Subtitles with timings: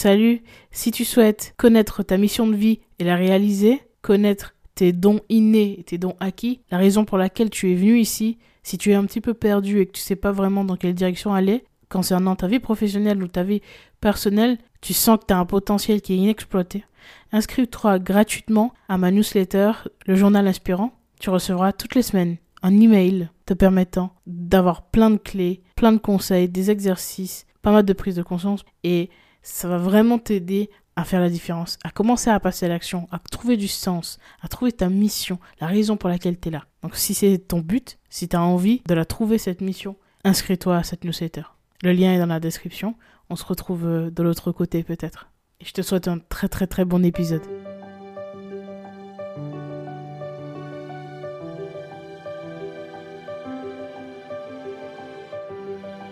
[0.00, 5.18] Salut, si tu souhaites connaître ta mission de vie et la réaliser, connaître tes dons
[5.28, 8.92] innés et tes dons acquis, la raison pour laquelle tu es venu ici, si tu
[8.92, 11.64] es un petit peu perdu et que tu sais pas vraiment dans quelle direction aller,
[11.88, 13.60] concernant ta vie professionnelle ou ta vie
[14.00, 16.84] personnelle, tu sens que tu as un potentiel qui est inexploité,
[17.32, 19.72] inscris-toi gratuitement à ma newsletter,
[20.06, 20.92] le journal inspirant.
[21.18, 25.98] Tu recevras toutes les semaines un email te permettant d'avoir plein de clés, plein de
[25.98, 29.10] conseils, des exercices, pas mal de prise de conscience et
[29.48, 33.18] ça va vraiment t'aider à faire la différence, à commencer à passer à l'action, à
[33.18, 36.64] trouver du sens, à trouver ta mission, la raison pour laquelle tu es là.
[36.82, 40.76] Donc si c'est ton but, si tu as envie de la trouver cette mission, inscris-toi
[40.76, 41.42] à cette newsletter.
[41.82, 42.96] Le lien est dans la description.
[43.30, 45.30] On se retrouve euh, de l'autre côté peut-être.
[45.60, 47.42] Et je te souhaite un très très très bon épisode.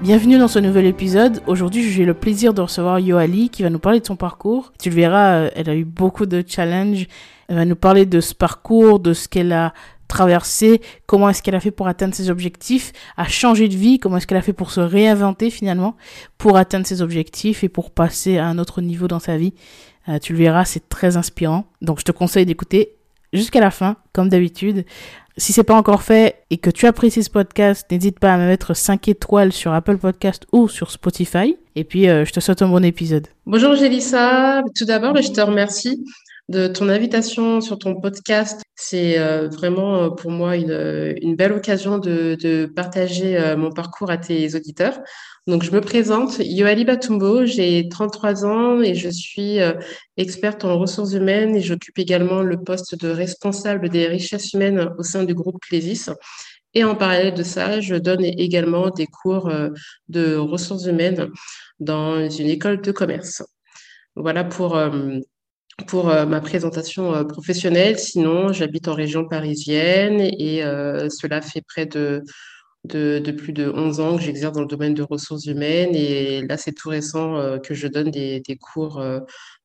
[0.00, 1.42] Bienvenue dans ce nouvel épisode.
[1.48, 4.72] Aujourd'hui, j'ai le plaisir de recevoir Yoali qui va nous parler de son parcours.
[4.78, 7.08] Tu le verras, euh, elle a eu beaucoup de challenges.
[7.48, 9.74] Elle va nous parler de ce parcours, de ce qu'elle a
[10.06, 14.18] traversé, comment est-ce qu'elle a fait pour atteindre ses objectifs, à changer de vie, comment
[14.18, 15.96] est-ce qu'elle a fait pour se réinventer finalement,
[16.38, 19.52] pour atteindre ses objectifs et pour passer à un autre niveau dans sa vie.
[20.08, 21.64] Euh, tu le verras, c'est très inspirant.
[21.82, 22.94] Donc je te conseille d'écouter
[23.32, 24.84] jusqu'à la fin, comme d'habitude.
[25.38, 28.46] Si c'est pas encore fait et que tu apprécies ce podcast, n'hésite pas à me
[28.46, 31.56] mettre 5 étoiles sur Apple Podcast ou sur Spotify.
[31.76, 33.28] Et puis, euh, je te souhaite un bon épisode.
[33.46, 34.62] Bonjour Gélissa.
[34.76, 36.04] Tout d'abord, je te remercie
[36.48, 38.62] de ton invitation sur ton podcast.
[38.74, 44.56] C'est euh, vraiment euh, pour moi une, belle occasion de partager mon parcours à tes
[44.56, 44.98] auditeurs.
[45.48, 49.72] Donc, je me présente, Yoali Batumbo, j'ai 33 ans et je suis euh,
[50.18, 55.02] experte en ressources humaines et j'occupe également le poste de responsable des richesses humaines au
[55.02, 56.10] sein du groupe Clésis.
[56.74, 59.70] Et en parallèle de ça, je donne également des cours euh,
[60.10, 61.30] de ressources humaines
[61.80, 63.42] dans une école de commerce.
[64.16, 65.18] Voilà pour, euh,
[65.86, 67.98] pour ma présentation professionnelle.
[67.98, 70.60] Sinon, j'habite en région parisienne et
[71.08, 72.24] cela fait près de
[72.84, 76.56] de, plus de 11 ans que j'exerce dans le domaine de ressources humaines et là,
[76.56, 79.20] c'est tout récent euh, que je donne des, cours euh,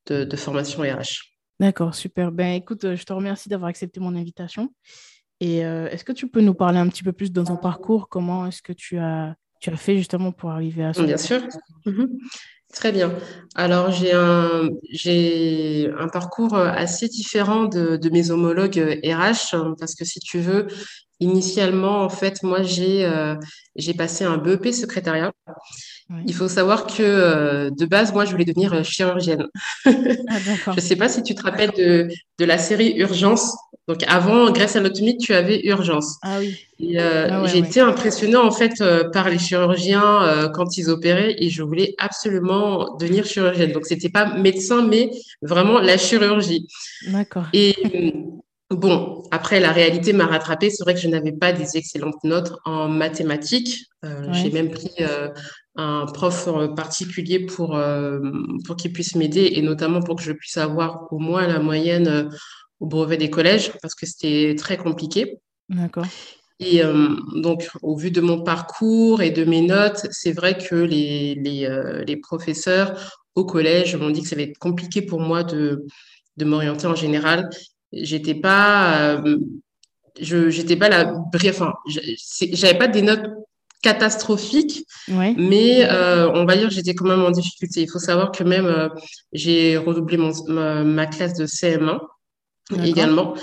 [0.06, 1.32] de, formation RH.
[1.60, 2.32] D'accord, super.
[2.32, 4.70] Ben écoute, euh, je te remercie d'avoir accepté mon invitation.
[5.40, 8.08] Et est-ce que tu peux nous parler un petit peu plus de ton parcours?
[8.08, 11.42] Comment est-ce que tu as, tu as fait justement pour arriver à ça Bien sûr.
[11.84, 12.16] Mhm.
[12.72, 13.12] Très bien.
[13.54, 20.06] Alors, j'ai un, j'ai un parcours assez différent de, de mes homologues RH, parce que
[20.06, 20.66] si tu veux,
[21.20, 23.36] Initialement, en fait, moi, j'ai euh,
[23.76, 25.32] j'ai passé un BEP secrétariat.
[26.26, 29.46] Il faut savoir que euh, de base, moi, je voulais devenir euh, chirurgienne.
[29.86, 29.90] Ah,
[30.66, 32.08] je ne sais pas si tu te rappelles de,
[32.38, 33.56] de la série Urgence.
[33.86, 36.18] Donc, avant Grèce Anatomy, tu avais Urgence.
[36.22, 36.56] Ah oui.
[36.98, 38.82] Ah j'ai été impressionnée, en fait,
[39.12, 43.72] par les chirurgiens quand ils opéraient et je voulais absolument devenir chirurgienne.
[43.72, 45.10] Donc, c'était pas médecin, mais
[45.42, 46.66] vraiment la chirurgie.
[47.08, 47.44] D'accord.
[47.52, 47.74] Et
[48.70, 50.70] Bon, après, la réalité m'a rattrapée.
[50.70, 53.86] C'est vrai que je n'avais pas des excellentes notes en mathématiques.
[54.04, 55.28] Euh, j'ai même pris euh,
[55.76, 58.20] un prof particulier pour, euh,
[58.64, 62.30] pour qu'il puisse m'aider et notamment pour que je puisse avoir au moins la moyenne
[62.80, 65.38] au brevet des collèges parce que c'était très compliqué.
[65.68, 66.06] D'accord.
[66.60, 66.82] Et
[67.34, 71.68] donc, au vu de mon parcours et de mes notes, c'est vrai que les, les,
[72.06, 75.84] les professeurs au collège m'ont dit que ça allait être compliqué pour moi de,
[76.36, 77.50] de m'orienter en général
[77.92, 79.38] j'étais pas, euh,
[80.20, 81.74] je j'étais pas la, bref, enfin,
[82.52, 83.26] j'avais pas des notes
[83.82, 84.86] catastrophiques,
[85.36, 87.82] mais euh, on va dire que j'étais quand même en difficulté.
[87.82, 88.88] Il faut savoir que même euh,
[89.32, 90.32] j'ai redoublé mon,
[90.84, 91.98] ma, classe de CM1
[92.82, 93.34] également.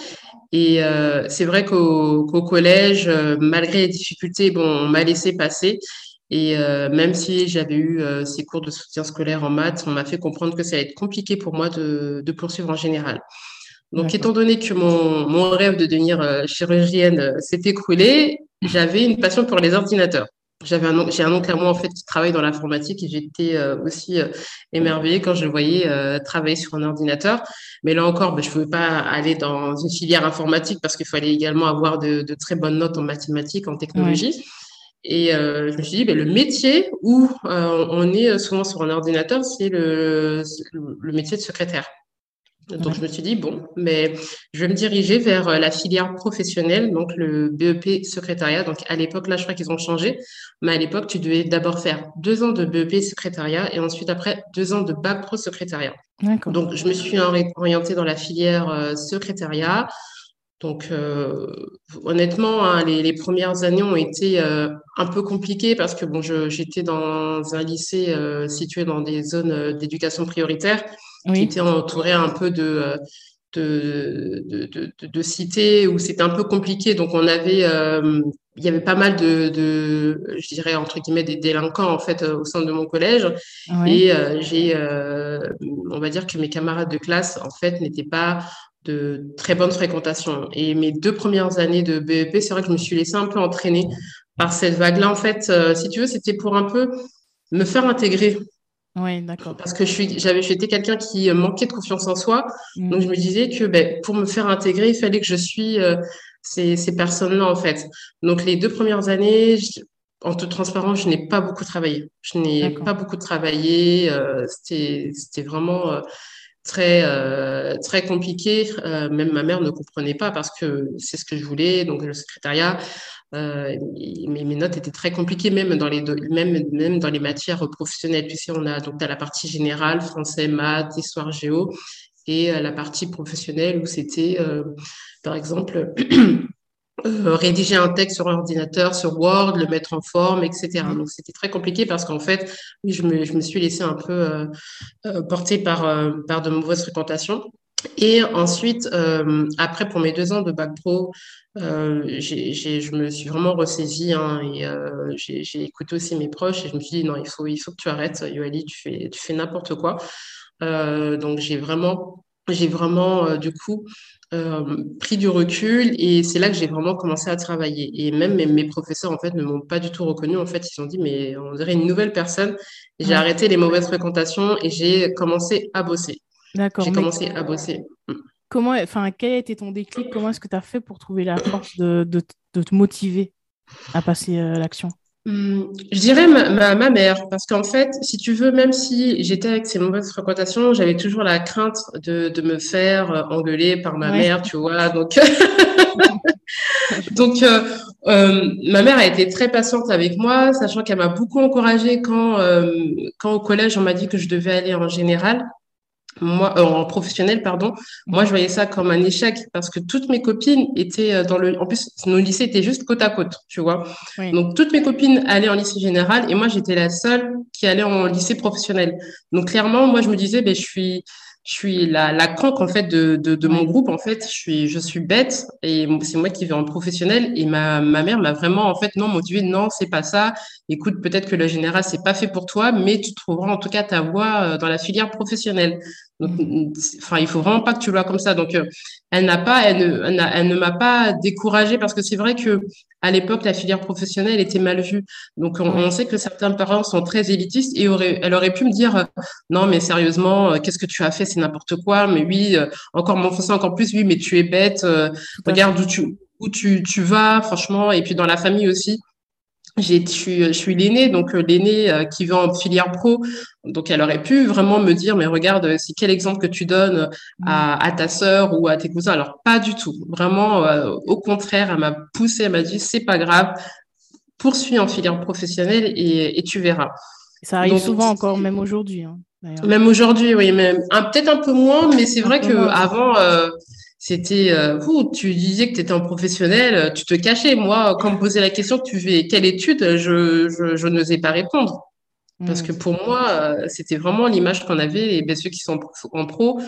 [0.51, 0.81] Et
[1.29, 5.79] c'est vrai qu'au collège, malgré les difficultés, bon, on m'a laissé passer.
[6.29, 10.17] Et même si j'avais eu ces cours de soutien scolaire en maths, on m'a fait
[10.17, 13.21] comprendre que ça allait être compliqué pour moi de, de poursuivre en général.
[13.91, 19.03] Donc, étant donné que mon, mon rêve de devenir euh, chirurgienne euh, s'est écroulé, j'avais
[19.03, 20.27] une passion pour les ordinateurs.
[20.63, 23.55] J'avais un, j'ai un oncle à moi en fait qui travaille dans l'informatique et j'étais
[23.55, 24.19] euh, aussi
[24.71, 25.89] émerveillée quand je le voyais
[26.23, 27.41] travailler sur un ordinateur.
[27.83, 31.07] Mais là encore, ben, je ne pouvais pas aller dans une filière informatique parce qu'il
[31.07, 34.45] fallait également avoir de, de, très bonnes notes en mathématiques, en technologie.
[35.03, 38.83] Et euh, je me suis dit, ben, le métier où euh, on est souvent sur
[38.83, 40.43] un ordinateur, c'est le,
[40.73, 41.87] le métier de secrétaire.
[42.77, 44.13] Donc, je me suis dit, bon, mais
[44.53, 48.63] je vais me diriger vers euh, la filière professionnelle, donc le BEP secrétariat.
[48.63, 50.19] Donc, à l'époque, là, je crois qu'ils ont changé,
[50.61, 54.43] mais à l'époque, tu devais d'abord faire deux ans de BEP secrétariat et ensuite, après,
[54.55, 55.93] deux ans de bac pro secrétariat.
[56.47, 59.87] Donc, je me suis orientée dans la filière euh, secrétariat.
[60.59, 61.47] Donc, euh,
[62.03, 67.55] honnêtement, hein, les, premières années ont été un peu compliquées parce que bon, j'étais dans
[67.55, 68.15] un lycée
[68.47, 70.83] situé dans des zones d'éducation prioritaire
[71.25, 72.97] qui était entouré un peu de,
[73.53, 76.93] de, de, de, cités où c'était un peu compliqué.
[76.95, 78.21] Donc, on avait, euh,
[78.55, 82.23] il y avait pas mal de, de, je dirais, entre guillemets, des délinquants, en fait,
[82.23, 83.27] au sein de mon collège.
[83.85, 85.39] Et euh, j'ai, euh,
[85.89, 88.39] on va dire que mes camarades de classe, en fait, n'étaient pas
[88.85, 90.49] de très bonne fréquentation.
[90.53, 93.27] Et mes deux premières années de BEP, c'est vrai que je me suis laissée un
[93.27, 93.87] peu entraîner
[94.37, 95.11] par cette vague-là.
[95.11, 96.89] En fait, si tu veux, c'était pour un peu
[97.51, 98.39] me faire intégrer
[98.97, 99.55] oui, d'accord.
[99.55, 102.45] Parce que je suis, j'avais, j'étais quelqu'un qui euh, manquait de confiance en soi.
[102.75, 102.89] Mm.
[102.89, 105.79] Donc, je me disais que ben, pour me faire intégrer, il fallait que je suis
[105.79, 105.95] euh,
[106.41, 107.87] ces, ces personnes-là, en fait.
[108.21, 109.57] Donc, les deux premières années,
[110.23, 112.09] en toute transparence, je n'ai pas beaucoup travaillé.
[112.21, 114.09] Je n'ai pas beaucoup travaillé.
[114.11, 116.01] Euh, c'était, c'était vraiment euh,
[116.63, 118.69] très, euh, très compliqué.
[118.83, 121.85] même ma mère ne comprenait pas parce que c'est ce que je voulais.
[121.85, 122.77] Donc, le secrétariat,
[123.33, 123.77] euh,
[124.27, 128.27] mes, mes, notes étaient très compliquées, même dans les, même, même dans les matières professionnelles.
[128.27, 131.71] Tu sais, on a donc as la partie générale, français, maths, histoire, géo,
[132.27, 134.63] et euh, la partie professionnelle où c'était, euh,
[135.23, 135.93] par exemple,
[137.05, 140.83] euh, rédiger un texte sur ordinateur, sur Word, le mettre en forme, etc.
[140.95, 142.53] Donc c'était très compliqué parce qu'en fait,
[142.83, 144.47] je me, je me suis laissée un peu
[145.29, 147.51] porter par, par de mauvaises fréquentations.
[147.97, 151.11] Et ensuite, euh, après, pour mes deux ans de bac pro,
[151.57, 156.69] euh, je me suis vraiment ressaisie hein, et euh, j'ai écouté aussi mes proches et
[156.69, 159.09] je me suis dit non, il faut, il faut que tu arrêtes, Yoali, tu fais,
[159.11, 159.97] tu fais n'importe quoi.
[160.61, 163.85] donc j'ai vraiment, j'ai vraiment du coup
[164.99, 168.07] pris du recul et c'est là que j'ai vraiment commencé à travailler.
[168.07, 170.37] Et même mes, professeurs en fait ne m'ont pas du tout reconnu.
[170.37, 172.55] En fait, ils ont dit mais on dirait une nouvelle personne.
[172.99, 176.21] J'ai arrêté les mauvaises fréquentations et j'ai commencé à bosser.
[176.55, 176.85] D'accord.
[176.85, 177.83] J'ai commencé à bosser.
[178.07, 178.13] Mm.
[178.49, 180.09] Comment, enfin, quel a été ton déclic?
[180.11, 182.21] Comment est-ce que tu as fait pour trouver la force de, de,
[182.53, 183.33] de te motiver
[183.93, 184.89] à passer à l'action?
[185.25, 189.49] Mm, je dirais ma, ma, mère, parce qu'en fait, si tu veux, même si j'étais
[189.49, 193.97] avec ces mauvaises fréquentations, j'avais toujours la crainte de, de me faire euh, engueuler par
[193.97, 194.89] ma mère, tu vois.
[194.89, 195.11] Donc,
[197.11, 197.63] donc euh,
[198.07, 202.39] euh, ma mère a été très patiente avec moi, sachant qu'elle m'a beaucoup encouragée quand,
[202.39, 202.71] euh,
[203.19, 205.45] quand au collège, on m'a dit que je devais aller en général
[206.21, 207.73] moi, euh, en professionnel, pardon,
[208.07, 211.37] moi, je voyais ça comme un échec parce que toutes mes copines étaient euh, dans
[211.37, 213.83] le, en plus, nos lycées étaient juste côte à côte, tu vois.
[214.17, 217.83] Donc, toutes mes copines allaient en lycée général et moi, j'étais la seule qui allait
[217.83, 218.97] en lycée professionnel.
[219.31, 221.03] Donc, clairement, moi, je me disais, ben, je suis,
[221.43, 224.23] je suis la, la en fait de, de, de, mon groupe en fait.
[224.23, 228.03] Je suis je suis bête et c'est moi qui vais en professionnel et ma, ma
[228.03, 230.33] mère m'a vraiment en fait non motivée non c'est pas ça.
[230.69, 233.69] Écoute peut-être que le général c'est pas fait pour toi mais tu trouveras en tout
[233.69, 235.79] cas ta voie euh, dans la filière professionnelle
[236.21, 236.31] donc
[237.01, 238.33] enfin il faut vraiment pas que tu le vois comme ça.
[238.33, 238.65] Donc euh,
[239.09, 242.35] elle n'a pas elle ne elle, elle ne m'a pas découragée parce que c'est vrai
[242.35, 242.61] que
[243.01, 245.03] à l'époque la filière professionnelle était mal vue.
[245.35, 248.63] Donc on, on, sait que certains parents sont très élitistes et aurait, elle aurait pu
[248.63, 249.03] me dire euh,
[249.49, 251.25] non mais sérieusement qu'est-ce que tu as fait?
[251.25, 254.83] C'est n'importe quoi, mais oui, euh, encore m'enfoncer encore plus, oui, mais tu es bête,
[254.83, 255.09] euh,
[255.45, 258.99] regarde où tu, où tu, tu vas, franchement, et puis dans la famille aussi.
[259.77, 263.23] Je suis, je suis l'aîné, donc euh, l'aîné qui va en filière pro.
[263.63, 267.09] Donc, elle aurait pu vraiment me dire, mais regarde, c'est quel exemple que tu donnes
[267.45, 269.13] à, à ta sœur ou à tes cousins.
[269.13, 269.93] Alors, pas du tout.
[270.09, 270.63] Vraiment,
[271.07, 273.53] au contraire, elle m'a poussé, elle m'a dit, c'est pas grave,
[274.37, 276.89] poursuis en filière professionnelle et, et tu verras.
[277.43, 279.03] Ça arrive souvent encore, même aujourd'hui.
[279.03, 279.17] Hein.
[279.65, 280.77] Même aujourd'hui, oui, même
[281.11, 283.49] peut-être un peu moins, mais c'est vrai que avant, euh,
[284.03, 284.79] c'était, euh,
[285.13, 287.53] tu disais que tu étais un professionnel, euh, tu te cachais.
[287.53, 291.19] Moi, quand on me posait la question, tu fais quelle étude, je, je, je n'osais
[291.19, 291.83] pas répondre.
[292.43, 295.17] Parce que pour moi, euh, c'était vraiment l'image qu'on avait.
[295.17, 295.79] Et ben, ceux qui sont
[296.13, 296.59] en pro,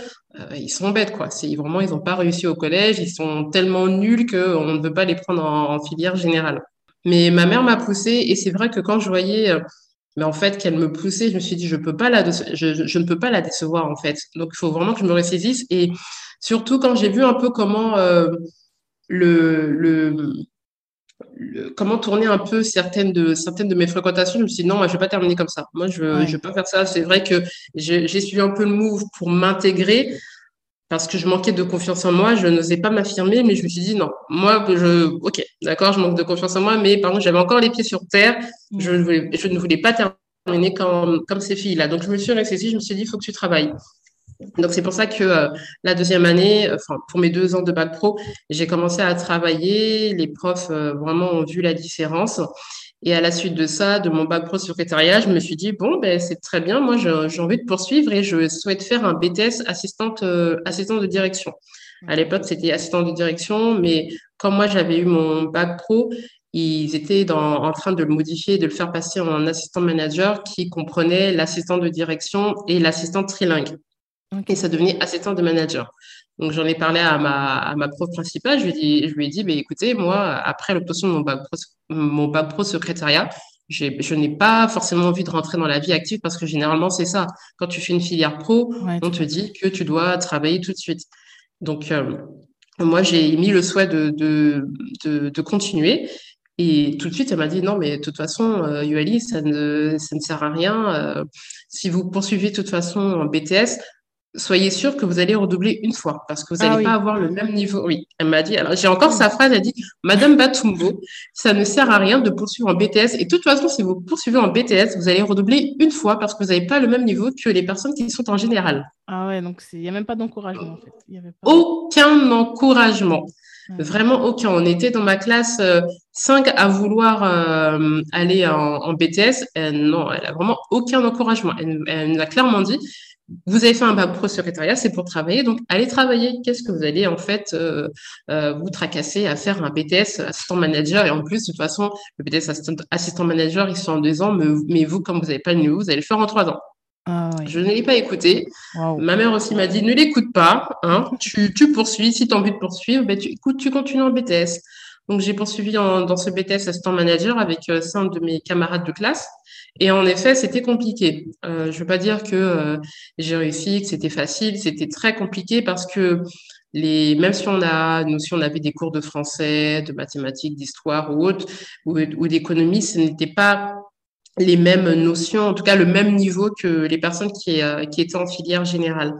[0.56, 1.32] ils sont bêtes, quoi.
[1.32, 3.00] C'est vraiment, ils n'ont pas réussi au collège.
[3.00, 6.62] Ils sont tellement nuls qu'on ne veut pas les prendre en, en filière générale.
[7.04, 9.52] Mais ma mère m'a poussée, et c'est vrai que quand je voyais
[10.16, 12.86] mais en fait qu'elle me poussait, je me suis dit je peux pas la je,
[12.86, 14.18] je, ne peux pas la décevoir en fait.
[14.36, 15.90] Donc il faut vraiment que je me ressaisisse et
[16.44, 18.28] surtout quand j'ai vu un peu comment euh,
[19.08, 20.34] le, le,
[21.78, 24.76] comment tourner un peu certaines de certaines de mes fréquentations, je me suis dit non,
[24.76, 25.68] moi je vais pas terminer comme ça.
[25.74, 26.86] Moi je ne je vais pas faire ça.
[26.86, 27.44] C'est vrai que
[27.76, 30.18] j'ai suivi un peu le move pour m'intégrer
[30.90, 33.70] parce que je manquais de confiance en moi, je n'osais pas m'affirmer, mais je me
[33.70, 37.12] suis dit non, moi, je, ok, d'accord, je manque de confiance en moi, mais par
[37.12, 38.38] contre, j'avais encore les pieds sur terre,
[38.78, 39.94] je, ne voulais, je ne voulais pas
[40.46, 41.88] terminer comme, comme ces filles-là.
[41.88, 43.74] Donc, je me suis restée je me suis dit, il faut que tu travailles.
[44.58, 45.50] Donc, c'est pour ça que euh,
[45.84, 48.18] la deuxième année, enfin, pour mes deux ans de bac pro,
[48.50, 50.14] j'ai commencé à travailler.
[50.14, 52.42] Les profs euh, vraiment ont vu la différence.
[53.06, 55.74] Et à la suite de ça, de mon bac pro secrétariat, je me suis dit,
[55.74, 59.14] bon, ben, c'est très bien, moi, j'ai envie de poursuivre et je souhaite faire un
[59.14, 61.52] BTS assistante, euh, assistante de direction.
[62.08, 64.08] À l'époque, c'était assistante de direction, mais
[64.38, 66.12] comme moi, j'avais eu mon bac pro,
[66.54, 70.44] ils étaient dans, en train de le modifier, de le faire passer en assistant manager
[70.44, 73.78] qui comprenait l'assistant de direction et l'assistant trilingue.
[74.48, 75.92] Et ça devenait assistant de manager.
[76.40, 78.60] Donc, j'en ai parlé à ma, à ma prof principale.
[78.60, 81.22] Je lui ai dit, je lui ai dit mais écoutez, moi, après l'obtention de mon
[81.22, 81.58] bac pro,
[81.90, 83.30] mon bac pro secrétariat,
[83.70, 87.06] je n'ai pas forcément envie de rentrer dans la vie active parce que généralement, c'est
[87.06, 87.28] ça.
[87.58, 90.78] Quand tu fais une filière pro, on te dit que tu dois travailler tout de
[90.78, 91.02] suite.
[91.62, 92.18] Donc, euh,
[92.80, 94.68] moi, j'ai mis le souhait de, de,
[95.06, 96.10] de, de, continuer.
[96.58, 99.42] Et tout de suite, elle m'a dit non, mais de toute façon, euh, Yuali, ça
[99.42, 100.94] ne, ça ne sert à rien.
[100.94, 101.24] Euh,
[101.70, 103.80] si vous poursuivez de toute façon en BTS,
[104.36, 107.20] soyez sûr que vous allez redoubler une fois parce que vous n'allez ah pas avoir
[107.20, 107.86] le même niveau.
[107.86, 108.58] Oui, elle m'a dit.
[108.58, 109.52] Alors, j'ai encore sa phrase.
[109.52, 109.74] Elle dit
[110.04, 111.02] Madame Batumbo,
[111.34, 113.16] ça ne sert à rien de poursuivre en BTS.
[113.20, 116.34] Et de toute façon, si vous poursuivez en BTS, vous allez redoubler une fois parce
[116.34, 118.92] que vous n'avez pas le même niveau que les personnes qui sont en général.
[119.08, 120.94] Ah ouais, donc il n'y a même pas d'encouragement en fait.
[121.10, 121.52] Y avait pas...
[121.52, 123.26] Aucun encouragement.
[123.80, 124.50] Vraiment aucun.
[124.50, 125.80] On était dans ma classe euh,
[126.12, 129.46] 5 à vouloir euh, aller en, en BTS.
[129.74, 131.54] non, elle a vraiment aucun encouragement.
[131.58, 132.78] Elle, elle nous a clairement dit
[133.46, 136.40] vous avez fait un bac pro secrétariat, c'est pour travailler, donc allez travailler.
[136.44, 137.90] Qu'est-ce que vous allez en fait euh,
[138.30, 141.06] euh, vous tracasser à faire un BTS assistant manager?
[141.06, 142.50] Et en plus, de toute façon, le BTS
[142.92, 145.78] assistant, manager, ils sont en deux ans, mais, vous, comme vous n'avez pas le niveau,
[145.78, 146.60] vous allez le faire en trois ans.
[147.06, 148.48] Ah Je ne l'ai pas écouté.
[148.76, 152.14] Ma mère aussi m'a dit ne l'écoute pas, hein, tu, tu, poursuis.
[152.14, 154.60] Si tu as envie de poursuivre, ben, tu, écoute, tu continues en BTS.
[155.10, 158.92] Donc j'ai poursuivi dans ce BTS assistant manager avec euh, cinq de mes camarades de
[158.92, 159.28] classe.
[159.80, 161.28] Et en effet, c'était compliqué.
[161.46, 162.78] Euh, je veux pas dire que euh,
[163.18, 164.60] j'ai réussi, que c'était facile.
[164.60, 166.22] C'était très compliqué parce que
[166.74, 170.56] les, même si on a, nous, si on avait des cours de français, de mathématiques,
[170.56, 171.46] d'histoire ou autre,
[171.86, 173.76] ou, d'économie, ce n'était pas
[174.40, 178.16] les mêmes notions, en tout cas le même niveau que les personnes qui, euh, étaient
[178.16, 179.14] en filière générale.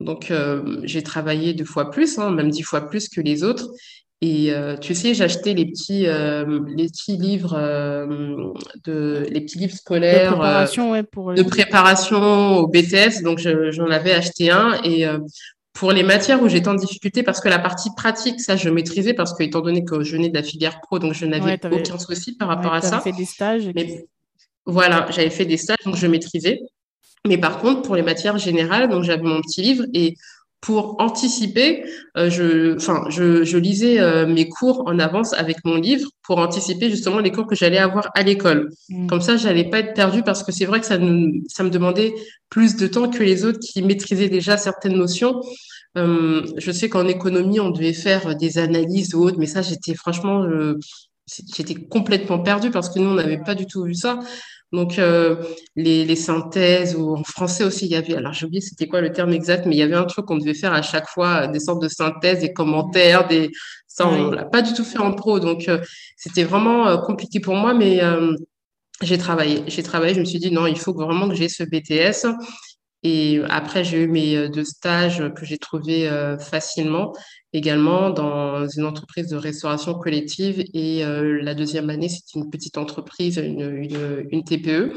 [0.00, 3.68] Donc, euh, j'ai travaillé deux fois plus, hein, même dix fois plus que les autres.
[4.20, 8.52] Et euh, tu sais, j'achetais les petits, euh, les petits livres euh,
[8.84, 13.22] de, les petits livres scolaires de préparation, ouais, pour de préparation au BTS.
[13.22, 15.06] Donc j'en avais acheté un et
[15.74, 19.12] pour les matières où j'étais en difficulté, parce que la partie pratique, ça, je maîtrisais
[19.12, 21.98] parce que étant donné que je venais de la filière pro, donc je n'avais aucun
[21.98, 23.00] souci par rapport à ça.
[23.00, 23.70] fait des stages.
[23.74, 24.06] Mais,
[24.66, 26.60] voilà, j'avais fait des stages, donc je maîtrisais.
[27.26, 30.14] Mais par contre, pour les matières générales, donc j'avais mon petit livre et
[30.64, 31.84] pour anticiper,
[32.16, 36.38] euh, je, enfin, je, je lisais euh, mes cours en avance avec mon livre pour
[36.38, 38.70] anticiper justement les cours que j'allais avoir à l'école.
[38.88, 39.06] Mm.
[39.06, 40.96] Comme ça, j'allais pas être perdue parce que c'est vrai que ça,
[41.48, 42.14] ça me demandait
[42.48, 45.42] plus de temps que les autres qui maîtrisaient déjà certaines notions.
[45.98, 49.94] Euh, je sais qu'en économie, on devait faire des analyses ou autres, mais ça, j'étais
[49.94, 50.46] franchement,
[51.54, 54.18] j'étais complètement perdue parce que nous, on n'avait pas du tout vu ça.
[54.74, 55.36] Donc, euh,
[55.76, 59.00] les, les, synthèses, ou en français aussi, il y avait, alors j'ai oublié c'était quoi
[59.00, 61.46] le terme exact, mais il y avait un truc qu'on devait faire à chaque fois,
[61.46, 63.50] des sortes de synthèses, des commentaires, des...
[63.86, 65.38] ça, on l'a pas du tout fait en pro.
[65.38, 65.78] Donc, euh,
[66.16, 68.00] c'était vraiment euh, compliqué pour moi, mais
[69.02, 69.62] j'ai travaillé.
[69.68, 72.26] J'ai travaillé, je me suis dit, non, il faut vraiment que j'ai ce BTS.
[73.02, 77.12] Et après, j'ai eu mes deux stages que j'ai trouvés facilement
[77.54, 80.62] également dans une entreprise de restauration collective.
[80.74, 84.92] Et euh, la deuxième année, c'est une petite entreprise, une, une, TPE.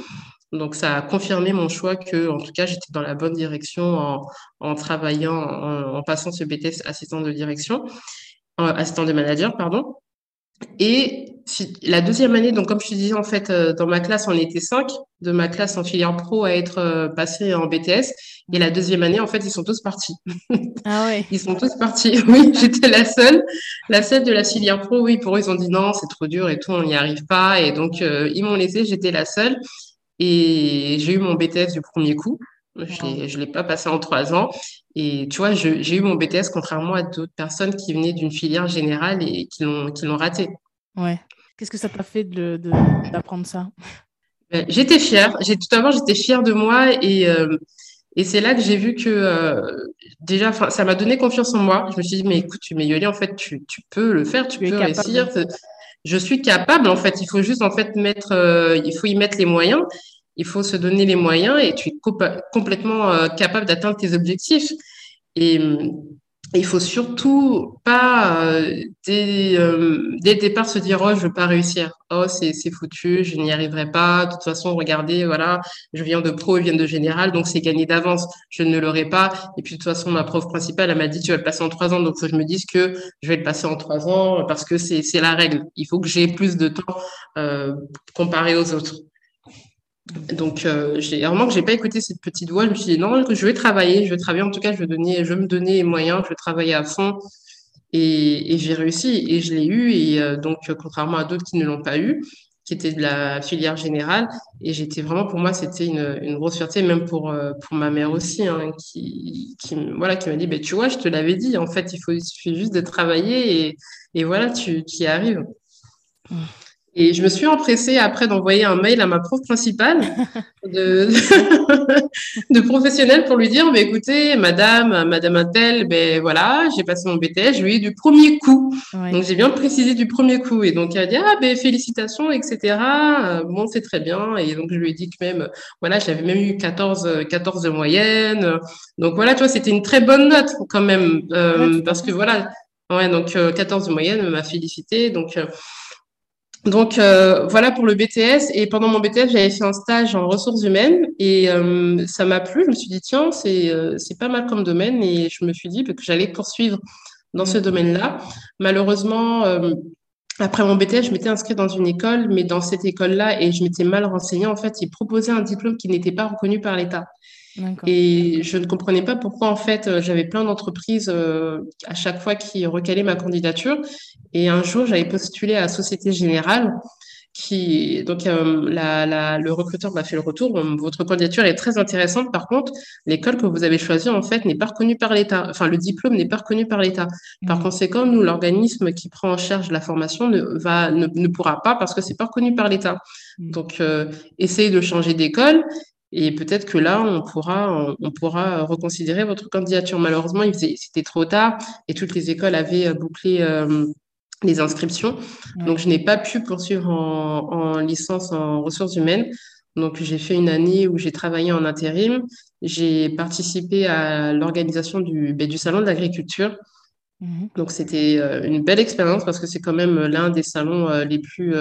[0.52, 3.84] Donc, ça a confirmé mon choix que, en tout cas, j'étais dans la bonne direction
[3.84, 4.26] en,
[4.60, 7.86] en travaillant, en, passant ce BTS assistant de direction,
[8.60, 9.96] euh, assistant de manager, pardon.
[10.80, 11.34] Et
[11.84, 14.34] la deuxième année, donc comme je te disais, en fait, euh, dans ma classe, on
[14.34, 14.88] était cinq
[15.22, 18.14] de ma classe en filière pro à être euh, passés en BTS.
[18.54, 20.14] Et la deuxième année, en fait, ils sont tous partis.
[20.90, 21.26] Ah ouais.
[21.32, 22.18] Ils sont tous partis.
[22.28, 23.44] Oui, j'étais la seule.
[23.90, 26.28] La seule de la filière pro, oui, pour eux, ils ont dit non, c'est trop
[26.28, 27.60] dur et tout, on n'y arrive pas.
[27.60, 29.58] Et donc, euh, ils m'ont laissé, j'étais la seule.
[30.20, 32.40] Et j'ai eu mon BTS du premier coup.
[32.86, 34.50] Je ne l'ai pas passé en trois ans.
[34.96, 38.68] Et tu vois, j'ai eu mon BTS contrairement à d'autres personnes qui venaient d'une filière
[38.68, 40.50] générale et qui l'ont raté.
[40.96, 41.20] Ouais.
[41.58, 43.68] Qu'est-ce que ça t'a fait d'apprendre de, ça?
[44.52, 45.38] Ben, J'étais fière.
[45.40, 47.58] Tout d'abord, j'étais fière de moi et, euh,
[48.16, 49.62] et c'est là que j'ai vu que euh,
[50.20, 51.90] déjà, ça m'a donné confiance en moi.
[51.92, 54.48] Je me suis dit, mais écoute, tu m'es en fait, tu, tu, peux le faire,
[54.48, 55.30] tu, peux réussir.
[56.04, 57.22] Je suis capable, en fait.
[57.22, 59.84] Il faut juste, en fait, mettre, euh, il faut y mettre les moyens.
[60.38, 61.96] Il faut se donner les moyens et tu es
[62.54, 64.72] complètement capable d'atteindre tes objectifs.
[65.36, 65.60] Et
[66.56, 71.34] il faut surtout pas, euh, dès, euh, dès, le départ, se dire, oh, je veux
[71.34, 71.92] pas réussir.
[72.10, 74.26] Oh, c'est, foutu, je n'y arriverai pas.
[74.26, 75.60] De toute façon, regardez, voilà,
[75.92, 78.26] je viens de pro, je viens de général, donc c'est gagné d'avance.
[78.50, 79.52] Je ne l'aurai pas.
[79.58, 81.64] Et puis, de toute façon, ma prof principale, elle m'a dit, tu vas le passer
[81.64, 82.00] en trois ans.
[82.00, 84.64] Donc, faut que je me dise que je vais le passer en trois ans parce
[84.64, 85.64] que c'est, la règle.
[85.76, 86.98] Il faut que j'ai plus de temps,
[87.38, 87.74] euh,
[88.14, 88.96] comparé aux autres.
[90.34, 92.66] Donc, euh, vraiment que j'ai pas écouté cette petite voix.
[92.66, 94.44] Je me suis dit non, je vais travailler, je vais travailler.
[94.44, 96.84] En tout cas, je vais donner, je me donner les moyens, je vais travailler à
[96.84, 97.20] fond.
[97.94, 99.92] Et, j'ai réussi et je l'ai eu.
[99.92, 102.24] Et euh, donc, contrairement à d'autres qui ne l'ont pas eu,
[102.66, 104.28] qui étaient de la filière générale,
[104.62, 108.12] et j'étais vraiment pour moi, c'était une, grosse fierté, même pour euh, pour ma mère
[108.12, 109.56] aussi, hein, qui,
[109.98, 111.58] voilà, qui m'a dit, ben tu vois, je te l'avais dit.
[111.58, 113.78] En fait, il faut il suffit juste de travailler et,
[114.14, 115.44] et voilà, tu, tu y arrives.
[116.30, 116.36] Mmh.
[117.00, 120.00] Et je me suis empressée après d'envoyer un mail à ma prof principale
[120.66, 121.10] de,
[122.50, 127.18] de professionnel pour lui dire, bah, écoutez, madame, madame Intel, ben voilà, j'ai passé mon
[127.18, 128.76] BTS, je lui ai eu du premier coup.
[129.12, 130.64] Donc j'ai bien précisé du premier coup.
[130.64, 132.78] Et donc elle a dit, ah ben félicitations, etc.
[132.80, 134.36] Euh, bon, c'est très bien.
[134.38, 135.50] Et donc je lui ai dit que même,
[135.82, 138.58] voilà, j'avais même eu 14, 14 de moyenne.
[138.98, 141.22] Donc voilà, tu vois, c'était une très bonne note quand même.
[141.32, 142.50] Euh, parce que voilà,
[142.92, 145.12] ouais, donc 14 de moyenne m'a félicité.
[145.12, 145.46] Donc, euh,
[146.66, 148.52] donc euh, voilà pour le BTS.
[148.54, 152.40] Et pendant mon BTS, j'avais fait un stage en ressources humaines et euh, ça m'a
[152.40, 152.64] plu.
[152.64, 155.54] Je me suis dit tiens, c'est euh, c'est pas mal comme domaine et je me
[155.54, 156.80] suis dit que j'allais poursuivre
[157.34, 158.18] dans ce domaine-là.
[158.60, 159.44] Malheureusement,
[160.40, 163.64] après mon BTS, je m'étais inscrite dans une école, mais dans cette école-là et je
[163.64, 164.48] m'étais mal renseignée.
[164.48, 167.06] En fait, ils proposaient un diplôme qui n'était pas reconnu par l'État.
[167.86, 172.20] Et je ne comprenais pas pourquoi, en fait, euh, j'avais plein d'entreprises euh, à chaque
[172.20, 173.78] fois qui recalaient ma candidature.
[174.34, 176.74] Et un jour, j'avais postulé à Société Générale.
[177.40, 180.60] Qui, donc, euh, la, la, le recruteur m'a fait le retour.
[180.80, 182.34] Votre candidature est très intéressante.
[182.34, 182.72] Par contre,
[183.06, 185.46] l'école que vous avez choisie, en fait, n'est pas reconnue par l'État.
[185.48, 187.08] Enfin, le diplôme n'est pas reconnu par l'État.
[187.46, 187.62] Par mmh.
[187.64, 191.76] conséquent, nous, l'organisme qui prend en charge la formation ne, va, ne, ne pourra pas
[191.76, 192.98] parce que c'est pas reconnu par l'État.
[193.38, 193.52] Mmh.
[193.52, 195.64] Donc, euh, essayez de changer d'école
[196.12, 200.00] et peut-être que là, on pourra, on, pourra reconsidérer votre candidature.
[200.00, 203.88] Malheureusement, c'était trop tard et toutes les écoles avaient euh, bouclé euh,
[204.44, 205.18] les inscriptions.
[205.58, 209.32] Donc, je n'ai pas pu poursuivre en, en, licence en ressources humaines.
[209.76, 212.24] Donc, j'ai fait une année où j'ai travaillé en intérim.
[212.62, 216.56] J'ai participé à l'organisation du, ben, du salon de l'agriculture.
[217.20, 220.88] Mmh Donc, c'était euh, une belle expérience parce que c'est quand même l'un des salons
[221.04, 221.54] les plus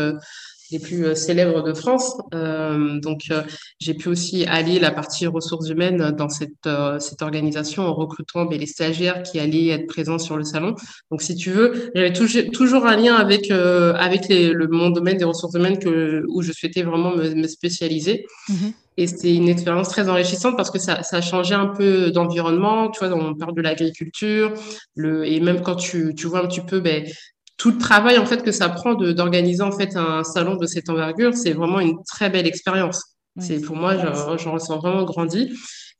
[0.71, 2.17] les plus euh, célèbres de France.
[2.35, 3.43] Euh, donc, euh,
[3.81, 8.59] j'ai pu aussi allier la partie ressources humaines dans cette, cette organisation en recrutant ben,
[8.59, 10.75] les stagiaires qui allaient être présents sur le salon.
[11.11, 12.13] Donc, si tu veux, j'avais
[12.51, 16.53] toujours un lien avec, avec les, le, mon domaine des ressources humaines que, où je
[16.53, 18.27] souhaitais vraiment me, me spécialiser.
[18.49, 18.73] Mm-hmm.
[18.99, 22.91] Et c'était une expérience très enrichissante parce que ça, ça a changé un peu d'environnement.
[22.91, 24.55] Tu vois, on parle de l'agriculture,
[24.95, 27.05] le, et même quand tu, tu vois un petit peu ben,
[27.57, 30.89] tout le travail en fait que ça prend d'organiser en fait un salon de cette
[30.91, 33.17] envergure, c'est vraiment une très belle expérience.
[33.39, 33.97] c'est pour moi,
[34.37, 35.53] j'en ressens vraiment grandi.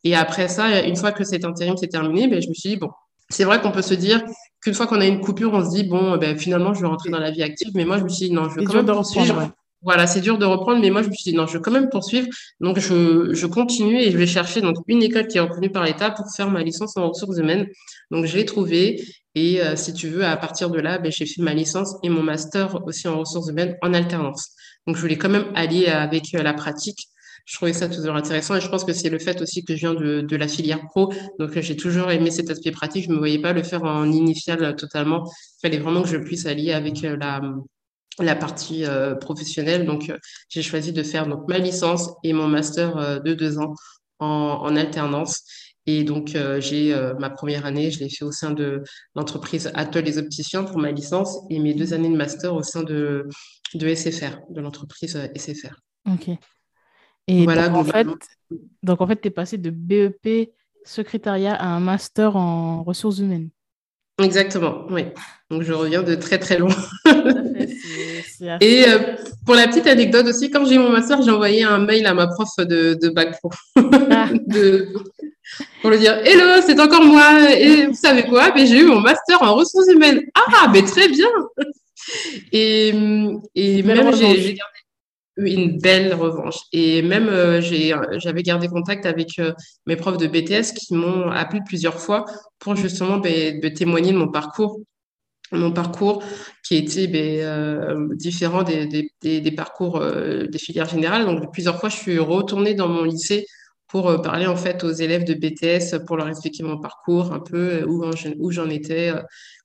[0.05, 2.77] Et après ça, une fois que cet intérim s'est terminé, ben, je me suis dit
[2.77, 2.91] bon,
[3.29, 4.23] c'est vrai qu'on peut se dire
[4.61, 7.11] qu'une fois qu'on a une coupure, on se dit bon, ben, finalement, je vais rentrer
[7.11, 7.71] dans la vie active.
[7.75, 9.51] Mais moi, je me suis dit non, je vais quand même poursuivre.
[9.87, 11.71] Voilà, c'est dur de reprendre, mais moi, je me suis dit non, je vais quand
[11.71, 12.27] même poursuivre.
[12.61, 15.85] Donc, je, je continue et je vais chercher donc une école qui est reconnue par
[15.85, 17.69] l'État pour faire ma licence en ressources humaines.
[18.11, 19.01] Donc, je l'ai trouvée
[19.37, 22.09] et euh, si tu veux, à partir de là, ben, j'ai fait ma licence et
[22.09, 24.51] mon master aussi en ressources humaines en alternance.
[24.89, 27.07] Donc, je voulais quand même allier avec euh, la pratique.
[27.45, 29.81] Je trouvais ça toujours intéressant et je pense que c'est le fait aussi que je
[29.83, 31.13] viens de, de la filière pro.
[31.39, 33.05] Donc, j'ai toujours aimé cet aspect pratique.
[33.05, 35.23] Je me voyais pas le faire en initial euh, totalement.
[35.63, 37.41] Il fallait vraiment que je puisse allier avec la,
[38.19, 38.85] la partie
[39.21, 39.85] professionnelle.
[39.85, 40.13] Donc,
[40.49, 43.75] j'ai choisi de faire donc, ma licence et mon master de deux ans
[44.19, 44.27] en,
[44.63, 45.43] en alternance.
[45.87, 48.83] Et donc, euh, j'ai euh, ma première année, je l'ai fait au sein de
[49.15, 52.83] l'entreprise Atoll les opticiens pour ma licence et mes deux années de master au sein
[52.83, 53.29] de,
[53.75, 55.81] de SFR, de l'entreprise euh, SFR.
[56.11, 56.31] Ok.
[57.29, 58.07] Et voilà, donc, en fait,
[58.83, 60.51] donc, en fait, tu es passé de BEP
[60.85, 63.51] secrétariat à un master en ressources humaines.
[64.21, 65.05] Exactement, oui.
[65.51, 66.75] Donc, je reviens de très, très loin.
[68.61, 68.85] Et
[69.45, 72.15] pour la petite anecdote aussi, quand j'ai eu mon master, j'ai envoyé un mail à
[72.15, 73.51] ma prof de, de bac pro.
[74.11, 74.29] Ah.
[74.47, 74.89] de,
[75.81, 77.51] pour lui dire Hello, c'est encore moi.
[77.53, 78.53] Et vous savez quoi?
[78.55, 80.23] Mais J'ai eu mon master en ressources humaines.
[80.35, 81.29] Ah, mais très bien.
[82.53, 82.91] Et,
[83.57, 84.79] et même j'ai gardé
[85.39, 86.59] une belle revanche.
[86.73, 89.53] Et même euh, j'avais gardé contact avec euh,
[89.87, 92.25] mes profs de BTS qui m'ont appelé plusieurs fois
[92.61, 94.79] pour justement ben, témoigner de mon parcours
[95.53, 96.23] mon parcours
[96.67, 101.25] qui était ben, euh, différent des, des, des, des parcours des filières générales.
[101.25, 103.47] Donc, plusieurs fois, je suis retournée dans mon lycée
[103.89, 107.85] pour parler en fait aux élèves de BTS pour leur expliquer mon parcours un peu
[107.85, 109.13] où, j'en étais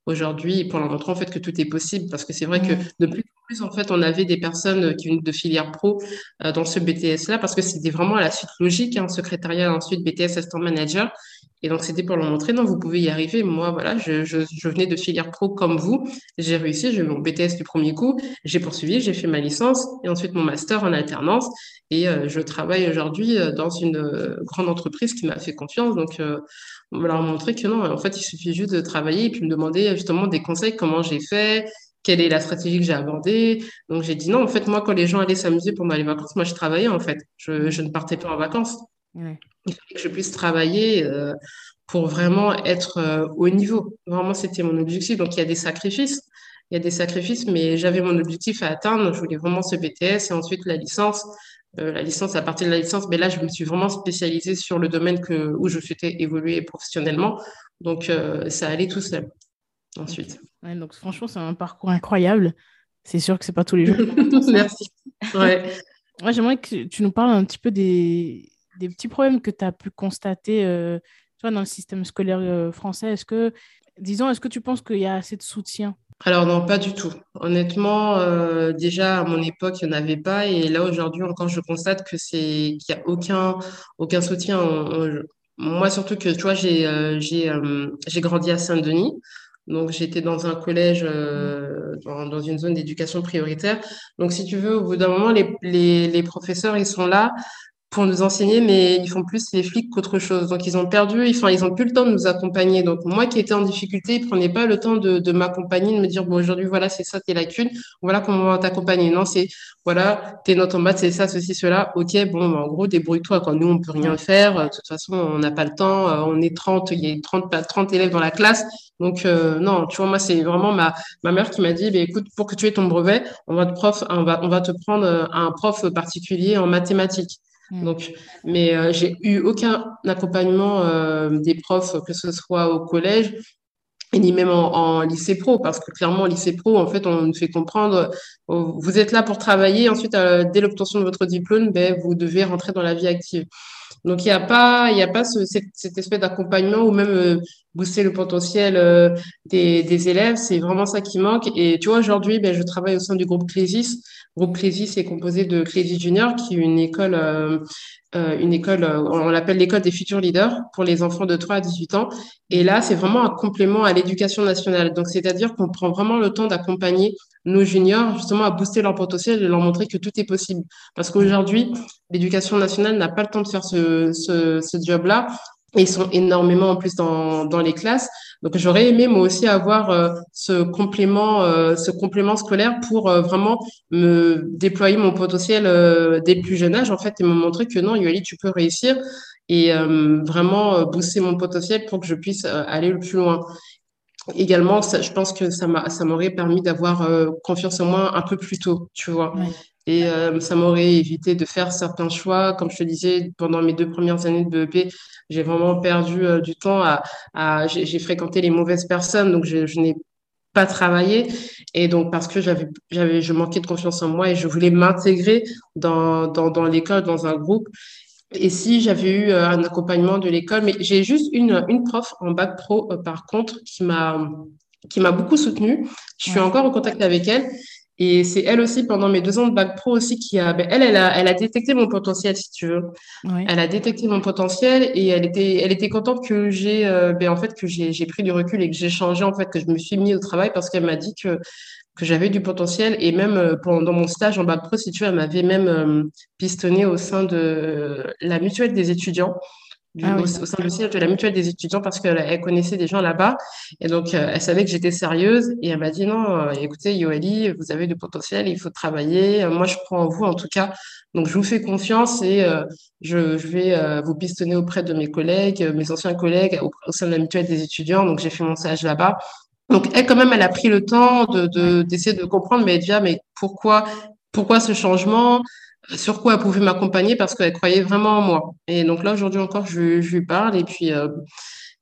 [0.05, 2.73] aujourd'hui pour leur montrer en fait que tout est possible parce que c'est vrai que
[2.99, 6.01] de plus en plus en fait on avait des personnes qui venaient de filière pro
[6.39, 9.73] dans ce BTS là parce que c'était vraiment à la suite logique un hein, secrétariat
[9.73, 11.11] ensuite BTS assistant manager
[11.63, 13.43] et donc, c'était pour leur montrer, non, vous pouvez y arriver.
[13.43, 16.07] Moi, voilà, je, je, je venais de filière pro comme vous.
[16.37, 18.19] J'ai réussi, j'ai eu mon BTS du premier coup.
[18.43, 21.47] J'ai poursuivi, j'ai fait ma licence et ensuite mon master en alternance.
[21.91, 25.95] Et euh, je travaille aujourd'hui euh, dans une euh, grande entreprise qui m'a fait confiance.
[25.95, 26.19] Donc,
[26.91, 29.41] on va leur montrer que non, en fait, il suffit juste de travailler et puis
[29.41, 31.65] me demander justement des conseils, comment j'ai fait,
[32.03, 33.63] quelle est la stratégie que j'ai abordée.
[33.89, 36.35] Donc, j'ai dit non, en fait, moi, quand les gens allaient s'amuser pendant les vacances,
[36.35, 37.19] moi, je travaillais, en fait.
[37.37, 38.77] Je, je ne partais pas en vacances.
[39.15, 41.33] Il fallait que je puisse travailler euh,
[41.87, 43.97] pour vraiment être euh, au niveau.
[44.07, 45.17] Vraiment, c'était mon objectif.
[45.17, 46.21] Donc, il y a des sacrifices.
[46.69, 49.13] Il y a des sacrifices, mais j'avais mon objectif à atteindre.
[49.13, 51.25] Je voulais vraiment ce BTS et ensuite la licence.
[51.79, 54.55] Euh, la licence, à partir de la licence, mais là, je me suis vraiment spécialisée
[54.55, 57.41] sur le domaine que, où je souhaitais évoluer professionnellement.
[57.81, 58.11] Donc,
[58.49, 59.29] ça allait tout seul
[59.97, 60.39] ensuite.
[60.63, 62.53] donc, franchement, c'est un parcours incroyable.
[63.03, 63.97] C'est sûr que c'est pas tous les jours.
[64.51, 64.91] Merci.
[65.33, 65.63] Ouais.
[66.21, 69.65] Moi, j'aimerais que tu nous parles un petit peu des, des petits problèmes que tu
[69.65, 70.99] as pu constater euh,
[71.43, 73.53] dans le système scolaire euh, français Est-ce que,
[73.99, 75.95] disons, est-ce que tu penses qu'il y a assez de soutien?
[76.23, 77.11] Alors non, pas du tout.
[77.33, 80.45] Honnêtement, euh, déjà à mon époque, il n'y en avait pas.
[80.45, 83.57] Et là, aujourd'hui, encore, je constate que qu'il n'y a aucun,
[83.97, 84.59] aucun soutien.
[85.57, 89.19] moi, surtout que, tu vois, j'ai j'ai grandi à Saint-Denis.
[89.65, 91.01] Donc, j'étais dans un collège,
[92.05, 93.79] dans, dans, une zone d'éducation prioritaire.
[94.19, 97.31] Donc, si tu veux, au bout d'un moment, les, les, les professeurs, ils sont là
[97.91, 100.47] pour nous enseigner, mais ils font plus les flics qu'autre chose.
[100.47, 102.83] Donc, ils ont perdu, enfin, ils ont plus le temps de nous accompagner.
[102.83, 106.01] Donc, moi qui étais en difficulté, ils prenaient pas le temps de, de m'accompagner, de
[106.01, 107.69] me dire, bon, aujourd'hui, voilà, c'est ça tes lacunes,
[108.01, 109.09] voilà comment on va t'accompagner.
[109.11, 109.49] Non, c'est,
[109.83, 111.91] voilà, tes notes en bas, c'est ça, ceci, cela.
[111.97, 113.41] OK, bon, bah, en gros, débrouille-toi.
[113.41, 114.55] Quand nous, on peut rien faire.
[114.63, 116.07] De toute façon, on n'a pas le temps.
[116.07, 118.63] Euh, on est 30, il y a 30, 30 élèves dans la classe.
[119.01, 121.99] Donc, euh, non, tu vois, moi, c'est vraiment ma, ma mère qui m'a dit, bah,
[121.99, 124.61] écoute, pour que tu aies ton brevet, on va te prof, on va, on va
[124.61, 127.41] te prendre euh, un prof particulier en mathématiques.
[127.71, 133.33] Donc, mais euh, j'ai eu aucun accompagnement euh, des profs, que ce soit au collège
[134.13, 137.33] ni même en, lycée pro, parce que clairement, en lycée pro, en fait, on nous
[137.33, 138.11] fait comprendre,
[138.49, 142.43] euh, vous êtes là pour travailler, ensuite, dès l'obtention de votre diplôme, ben, vous devez
[142.43, 143.45] rentrer dans la vie active.
[144.03, 147.09] Donc, il n'y a pas, y a pas ce, cette, cette, espèce d'accompagnement ou même
[147.09, 147.37] euh,
[147.75, 150.37] booster le potentiel euh, des, des, élèves.
[150.37, 151.49] C'est vraiment ça qui manque.
[151.55, 154.03] Et tu vois, aujourd'hui, ben, je travaille au sein du groupe Clésis.
[154.37, 157.59] Groupe Clésis est composé de Clésis Junior, qui est une école euh,
[158.13, 161.55] euh, une école, euh, on l'appelle l'école des futurs leaders pour les enfants de 3
[161.55, 162.09] à 18 ans.
[162.49, 164.93] Et là, c'est vraiment un complément à l'éducation nationale.
[164.93, 167.15] Donc, c'est-à-dire qu'on prend vraiment le temps d'accompagner
[167.45, 170.61] nos juniors justement à booster leur potentiel et leur montrer que tout est possible.
[170.93, 171.71] Parce qu'aujourd'hui,
[172.09, 175.27] l'éducation nationale n'a pas le temps de faire ce job-là.
[175.77, 178.09] Ils sont énormément en plus dans, dans les classes.
[178.41, 183.21] Donc j'aurais aimé moi aussi avoir euh, ce complément, euh, ce complément scolaire pour euh,
[183.21, 185.63] vraiment me déployer mon potentiel
[186.25, 188.49] dès le plus jeune âge en fait et me montrer que non, Yoali, tu peux
[188.49, 188.97] réussir
[189.47, 189.73] et
[190.23, 193.41] vraiment booster mon potentiel pour que je puisse aller le plus loin.
[194.35, 195.67] Également, ça, je pense que ça
[196.05, 197.05] m'aurait permis d'avoir
[197.43, 199.33] confiance en moi un peu plus tôt, tu vois.
[199.87, 202.53] Et euh, ça m'aurait évité de faire certains choix.
[202.53, 204.93] Comme je te disais, pendant mes deux premières années de BEP,
[205.31, 209.65] j'ai vraiment perdu euh, du temps à, à j'ai fréquenté les mauvaises personnes, donc je,
[209.65, 209.95] je n'ai
[210.53, 211.27] pas travaillé.
[211.73, 214.69] Et donc, parce que j'avais, j'avais, je manquais de confiance en moi et je voulais
[214.69, 215.43] m'intégrer
[215.75, 217.67] dans, dans, dans l'école, dans un groupe.
[218.33, 222.13] Et si j'avais eu euh, un accompagnement de l'école, mais j'ai juste une, une prof
[222.19, 224.29] en bac pro, par contre, qui m'a,
[224.89, 225.87] qui m'a beaucoup soutenue.
[226.17, 227.49] Je suis encore en contact avec elle
[227.97, 230.67] et c'est elle aussi, pendant mes deux ans de bac pro aussi, qui a, ben,
[230.69, 232.81] elle, elle a, elle a détecté mon potentiel, si tu veux.
[233.47, 237.29] Elle a détecté mon potentiel et elle était, elle était contente que j'ai, euh, ben,
[237.29, 239.59] en fait, que j'ai, j'ai pris du recul et que j'ai changé, en fait, que
[239.59, 241.37] je me suis mis au travail parce qu'elle m'a dit que,
[241.95, 245.03] que j'avais du potentiel et même euh, pendant mon stage en bac pro, si tu
[245.03, 246.03] veux, elle m'avait même euh,
[246.37, 249.35] pistonné au sein de la mutuelle des étudiants
[250.01, 253.01] ah au, sein du siège de la mutuelle des étudiants parce qu'elle connaissait des gens
[253.01, 253.37] là-bas.
[253.81, 255.53] Et donc, euh, elle savait que j'étais sérieuse.
[255.61, 259.45] Et elle m'a dit, non, euh, écoutez, Yoeli, vous avez du potentiel, il faut travailler.
[259.47, 260.73] Moi, je crois en vous, en tout cas.
[261.13, 262.63] Donc, je vous fais confiance et euh,
[263.01, 267.11] je, je, vais vous pistonner auprès de mes collègues, mes anciens collègues au, sein de
[267.11, 268.05] la mutuelle des étudiants.
[268.05, 269.17] Donc, j'ai fait mon stage là-bas.
[269.69, 272.81] Donc, elle, quand même, elle a pris le temps de, d'essayer de, comprendre, mais elle
[272.81, 273.85] dit, ah, mais pourquoi,
[274.31, 275.41] pourquoi ce changement?
[275.89, 278.53] Sur quoi elle pouvait m'accompagner parce qu'elle croyait vraiment en moi.
[278.67, 281.07] Et donc là, aujourd'hui encore, je, je, lui parle et puis euh,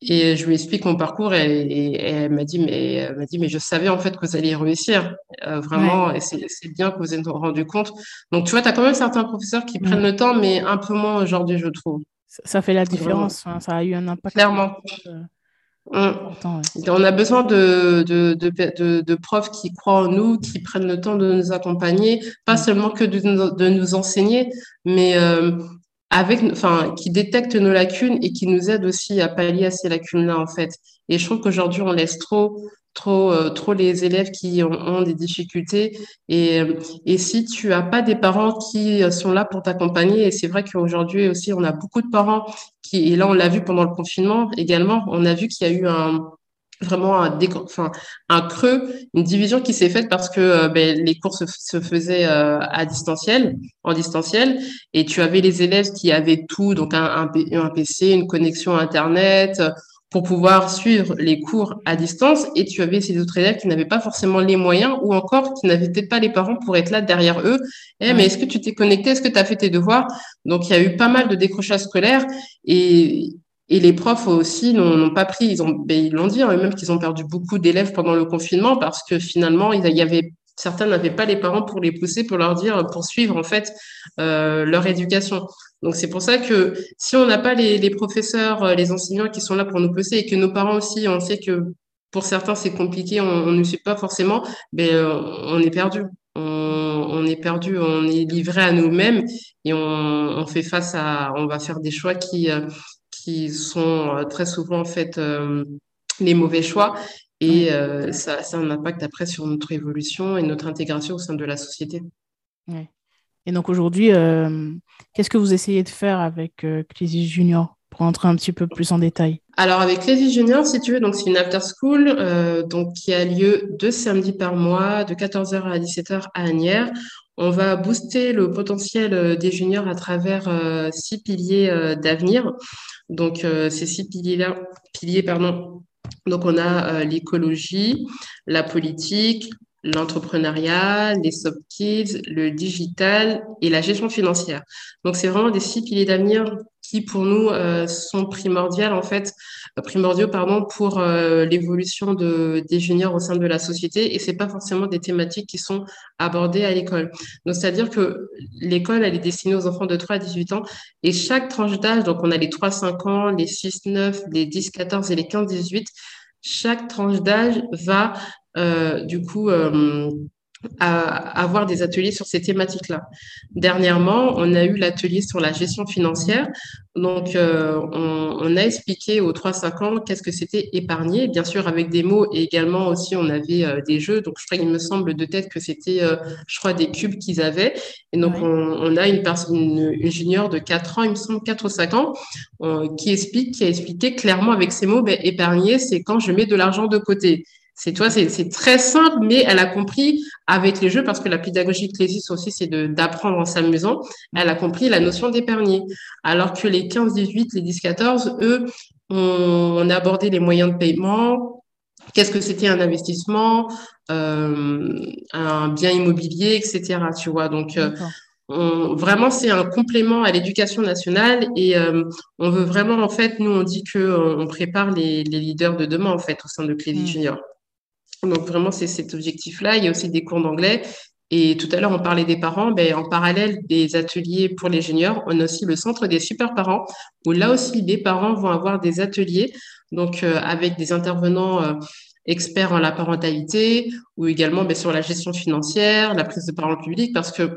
[0.01, 3.37] et je lui explique mon parcours et, et, elle m'a dit mais elle m'a dit
[3.37, 6.39] mais je savais en fait que vous alliez réussir euh, vraiment et c'est
[6.73, 7.91] bien que vous êtes rendu compte.
[8.31, 10.77] Donc tu vois, tu as quand même certains professeurs qui prennent le temps mais un
[10.77, 12.01] peu moins aujourd'hui, je trouve.
[12.27, 13.43] Ça, fait la différence.
[13.59, 14.35] ça a eu un impact.
[14.35, 14.77] Clairement.
[15.91, 16.11] Mm.
[16.87, 21.01] On a besoin de, de, de, de, profs qui croient en nous, qui prennent le
[21.01, 22.57] temps de nous accompagner, pas mm.
[22.57, 24.49] seulement que de, nous enseigner,
[24.85, 25.51] mais euh,
[26.09, 29.89] avec, enfin, qui détectent nos lacunes et qui nous aident aussi à pallier à ces
[29.89, 30.69] lacunes-là, en fait.
[31.07, 35.15] Et je trouve qu'aujourd'hui, on laisse trop, trop, euh, trop les élèves qui ont, des
[35.15, 35.97] difficultés.
[36.27, 36.61] Et,
[37.05, 40.63] et si tu as pas des parents qui sont là pour t'accompagner, et c'est vrai
[40.63, 42.45] qu'aujourd'hui aussi, on a beaucoup de parents
[42.93, 45.73] et là, on l'a vu pendant le confinement également, on a vu qu'il y a
[45.73, 46.29] eu un,
[46.81, 47.91] vraiment un, enfin,
[48.29, 52.25] un creux, une division qui s'est faite parce que euh, ben, les cours se, faisaient
[52.25, 54.59] euh, à distanciel, en distanciel,
[54.93, 57.27] et tu avais les élèves qui avaient tout, donc un
[57.75, 59.61] PC, une connexion Internet,
[60.09, 63.85] pour pouvoir suivre les cours à distance et tu avais ces autres élèves qui n'avaient
[63.85, 67.01] pas forcément les moyens ou encore qui n'avaient peut-être pas les parents pour être là
[67.01, 67.59] derrière eux.
[67.99, 69.11] Eh, mais est-ce que tu t'es connecté?
[69.11, 70.07] Est-ce que tu as fait tes devoirs?
[70.45, 72.25] Donc, il y a eu pas mal de décrochages scolaires
[72.65, 73.29] et,
[73.69, 76.73] et les profs aussi n'ont pas pris, ils ont, ben, ils l'ont dit hein, eux-mêmes
[76.73, 80.87] qu'ils ont perdu beaucoup d'élèves pendant le confinement parce que finalement, il y avait certains
[80.87, 83.71] n'avaient pas les parents pour les pousser, pour leur dire, pour suivre en fait
[84.19, 85.47] euh, leur éducation.
[85.81, 89.29] Donc c'est pour ça que si on n'a pas les, les, professeurs, euh, les enseignants
[89.29, 91.73] qui sont là pour nous pousser et que nos parents aussi, on sait que
[92.11, 96.03] pour certains c'est compliqué, on, ne suit pas forcément, ben euh, on est perdu.
[96.35, 99.25] On, on, est perdu, on est livré à nous-mêmes
[99.65, 102.67] et on, on, fait face à, on va faire des choix qui euh,
[103.11, 105.19] qui sont très souvent en fait
[106.19, 106.95] les mauvais choix
[107.41, 107.69] et
[108.11, 111.43] ça, ça a un impact après sur notre évolution et notre intégration au sein de
[111.43, 112.01] la société.
[112.67, 112.89] Ouais.
[113.45, 114.71] Et donc aujourd'hui, euh,
[115.13, 118.91] qu'est-ce que vous essayez de faire avec euh, Junior pour entrer un petit peu plus
[118.91, 119.41] en détail?
[119.57, 123.13] Alors avec Clésis Junior, si tu veux, donc c'est une after school euh, donc qui
[123.13, 126.91] a lieu deux samedis par mois, de 14h à 17h à Agnières.
[127.37, 130.49] On va booster le potentiel euh, des juniors à travers
[130.93, 132.53] six piliers d'avenir.
[133.09, 134.59] Donc ces six piliers-là,
[134.93, 135.81] piliers pardon.
[136.27, 138.05] Donc on a l'écologie,
[138.45, 139.49] la politique,
[139.83, 144.63] l'entrepreneuriat, les soft kids, le digital et la gestion financière.
[145.03, 146.57] Donc c'est vraiment des six piliers d'avenir
[146.89, 149.33] qui pour nous euh, sont primordiaux en fait,
[149.77, 154.19] euh, primordiaux pardon pour euh, l'évolution de des juniors au sein de la société et
[154.19, 155.85] c'est pas forcément des thématiques qui sont
[156.17, 157.11] abordées à l'école.
[157.45, 160.63] Donc c'est-à-dire que l'école elle est destinée aux enfants de 3 à 18 ans
[161.03, 164.45] et chaque tranche d'âge donc on a les 3 5 ans, les 6 9, les
[164.45, 165.85] 10 14 et les 15 18
[166.41, 168.13] chaque tranche d'âge va
[168.55, 170.09] du coup, euh,
[170.81, 173.03] à avoir des ateliers sur ces thématiques-là.
[173.55, 176.49] Dernièrement, on a eu l'atelier sur la gestion financière.
[176.97, 181.89] Donc, euh, on, a expliqué aux 3-5 ans qu'est-ce que c'était épargner, bien sûr avec
[181.89, 184.19] des mots et également aussi on avait des jeux.
[184.19, 186.01] Donc, je crois, il me semble de tête que c'était,
[186.45, 187.73] je crois, des cubes qu'ils avaient.
[188.11, 191.63] Et donc, on, a une personne, une, junior de 4 ans, il me semble 4
[191.63, 192.13] ou 5 ans,
[192.97, 196.47] qui explique, qui a expliqué clairement avec ces mots, ben, épargner, c'est quand je mets
[196.47, 197.45] de l'argent de côté.
[197.81, 201.37] C'est toi, c'est très simple, mais elle a compris avec les jeux parce que la
[201.37, 204.01] pédagogie Clésis aussi, c'est d'apprendre en s'amusant.
[204.35, 205.83] Elle a compris la notion d'épargner.
[206.25, 208.65] Alors que les 15-18, les 10-14, eux,
[209.09, 211.63] on, a abordé les moyens de paiement.
[212.13, 213.71] Qu'est-ce que c'était un investissement,
[214.11, 216.99] euh, un bien immobilier, etc.
[217.17, 217.77] Tu vois, donc.
[217.77, 217.91] Euh,
[218.49, 222.03] vraiment, c'est un complément à l'éducation nationale et euh,
[222.39, 225.85] on veut vraiment, en fait, nous, on dit que on prépare les, les leaders de
[225.85, 227.07] demain, en fait, au sein de Clésis mmh.
[227.07, 227.37] Junior.
[228.23, 229.77] Donc vraiment, c'est cet objectif-là.
[229.77, 230.81] Il y a aussi des cours d'anglais.
[231.31, 232.71] Et tout à l'heure, on parlait des parents.
[232.71, 236.55] Ben, en parallèle des ateliers pour les juniors, on a aussi le centre des super
[236.55, 236.85] parents,
[237.25, 239.53] où là aussi, les parents vont avoir des ateliers,
[239.91, 241.73] donc euh, avec des intervenants euh,
[242.25, 246.79] experts en la parentalité, ou également ben, sur la gestion financière, la prise de parole
[246.79, 247.53] publique, parce que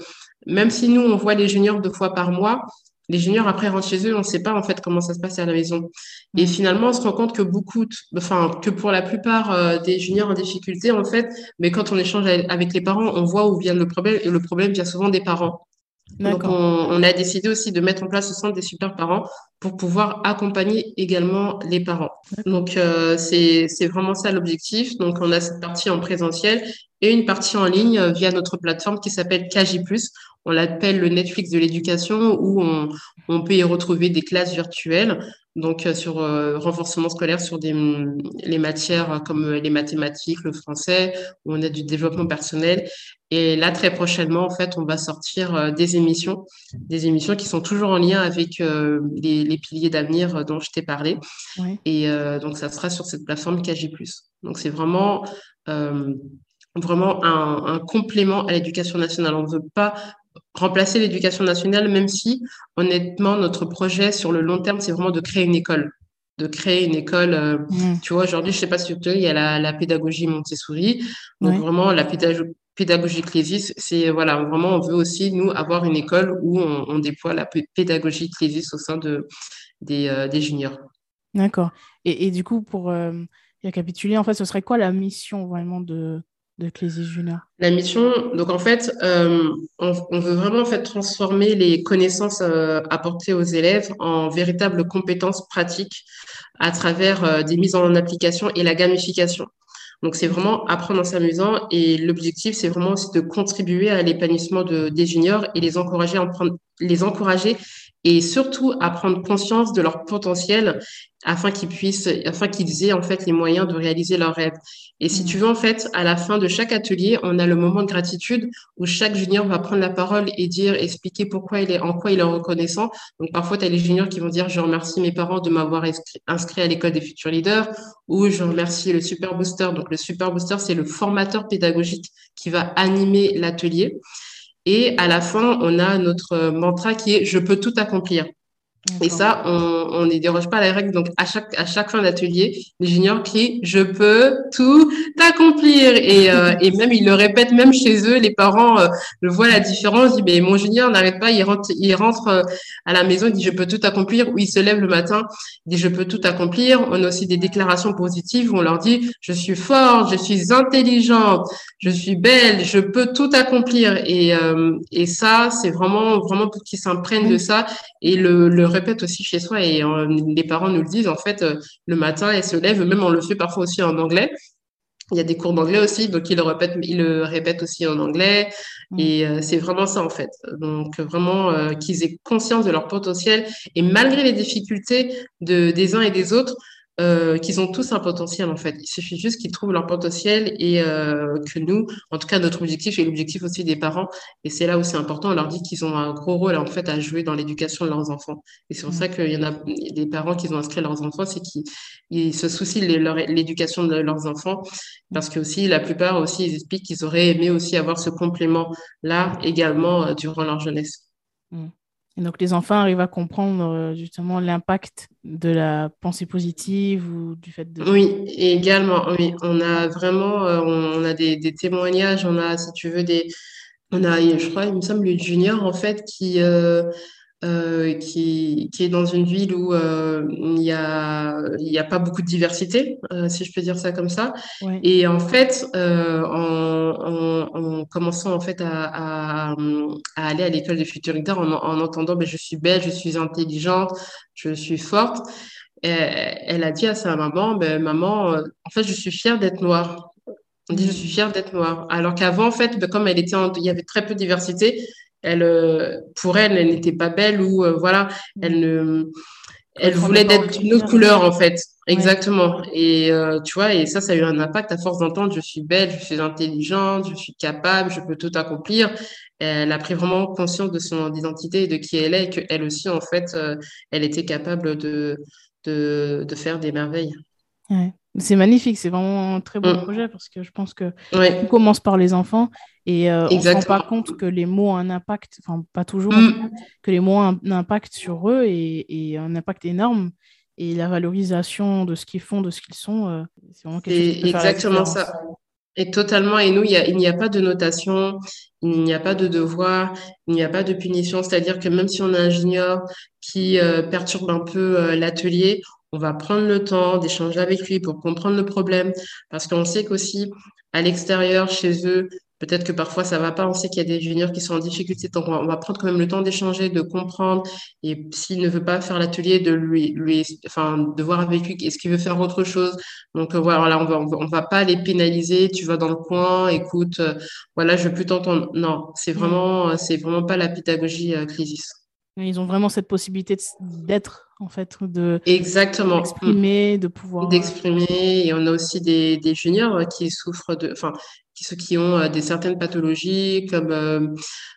[0.46, 2.66] même si nous, on voit les juniors deux fois par mois,
[3.12, 5.20] les juniors après rentrent chez eux, on ne sait pas en fait comment ça se
[5.20, 5.90] passe à la maison.
[6.36, 6.46] Et mm.
[6.46, 7.84] finalement, on se rend compte que beaucoup,
[8.16, 11.98] enfin que pour la plupart euh, des juniors en difficulté, en fait, mais quand on
[11.98, 15.10] échange avec les parents, on voit où vient le problème et le problème vient souvent
[15.10, 15.60] des parents.
[16.18, 19.24] Donc on, a décidé aussi de mettre en place ce centre des super parents
[19.60, 22.10] pour pouvoir accompagner également les parents.
[22.44, 24.98] Donc euh, c'est vraiment ça l'objectif.
[24.98, 26.62] Donc on a cette partie en présentiel
[27.00, 29.80] et une partie en ligne euh, via notre plateforme qui s'appelle KJ+.
[30.44, 32.88] On l'appelle le Netflix de l'éducation où on,
[33.28, 35.18] on, peut y retrouver des classes virtuelles,
[35.54, 37.74] donc euh, sur euh, renforcement scolaire sur des,
[38.42, 41.12] les matières comme les mathématiques, le français,
[41.44, 42.88] où on a du développement personnel.
[43.30, 47.46] Et là, très prochainement, en fait, on va sortir euh, des émissions, des émissions qui
[47.46, 51.18] sont toujours en lien avec les, les, piliers d'avenir dont je t'ai parlé.
[51.84, 52.08] Et
[52.40, 53.90] donc, ça sera sur cette plateforme KG+.
[54.42, 55.24] Donc, c'est vraiment
[56.74, 59.34] vraiment un, un, complément à l'éducation nationale.
[59.34, 59.94] On ne veut pas
[60.54, 62.42] remplacer l'éducation nationale, même si,
[62.76, 65.92] honnêtement, notre projet sur le long terme, c'est vraiment de créer une école.
[66.38, 67.34] De créer une école.
[67.34, 68.00] Euh, mmh.
[68.02, 71.04] Tu vois, aujourd'hui, je sais pas si tu il y a la, la pédagogie Montessori.
[71.40, 75.96] Donc, vraiment, la pédagogie pédagogie Clésis, c'est voilà, vraiment, on veut aussi, nous, avoir une
[75.96, 79.28] école où on, déploie la pédagogie Clésis au sein de,
[79.80, 80.78] des, euh, des juniors.
[81.34, 81.70] D'accord.
[82.04, 83.12] Et, et, du coup, pour euh,
[83.62, 86.22] récapituler, en fait, ce serait quoi la mission vraiment de,
[87.58, 92.80] La mission, donc en fait, euh, on, veut vraiment en fait transformer les connaissances euh,
[92.90, 96.04] apportées aux élèves en véritables compétences pratiques
[96.60, 99.46] à travers euh, des mises en application et la gamification.
[100.02, 104.64] Donc c'est vraiment apprendre en s'amusant et l'objectif c'est vraiment aussi de contribuer à l'épanouissement
[104.64, 107.56] de, des juniors et les encourager à prendre, les encourager
[108.04, 110.80] et surtout à prendre conscience de leur potentiel
[111.24, 114.56] afin qu'ils puissent, afin qu'ils aient en fait les moyens de réaliser leurs rêves.
[115.00, 115.40] Et si tu mm.
[115.40, 118.48] veux, en fait, à la fin de chaque atelier, on a le moment de gratitude
[118.76, 122.10] où chaque junior va prendre la parole et dire, expliquer pourquoi il est, en quoi
[122.10, 122.90] il est reconnaissant.
[123.20, 125.84] Donc, parfois, tu as les juniors qui vont dire, je remercie mes parents de m'avoir
[126.26, 127.68] inscrit à l'école des futurs leaders
[128.08, 129.68] ou je remercie le Super Booster.
[129.74, 134.00] Donc, le Super Booster, c'est le formateur pédagogique qui va animer l'atelier.
[134.66, 138.26] Et à la fin, on a notre mantra qui est, je peux tout accomplir.
[139.00, 140.90] Et ça, on ne déroge pas à la règle.
[140.90, 144.90] Donc, à chaque, à chaque fin d'atelier, les juniors crient «Je peux tout
[145.20, 148.18] accomplir!» Et, euh, et même, ils le répètent même chez eux.
[148.18, 148.88] Les parents euh,
[149.20, 150.14] le voient la différence.
[150.18, 151.30] Ils disent «Mais mon junior n'arrête pas.
[151.30, 152.42] Il rentre, il rentre euh,
[152.84, 153.28] à la maison.
[153.28, 155.28] Il dit «Je peux tout accomplir!» Ou il se lève le matin.
[155.66, 158.78] Il dit «Je peux tout accomplir!» On a aussi des déclarations positives où on leur
[158.78, 161.46] dit «Je suis forte, je suis intelligente,
[161.78, 164.32] je suis belle, je peux tout accomplir!» Et,
[164.90, 167.64] et ça, c'est vraiment, vraiment pour qu'ils s'imprègnent de ça
[168.00, 171.16] et le, le répète aussi chez soi et euh, les parents nous le disent, en
[171.16, 171.56] fait, euh,
[171.86, 174.30] le matin, elles se lèvent, même on le fait parfois aussi en anglais.
[175.10, 177.86] Il y a des cours d'anglais aussi, donc ils le répètent, ils le répètent aussi
[177.86, 178.48] en anglais.
[178.90, 178.98] Mm.
[178.98, 180.30] Et euh, c'est vraiment ça, en fait.
[180.58, 183.46] Donc, vraiment, qu'ils aient conscience de leur potentiel.
[183.74, 186.56] Et malgré les difficultés de, des uns et des autres,
[187.00, 188.76] euh, qu'ils ont tous un potentiel en fait.
[188.78, 192.60] Il suffit juste qu'ils trouvent leur potentiel et euh, que nous, en tout cas notre
[192.60, 194.08] objectif et l'objectif aussi des parents,
[194.44, 196.66] et c'est là où c'est important, on leur dit qu'ils ont un gros rôle en
[196.66, 198.44] fait à jouer dans l'éducation de leurs enfants.
[198.68, 199.52] Et c'est pour ça qu'il y en a
[199.94, 204.26] des parents qui ont inscrit leurs enfants, c'est qu'ils se soucient de l'éducation de leurs
[204.26, 204.62] enfants,
[205.14, 208.70] parce que aussi la plupart aussi ils expliquent qu'ils auraient aimé aussi avoir ce complément
[209.02, 211.08] là également euh, durant leur jeunesse.
[211.52, 211.68] Mmh.
[212.18, 217.36] Et donc les enfants arrivent à comprendre euh, justement l'impact de la pensée positive ou
[217.36, 217.82] du fait de...
[217.90, 219.34] Oui, également, oui.
[219.42, 223.28] On a vraiment, euh, on a des, témoignages, on a, si tu veux, des...
[223.92, 226.40] On a, je crois, il me semble, le junior, en fait, qui...
[226.40, 226.82] Euh,
[227.44, 231.98] euh, qui, qui, est dans une ville où euh, il n'y a, y a pas
[231.98, 234.32] beaucoup de diversité, euh, si je peux dire ça comme ça.
[234.82, 239.56] Et en fait, euh, en, en, en, commençant en fait à, à,
[240.16, 242.90] à aller à l'école des futurs leaders, en, en entendant ben, je suis belle, je
[242.90, 243.90] suis intelligente,
[244.34, 245.26] je suis forte,
[245.82, 250.10] elle, a dit à sa maman, ben, maman, en fait, je suis fière d'être noire.
[250.70, 251.86] On dit, je suis fière d'être noire.
[251.90, 254.80] Alors qu'avant, en fait, ben, comme elle était il y avait très peu de diversité,
[255.22, 258.08] elle, euh, pour elle, elle n'était pas belle ou euh, voilà,
[258.40, 259.04] elle ne,
[259.76, 261.58] elle voulait d'être d'une autre couleur en fait.
[261.86, 262.62] Exactement.
[262.72, 265.40] Et euh, tu vois, et ça, ça a eu un impact à force d'entendre je
[265.40, 268.94] suis belle, je suis intelligente, je suis capable, je peux tout accomplir.
[269.38, 272.62] Elle a pris vraiment conscience de son identité et de qui elle est, et qu'elle
[272.62, 273.36] aussi, en fait,
[273.90, 275.18] elle était capable de,
[275.64, 277.14] de, de faire des merveilles.
[277.68, 277.92] Ouais.
[278.18, 279.82] C'est magnifique, c'est vraiment un très bon mm.
[279.82, 282.50] projet parce que je pense que on commence par les enfants
[282.86, 285.64] et euh, on ne se rend pas compte que les mots ont un impact, enfin
[285.72, 286.50] pas toujours, mm.
[286.82, 290.10] que les mots ont un impact sur eux et, un impact énorme.
[290.58, 294.14] Et la valorisation de ce qu'ils font, de ce qu'ils sont, euh, c'est vraiment quelque
[294.14, 295.12] chose Exactement ça.
[295.76, 296.38] Et totalement.
[296.38, 298.18] Et nous, il n'y a, pas de notation,
[298.60, 299.94] il n'y a pas de devoir,
[300.26, 301.22] il n'y a pas de punition.
[301.22, 302.82] C'est-à-dire que même si on a un junior
[303.22, 308.00] qui euh, perturbe un peu l'atelier, on va prendre le temps d'échanger avec lui pour
[308.00, 308.92] comprendre le problème,
[309.30, 310.30] parce qu'on sait qu'aussi,
[310.74, 312.08] à l'extérieur, chez eux,
[312.42, 314.54] peut-être que parfois ça va pas, on sait qu'il y a des juniors qui sont
[314.54, 317.44] en difficulté, donc on va prendre quand même le temps d'échanger, de comprendre,
[317.84, 321.56] et s'il ne veut pas faire l'atelier, de lui, lui, enfin, de voir avec lui,
[321.64, 322.76] est-ce qu'il veut faire autre chose.
[323.14, 326.48] Donc euh, voilà, on va, on va, pas les pénaliser, tu vas dans le coin,
[326.48, 327.14] écoute, euh,
[327.54, 328.50] voilà, je veux plus t'entendre.
[328.54, 331.70] Non, c'est vraiment, c'est vraiment pas la pédagogie euh, crisis.
[332.16, 338.26] Ils ont vraiment cette possibilité d'être, en fait, de exactement d'exprimer, de pouvoir d'exprimer.
[338.26, 340.92] Et on a aussi des, des juniors qui souffrent de, enfin,
[341.42, 344.16] ceux qui ont des certaines pathologies comme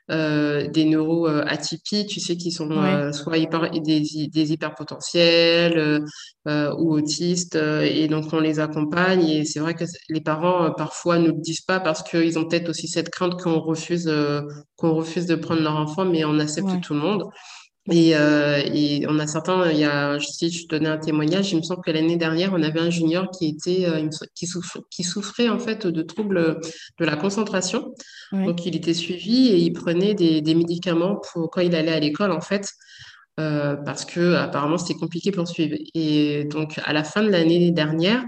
[0.10, 2.70] des neuroatypies, tu sais, qui sont
[3.12, 6.04] soit hyper, des, des hyperpotentiels
[6.46, 7.56] ou autistes.
[7.56, 9.28] et donc, on les accompagne.
[9.28, 12.70] Et c'est vrai que les parents, parfois, ne le disent pas parce qu'ils ont peut-être
[12.70, 14.12] aussi cette crainte qu'on refuse,
[14.76, 17.24] qu'on refuse de prendre leur enfant, mais on accepte tout le monde.
[17.92, 21.58] Et, euh, et, on a certains, il y a, si je donnais un témoignage, il
[21.58, 25.04] me semble que l'année dernière, on avait un junior qui était, euh, qui, souffrait, qui
[25.04, 26.60] souffrait en fait de troubles
[27.00, 27.94] de la concentration.
[28.32, 32.00] Donc il était suivi et il prenait des, des, médicaments pour quand il allait à
[32.00, 32.74] l'école en fait,
[33.40, 35.78] euh, parce que apparemment c'était compliqué pour suivre.
[35.94, 38.24] Et donc à la fin de l'année dernière,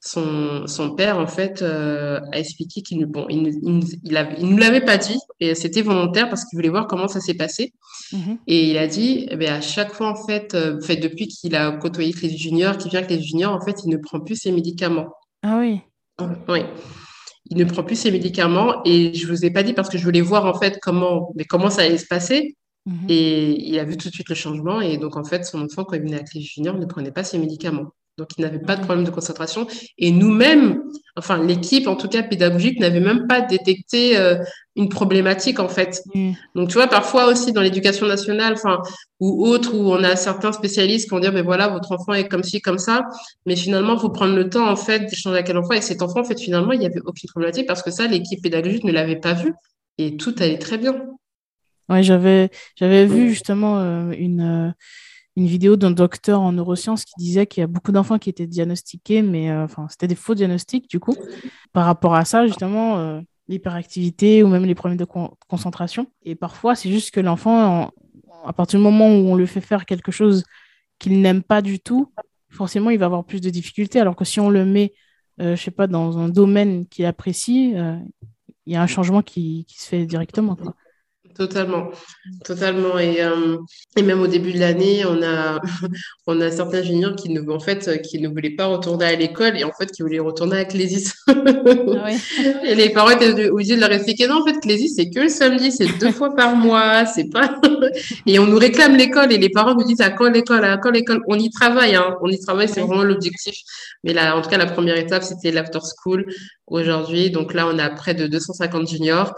[0.00, 4.84] son, son, père, en fait, euh, a expliqué qu'il bon, il, il, il, nous l'avait
[4.84, 7.72] pas dit, et c'était volontaire parce qu'il voulait voir comment ça s'est passé.
[8.12, 8.38] Mm-hmm.
[8.46, 11.56] Et il a dit, eh bien, à chaque fois, en fait, euh, fait depuis qu'il
[11.56, 14.36] a côtoyé les juniors, qu'il vient avec les juniors, en fait, il ne prend plus
[14.36, 15.08] ses médicaments.
[15.42, 15.80] Ah oui.
[16.48, 16.60] Oui.
[17.50, 20.04] Il ne prend plus ses médicaments et je vous ai pas dit parce que je
[20.04, 22.56] voulais voir en fait comment, mais comment ça allait se passer.
[22.86, 23.08] Mm-hmm.
[23.08, 25.84] Et il a vu tout de suite le changement et donc en fait son enfant
[25.84, 27.92] quand il venait avec les juniors ne prenait pas ses médicaments.
[28.18, 29.68] Donc, il n'avait pas de problème de concentration.
[29.96, 30.82] Et nous-mêmes,
[31.16, 34.36] enfin, l'équipe, en tout cas pédagogique, n'avait même pas détecté euh,
[34.74, 36.02] une problématique, en fait.
[36.14, 36.32] Mm.
[36.56, 38.82] Donc, tu vois, parfois aussi dans l'éducation nationale, enfin,
[39.20, 42.26] ou autre, où on a certains spécialistes qui vont dire, mais voilà, votre enfant est
[42.26, 43.04] comme ci, comme ça.
[43.46, 45.74] Mais finalement, il faut prendre le temps, en fait, d'échanger avec l'enfant.
[45.74, 48.42] Et cet enfant, en fait, finalement, il n'y avait aucune problématique parce que ça, l'équipe
[48.42, 49.54] pédagogique ne l'avait pas vu.
[49.96, 50.96] Et tout allait très bien.
[51.88, 54.40] Oui, j'avais, j'avais vu justement euh, une.
[54.40, 54.70] Euh,
[55.38, 58.48] une vidéo d'un docteur en neurosciences qui disait qu'il y a beaucoup d'enfants qui étaient
[58.48, 61.14] diagnostiqués, mais euh, enfin, c'était des faux diagnostics du coup.
[61.72, 65.06] Par rapport à ça, justement, euh, l'hyperactivité ou même les problèmes de
[65.48, 66.08] concentration.
[66.24, 67.92] Et parfois, c'est juste que l'enfant,
[68.44, 70.42] à partir du moment où on lui fait faire quelque chose
[70.98, 72.12] qu'il n'aime pas du tout,
[72.50, 74.00] forcément, il va avoir plus de difficultés.
[74.00, 74.92] Alors que si on le met,
[75.40, 77.74] euh, je sais pas, dans un domaine qu'il apprécie,
[78.66, 80.56] il y a un changement qui, qui se fait directement.
[81.38, 81.90] Totalement,
[82.44, 82.98] totalement.
[82.98, 83.58] Et, euh,
[83.96, 85.60] et même au début de l'année, on a,
[86.26, 89.56] on a certains juniors qui ne, en fait, qui ne voulaient pas retourner à l'école
[89.56, 91.14] et en fait qui voulaient retourner à Clésis.
[91.28, 91.34] Ah
[92.64, 95.28] et les parents étaient obligés de leur expliquer non, en fait, Clésis, c'est que le
[95.28, 97.60] samedi, c'est deux fois par mois, c'est pas.
[98.26, 100.90] et on nous réclame l'école et les parents nous disent à quand l'école, à quand
[100.90, 101.22] l'école?
[101.28, 103.54] On y travaille, hein, on y travaille, c'est vraiment l'objectif.
[104.02, 106.26] Mais là, en tout cas, la première étape, c'était l'after school
[106.66, 107.30] aujourd'hui.
[107.30, 109.32] Donc là, on a près de 250 juniors.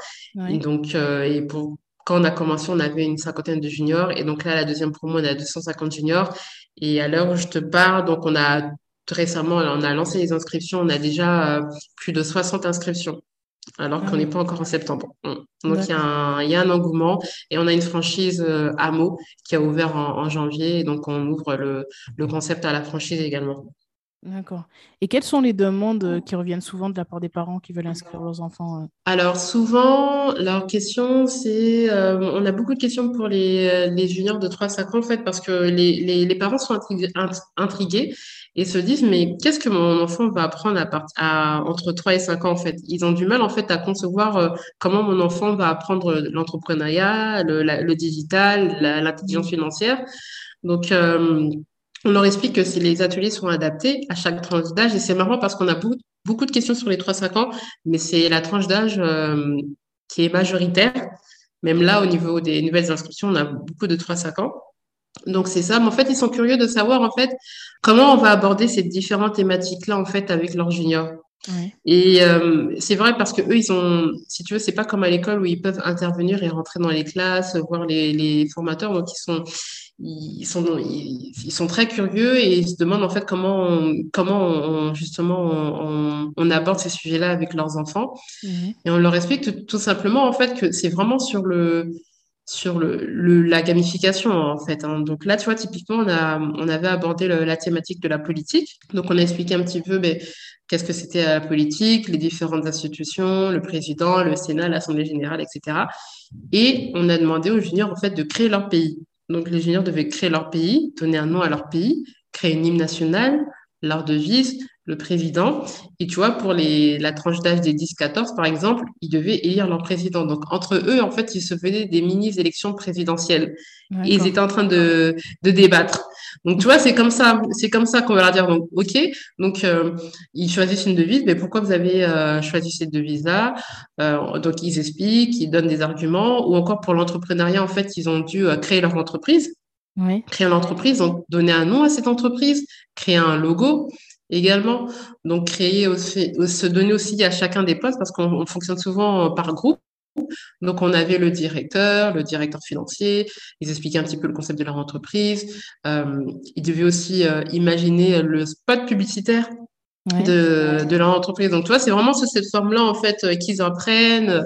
[0.48, 4.10] Et donc, euh, et pour quand on a commencé, on avait une cinquantaine de juniors.
[4.12, 6.34] Et donc là, la deuxième promo, on a 250 juniors.
[6.76, 8.70] Et à l'heure où je te parle, donc on a
[9.10, 10.80] récemment, on a lancé les inscriptions.
[10.80, 11.62] On a déjà euh,
[11.96, 13.20] plus de 60 inscriptions.
[13.78, 15.14] Alors qu'on n'est pas encore en septembre.
[15.24, 15.34] Mm.
[15.64, 18.72] Donc, il y, a un, y, a un engouement et on a une franchise euh,
[18.78, 20.80] AMO qui a ouvert en, janvier.
[20.80, 21.86] Et donc, on ouvre le,
[22.16, 23.66] le concept à la franchise également.
[24.22, 24.64] D'accord.
[25.00, 27.72] Et quelles sont les demandes euh, qui reviennent souvent de la part des parents qui
[27.72, 28.86] veulent inscrire leurs enfants euh?
[29.06, 34.38] Alors souvent, leur question, c'est, euh, on a beaucoup de questions pour les, les juniors
[34.38, 36.78] de 3 à 5 ans en fait, parce que les, les, les parents sont
[37.56, 38.14] intrigués,
[38.56, 42.14] et se disent, mais qu'est-ce que mon enfant va apprendre à, part, à entre 3
[42.14, 42.76] et 5 ans en fait?
[42.88, 47.62] Ils ont du mal en fait à concevoir comment mon enfant va apprendre l'entrepreneuriat, le,
[47.62, 50.04] le, digital, l'intelligence financière.
[50.62, 50.92] Donc,
[52.04, 55.14] on leur explique que si les ateliers sont adaptés à chaque tranche d'âge, et c'est
[55.14, 57.50] marrant parce qu'on a beaucoup, beaucoup, de questions sur les 3-5 ans,
[57.84, 59.56] mais c'est la tranche d'âge euh,
[60.08, 60.92] qui est majoritaire.
[61.62, 64.52] Même là, au niveau des nouvelles inscriptions, on a beaucoup de 3-5 ans.
[65.26, 67.30] Donc c'est ça, mais en fait, ils sont curieux de savoir en fait
[67.82, 71.10] comment on va aborder ces différentes thématiques-là en fait avec leurs juniors.
[71.86, 75.04] Et euh, c'est vrai parce que eux, ils ont, si tu veux, c'est pas comme
[75.04, 78.92] à l'école où ils peuvent intervenir et rentrer dans les classes, voir les, les formateurs.
[78.92, 79.42] Donc ils sont,
[80.02, 84.46] ils sont, ils, sont très curieux et ils se demandent en fait comment, on, comment
[84.46, 88.14] on, justement on, on, aborde ces sujets-là avec leurs enfants.
[88.42, 91.92] Et on leur explique tout, simplement en fait que c'est vraiment sur le
[92.46, 94.82] sur le, le, la gamification en fait.
[94.84, 95.00] Hein.
[95.00, 98.80] Donc là, tu vois, typiquement, on, a, on avait abordé la thématique de la politique.
[98.92, 100.26] Donc on a expliqué un petit peu mais, ben,
[100.66, 105.84] qu'est-ce que c'était la politique, les différentes institutions, le président, le Sénat, l'Assemblée générale, etc.
[106.52, 108.98] Et on a demandé aux juniors en fait de créer leur pays.
[109.30, 112.66] Donc, les juniors devaient créer leur pays, donner un nom à leur pays, créer une
[112.66, 113.46] hymne nationale,
[113.80, 114.58] leur devise,
[114.90, 115.64] le président.
[115.98, 119.66] Et tu vois, pour les, la tranche d'âge des 10-14, par exemple, ils devaient élire
[119.66, 120.26] leur président.
[120.26, 123.54] Donc, entre eux, en fait, ils se faisaient des mini-élections présidentielles.
[124.04, 126.04] Et ils étaient en train de, de débattre.
[126.44, 128.46] Donc, tu vois, c'est comme ça, c'est comme ça qu'on va leur dire.
[128.46, 128.96] Donc, OK.
[129.38, 129.96] Donc, euh,
[130.34, 131.24] ils choisissent une devise.
[131.26, 133.54] Mais pourquoi vous avez euh, choisi cette devise-là?
[134.00, 136.48] Euh, Donc, ils expliquent, ils donnent des arguments.
[136.48, 139.54] Ou encore pour l'entrepreneuriat, en fait, ils ont dû créer leur entreprise.
[140.30, 142.64] Créer une entreprise, donc donner un nom à cette entreprise,
[142.94, 143.90] créer un logo.
[144.30, 144.88] Également.
[145.24, 149.52] Donc, créer aussi, se donner aussi à chacun des postes parce qu'on fonctionne souvent par
[149.54, 149.78] groupe.
[150.60, 154.58] Donc, on avait le directeur, le directeur financier, ils expliquaient un petit peu le concept
[154.58, 155.62] de leur entreprise.
[155.86, 156.24] Euh,
[156.56, 159.48] ils devaient aussi euh, imaginer le spot publicitaire
[160.06, 161.50] de, de, leur entreprise.
[161.50, 164.44] Donc, tu vois, c'est vraiment cette forme-là, en fait, euh, qu'ils apprennent,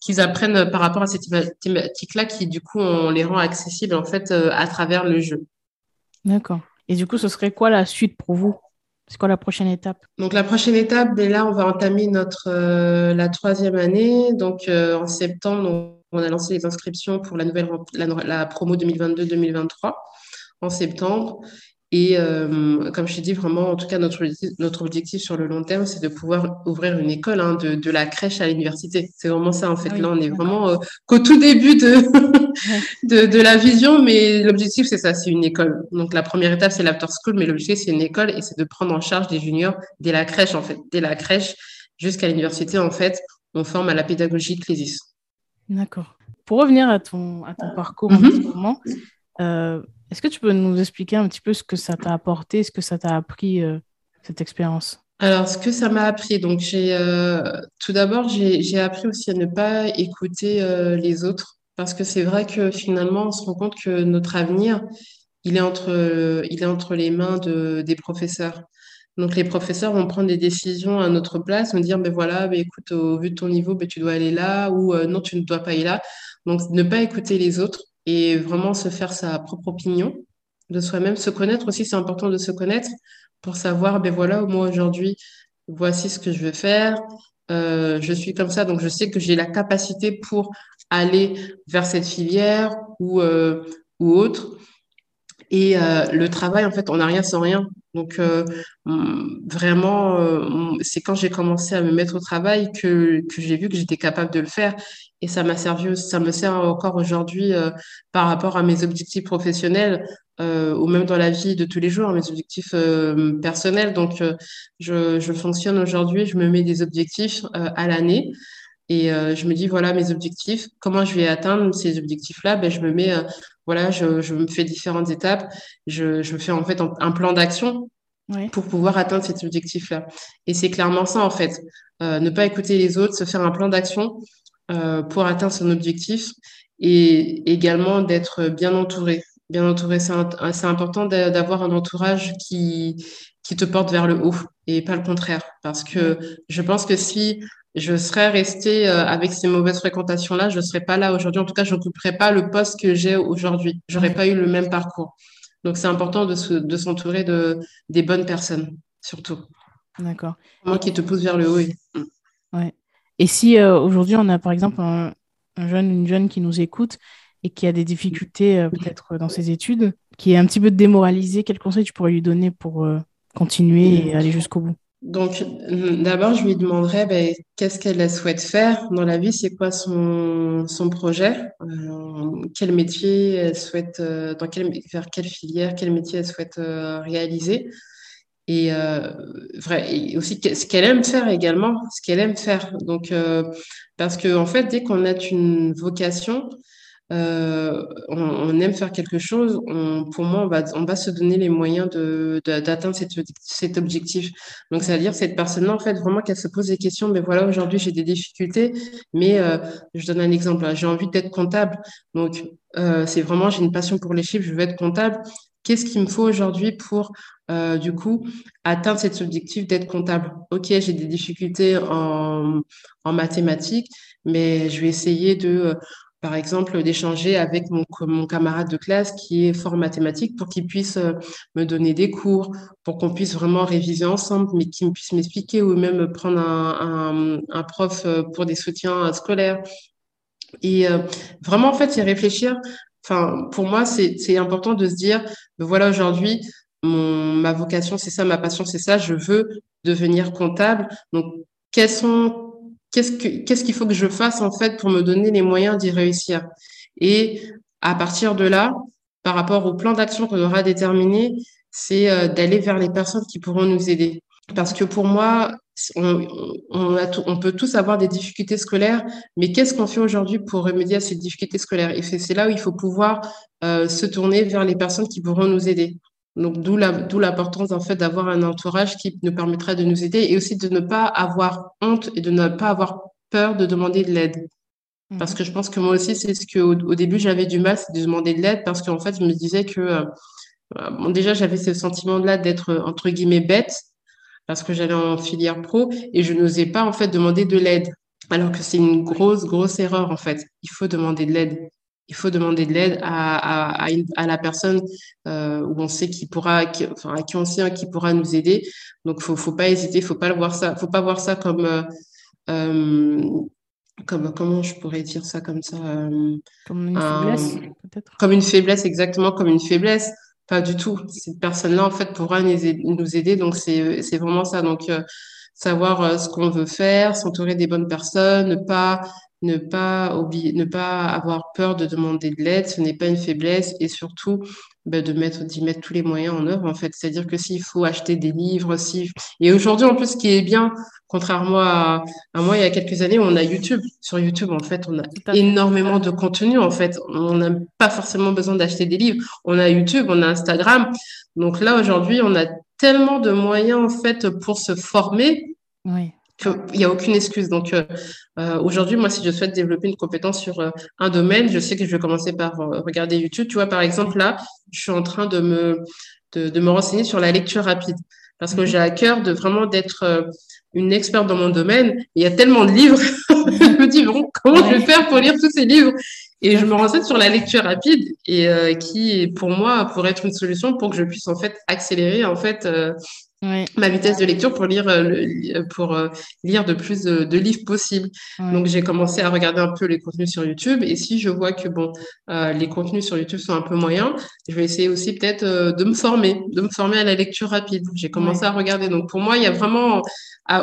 [0.00, 1.22] qu'ils apprennent par rapport à cette
[1.60, 5.44] thématique-là, qui, du coup, on les rend accessibles, en fait, à travers le jeu.
[6.24, 6.60] D'accord.
[6.88, 8.56] Et du coup, ce serait quoi la suite pour vous?
[9.08, 10.04] C'est quoi la prochaine étape?
[10.18, 14.32] Donc la prochaine étape, là, on va entamer notre euh, la troisième année.
[14.32, 19.92] Donc euh, en septembre, on, a lancé les inscriptions pour la nouvelle la promo 2022-2023
[20.62, 21.40] en septembre.
[21.96, 24.26] Et euh, comme je t'ai dit, vraiment, en tout cas, notre,
[24.58, 27.90] notre objectif sur le long terme, c'est de pouvoir ouvrir une école, hein, de, de,
[27.92, 29.12] la crèche à l'université.
[29.14, 29.90] C'est vraiment ça, en fait.
[29.92, 30.76] Ah Là, on est vraiment euh,
[31.06, 31.94] qu'au tout début de,
[33.06, 35.84] de, de, la vision, mais l'objectif, c'est ça, c'est une école.
[35.92, 38.64] Donc, la première étape, c'est l'after school, mais l'objectif, c'est une école et c'est de
[38.64, 40.78] prendre en charge des juniors dès la crèche, en fait.
[40.90, 41.54] Dès la crèche
[41.96, 43.20] jusqu'à l'université, en fait,
[43.54, 44.98] on forme à la pédagogie Clésis.
[45.68, 46.16] D'accord.
[46.44, 48.80] Pour revenir à ton, à ton parcours en ce moment,
[49.40, 49.80] euh,
[50.14, 52.70] est-ce que tu peux nous expliquer un petit peu ce que ça t'a apporté, ce
[52.70, 53.80] que ça t'a appris, euh,
[54.22, 55.00] cette expérience?
[55.18, 57.50] Alors, ce que ça m'a appris, donc j'ai euh,
[57.80, 62.22] tout d'abord, j'ai appris aussi à ne pas écouter euh, les autres, parce que c'est
[62.22, 64.84] vrai que finalement, on se rend compte que notre avenir,
[65.42, 68.62] il est entre, il est entre les mains de, des professeurs.
[69.16, 72.60] Donc, les professeurs vont prendre des décisions à notre place, vont dire, ben voilà, ben
[72.60, 75.40] écoute, au vu de ton niveau, ben, tu dois aller là, ou non, tu ne
[75.40, 76.02] dois pas aller là.
[76.46, 80.14] Donc, ne pas écouter les autres et vraiment se faire sa propre opinion
[80.70, 81.16] de soi-même.
[81.16, 82.88] Se connaître aussi, c'est important de se connaître
[83.40, 85.16] pour savoir, ben voilà, moi aujourd'hui,
[85.68, 87.00] voici ce que je veux faire.
[87.50, 90.50] Euh, je suis comme ça, donc je sais que j'ai la capacité pour
[90.90, 91.34] aller
[91.66, 93.64] vers cette filière ou, euh,
[94.00, 94.58] ou autre.
[95.50, 97.68] Et euh, le travail, en fait, on n'a rien sans rien.
[97.92, 98.44] Donc, euh,
[99.46, 103.68] vraiment, euh, c'est quand j'ai commencé à me mettre au travail que, que j'ai vu
[103.68, 104.74] que j'étais capable de le faire.
[105.24, 107.52] Et ça m'a servi, ça me sert encore aujourd'hui
[108.12, 110.06] par rapport à mes objectifs professionnels
[110.38, 112.74] ou même dans la vie de tous les jours, mes objectifs
[113.40, 113.94] personnels.
[113.94, 114.22] Donc,
[114.80, 118.32] je, je fonctionne aujourd'hui, je me mets des objectifs à l'année.
[118.90, 120.68] Et je me dis, voilà mes objectifs.
[120.78, 122.56] Comment je vais atteindre ces objectifs-là?
[122.56, 123.14] Ben, Je me mets
[123.64, 125.50] voilà, je, je, me fais différentes étapes.
[125.86, 127.88] Je, je fais en fait un, plan d'action
[128.52, 130.06] pour pouvoir atteindre cet objectif-là.
[130.46, 131.58] Et c'est clairement ça, en fait.
[132.02, 134.20] Euh, ne pas écouter les autres, se faire un plan d'action euh,
[135.10, 136.30] pour atteindre son objectif
[136.78, 139.22] et également d'être bien entouré.
[139.50, 142.96] Bien entouré, c'est important d'avoir un entourage qui,
[143.42, 144.34] qui te porte vers le haut
[144.66, 145.42] et pas le contraire.
[145.62, 147.40] Parce que je pense que si
[147.74, 151.40] je serais restée euh, avec ces mauvaises fréquentations-là, je ne serais pas là aujourd'hui.
[151.40, 153.82] En tout cas, je n'occuperais pas le poste que j'ai aujourd'hui.
[153.88, 155.16] Je n'aurais pas eu le même parcours.
[155.64, 156.34] Donc, c'est important de,
[156.76, 157.58] s'entourer de,
[157.88, 159.38] des bonnes personnes, surtout.
[159.98, 160.34] D'accord.
[160.64, 161.58] Moi qui te pousse vers le haut.
[161.58, 161.74] Et,
[162.52, 162.74] ouais.
[163.18, 165.12] Et si euh, aujourd'hui, on a par exemple un,
[165.56, 166.98] jeune, une jeune qui nous écoute
[167.42, 170.70] et qui a des difficultés euh, peut-être dans ses études, qui est un petit peu
[170.70, 172.86] démoralisé, quel conseil tu pourrais lui donner pour
[173.34, 174.76] continuer et aller jusqu'au bout?
[175.04, 175.44] Donc,
[176.00, 180.66] d'abord, je lui demanderais ben, qu'est-ce qu'elle souhaite faire dans la vie, c'est quoi son,
[180.66, 186.20] son projet, euh, quel métier elle souhaite, euh, dans quel, vers quelle filière, quel métier
[186.20, 187.68] elle souhaite euh, réaliser?
[188.46, 188.70] Et,
[189.58, 192.76] vrai, et aussi ce qu'elle aime faire également, ce qu'elle aime faire.
[192.82, 193.12] Donc,
[193.96, 196.50] parce que en fait, dès qu'on a une vocation,
[197.12, 199.60] euh, on, aime faire quelque chose,
[200.12, 204.30] pour moi, on va, on va se donner les moyens d'atteindre de, cet, objectif.
[204.70, 207.78] Donc, c'est-à-dire cette personne-là, en fait, vraiment qu'elle se pose des questions, mais voilà, aujourd'hui,
[207.78, 208.72] j'ai des difficultés,
[209.12, 209.58] mais euh,
[209.94, 211.78] je donne un exemple, j'ai envie d'être comptable.
[212.14, 212.42] Donc,
[212.76, 215.18] euh, c'est vraiment, j'ai une passion pour les chiffres, je veux être comptable.
[215.64, 217.12] Qu'est-ce qu'il me faut aujourd'hui pour,
[217.80, 218.26] du coup,
[218.64, 220.32] atteindre cet objectif d'être comptable?
[220.50, 222.60] Ok, j'ai des difficultés en,
[223.04, 223.88] en mathématiques,
[224.24, 225.76] mais je vais essayer de
[226.24, 230.96] par exemple, d'échanger avec mon, camarade de classe qui est fort mathématique pour qu'il puisse
[230.96, 231.12] euh,
[231.54, 232.50] me donner des cours,
[232.82, 238.06] pour qu'on puisse vraiment réviser ensemble, mais qu'il puisse m'expliquer ou même prendre un, prof
[238.06, 239.62] euh, pour des soutiens scolaires.
[240.62, 241.00] Et euh,
[241.42, 242.56] vraiment, en fait, y réfléchir.
[243.04, 245.22] Enfin, pour moi, c'est important de se dire,
[245.58, 246.40] ben voilà, aujourd'hui,
[246.82, 249.48] ma vocation, c'est ça, ma passion, c'est ça, je veux
[249.84, 250.88] devenir comptable.
[251.12, 251.26] Donc,
[251.70, 252.00] qu'est-ce
[253.64, 256.46] qu'il faut que je fasse en fait pour me donner les moyens d'y réussir?
[256.98, 257.42] Et
[257.82, 258.72] à partir de là,
[259.22, 261.34] par rapport au plan d'action qu'on aura déterminé,
[261.70, 264.22] c'est euh, d'aller vers les personnes qui pourront nous aider.
[264.54, 265.52] Parce que pour moi,
[265.96, 266.26] on,
[266.70, 269.04] on, peut tous avoir des difficultés scolaires,
[269.36, 271.90] mais qu'est-ce qu'on fait aujourd'hui pour remédier à ces difficultés scolaires?
[271.90, 273.22] Et c'est là où il faut pouvoir
[273.64, 275.96] euh, se tourner vers les personnes qui pourront nous aider.
[276.36, 280.36] Donc, d'où l'importance, en fait, d'avoir un entourage qui nous permettra de nous aider et
[280.36, 284.10] aussi de ne pas avoir honte et de ne pas avoir peur de demander de
[284.10, 284.48] l'aide.
[285.18, 285.38] Parce mhm.
[285.38, 287.94] que je pense que moi aussi, c'est ce que au, début, j'avais du mal, c'est
[287.94, 290.04] de demander de l'aide parce qu'en fait, je me disais que, euh,
[290.90, 293.74] bon, déjà, j'avais ce sentiment-là d'être, entre guillemets, bête
[294.46, 297.88] parce que j'allais en filière pro et je n'osais pas, en fait, demander de l'aide.
[298.30, 300.44] Alors que c'est une grosse, grosse erreur, en fait.
[300.62, 301.58] Il faut demander de l'aide
[302.08, 304.82] il faut demander de l'aide à, à, à, la personne
[305.26, 308.34] euh, où on sait qui pourra, qui, enfin à qui on sait qui pourra nous
[308.34, 308.66] aider.
[309.04, 311.64] Donc faut faut pas hésiter, faut pas le voir ça, faut pas voir ça comme
[311.64, 311.82] euh,
[312.50, 313.22] euh
[314.06, 316.36] comme comment je pourrais dire ça comme ça euh,
[316.66, 320.10] comme une faiblesse peut-être comme une faiblesse exactement comme une faiblesse
[320.46, 321.00] pas du tout.
[321.08, 324.62] Cette personne là en fait pourra nous aider donc c'est vraiment ça.
[324.62, 325.02] Donc euh,
[325.54, 329.00] savoir ce qu'on veut faire s'entourer des bonnes personnes ne pas
[329.42, 333.74] ne pas ne pas avoir peur de demander de l'aide, ce n'est pas une faiblesse.
[333.80, 334.42] Et surtout
[334.86, 336.92] ben, de mettre d'y mettre tous les moyens en œuvre en fait.
[336.94, 339.10] C'est-à-dire que s'il faut acheter des livres, si
[339.40, 340.72] et aujourd'hui en plus ce qui est bien,
[341.06, 342.04] contrairement à,
[342.34, 343.80] à moi il y a quelques années, on a YouTube.
[344.00, 346.98] Sur YouTube en fait, on a énormément de contenu en fait.
[347.08, 349.24] On n'a pas forcément besoin d'acheter des livres.
[349.44, 350.92] On a YouTube, on a Instagram.
[351.36, 352.46] Donc là aujourd'hui, on a
[352.78, 355.56] tellement de moyens en fait pour se former.
[355.84, 356.12] Oui
[356.72, 357.48] il n'y a aucune excuse.
[357.48, 357.84] Donc, euh,
[358.38, 361.76] euh, aujourd'hui, moi, si je souhaite développer une compétence sur euh, un domaine, je sais
[361.76, 363.48] que je vais commencer par regarder YouTube.
[363.48, 364.36] Tu vois, par exemple, là,
[364.72, 365.80] je suis en train de me,
[366.32, 367.96] de, me renseigner sur la lecture rapide
[368.38, 368.66] parce que mhm.
[368.66, 370.28] j'ai à cœur de vraiment d'être
[370.74, 372.04] une experte dans mon domaine.
[372.16, 372.98] Il y a tellement de livres.
[373.28, 375.92] je me dis, bon, comment je vais faire pour lire tous ces livres?
[376.42, 380.32] Et je me renseigne sur la lecture rapide et qui, pour moi, pourrait être une
[380.32, 382.68] solution pour que je puisse, en fait, accélérer, en fait,
[383.76, 386.08] ma vitesse de lecture pour lire, euh, euh, pour euh,
[386.42, 388.08] lire de plus de, livres possible.
[388.38, 390.82] Donc, j'ai commencé à regarder un peu les contenus sur YouTube.
[390.82, 391.92] Et si je vois que bon,
[392.28, 394.12] les contenus sur YouTube sont un peu moyens,
[394.48, 397.84] je vais essayer aussi peut-être de me former, de me former à la lecture rapide.
[397.94, 398.88] J'ai commencé à regarder.
[398.88, 400.02] Donc, pour moi, il y a vraiment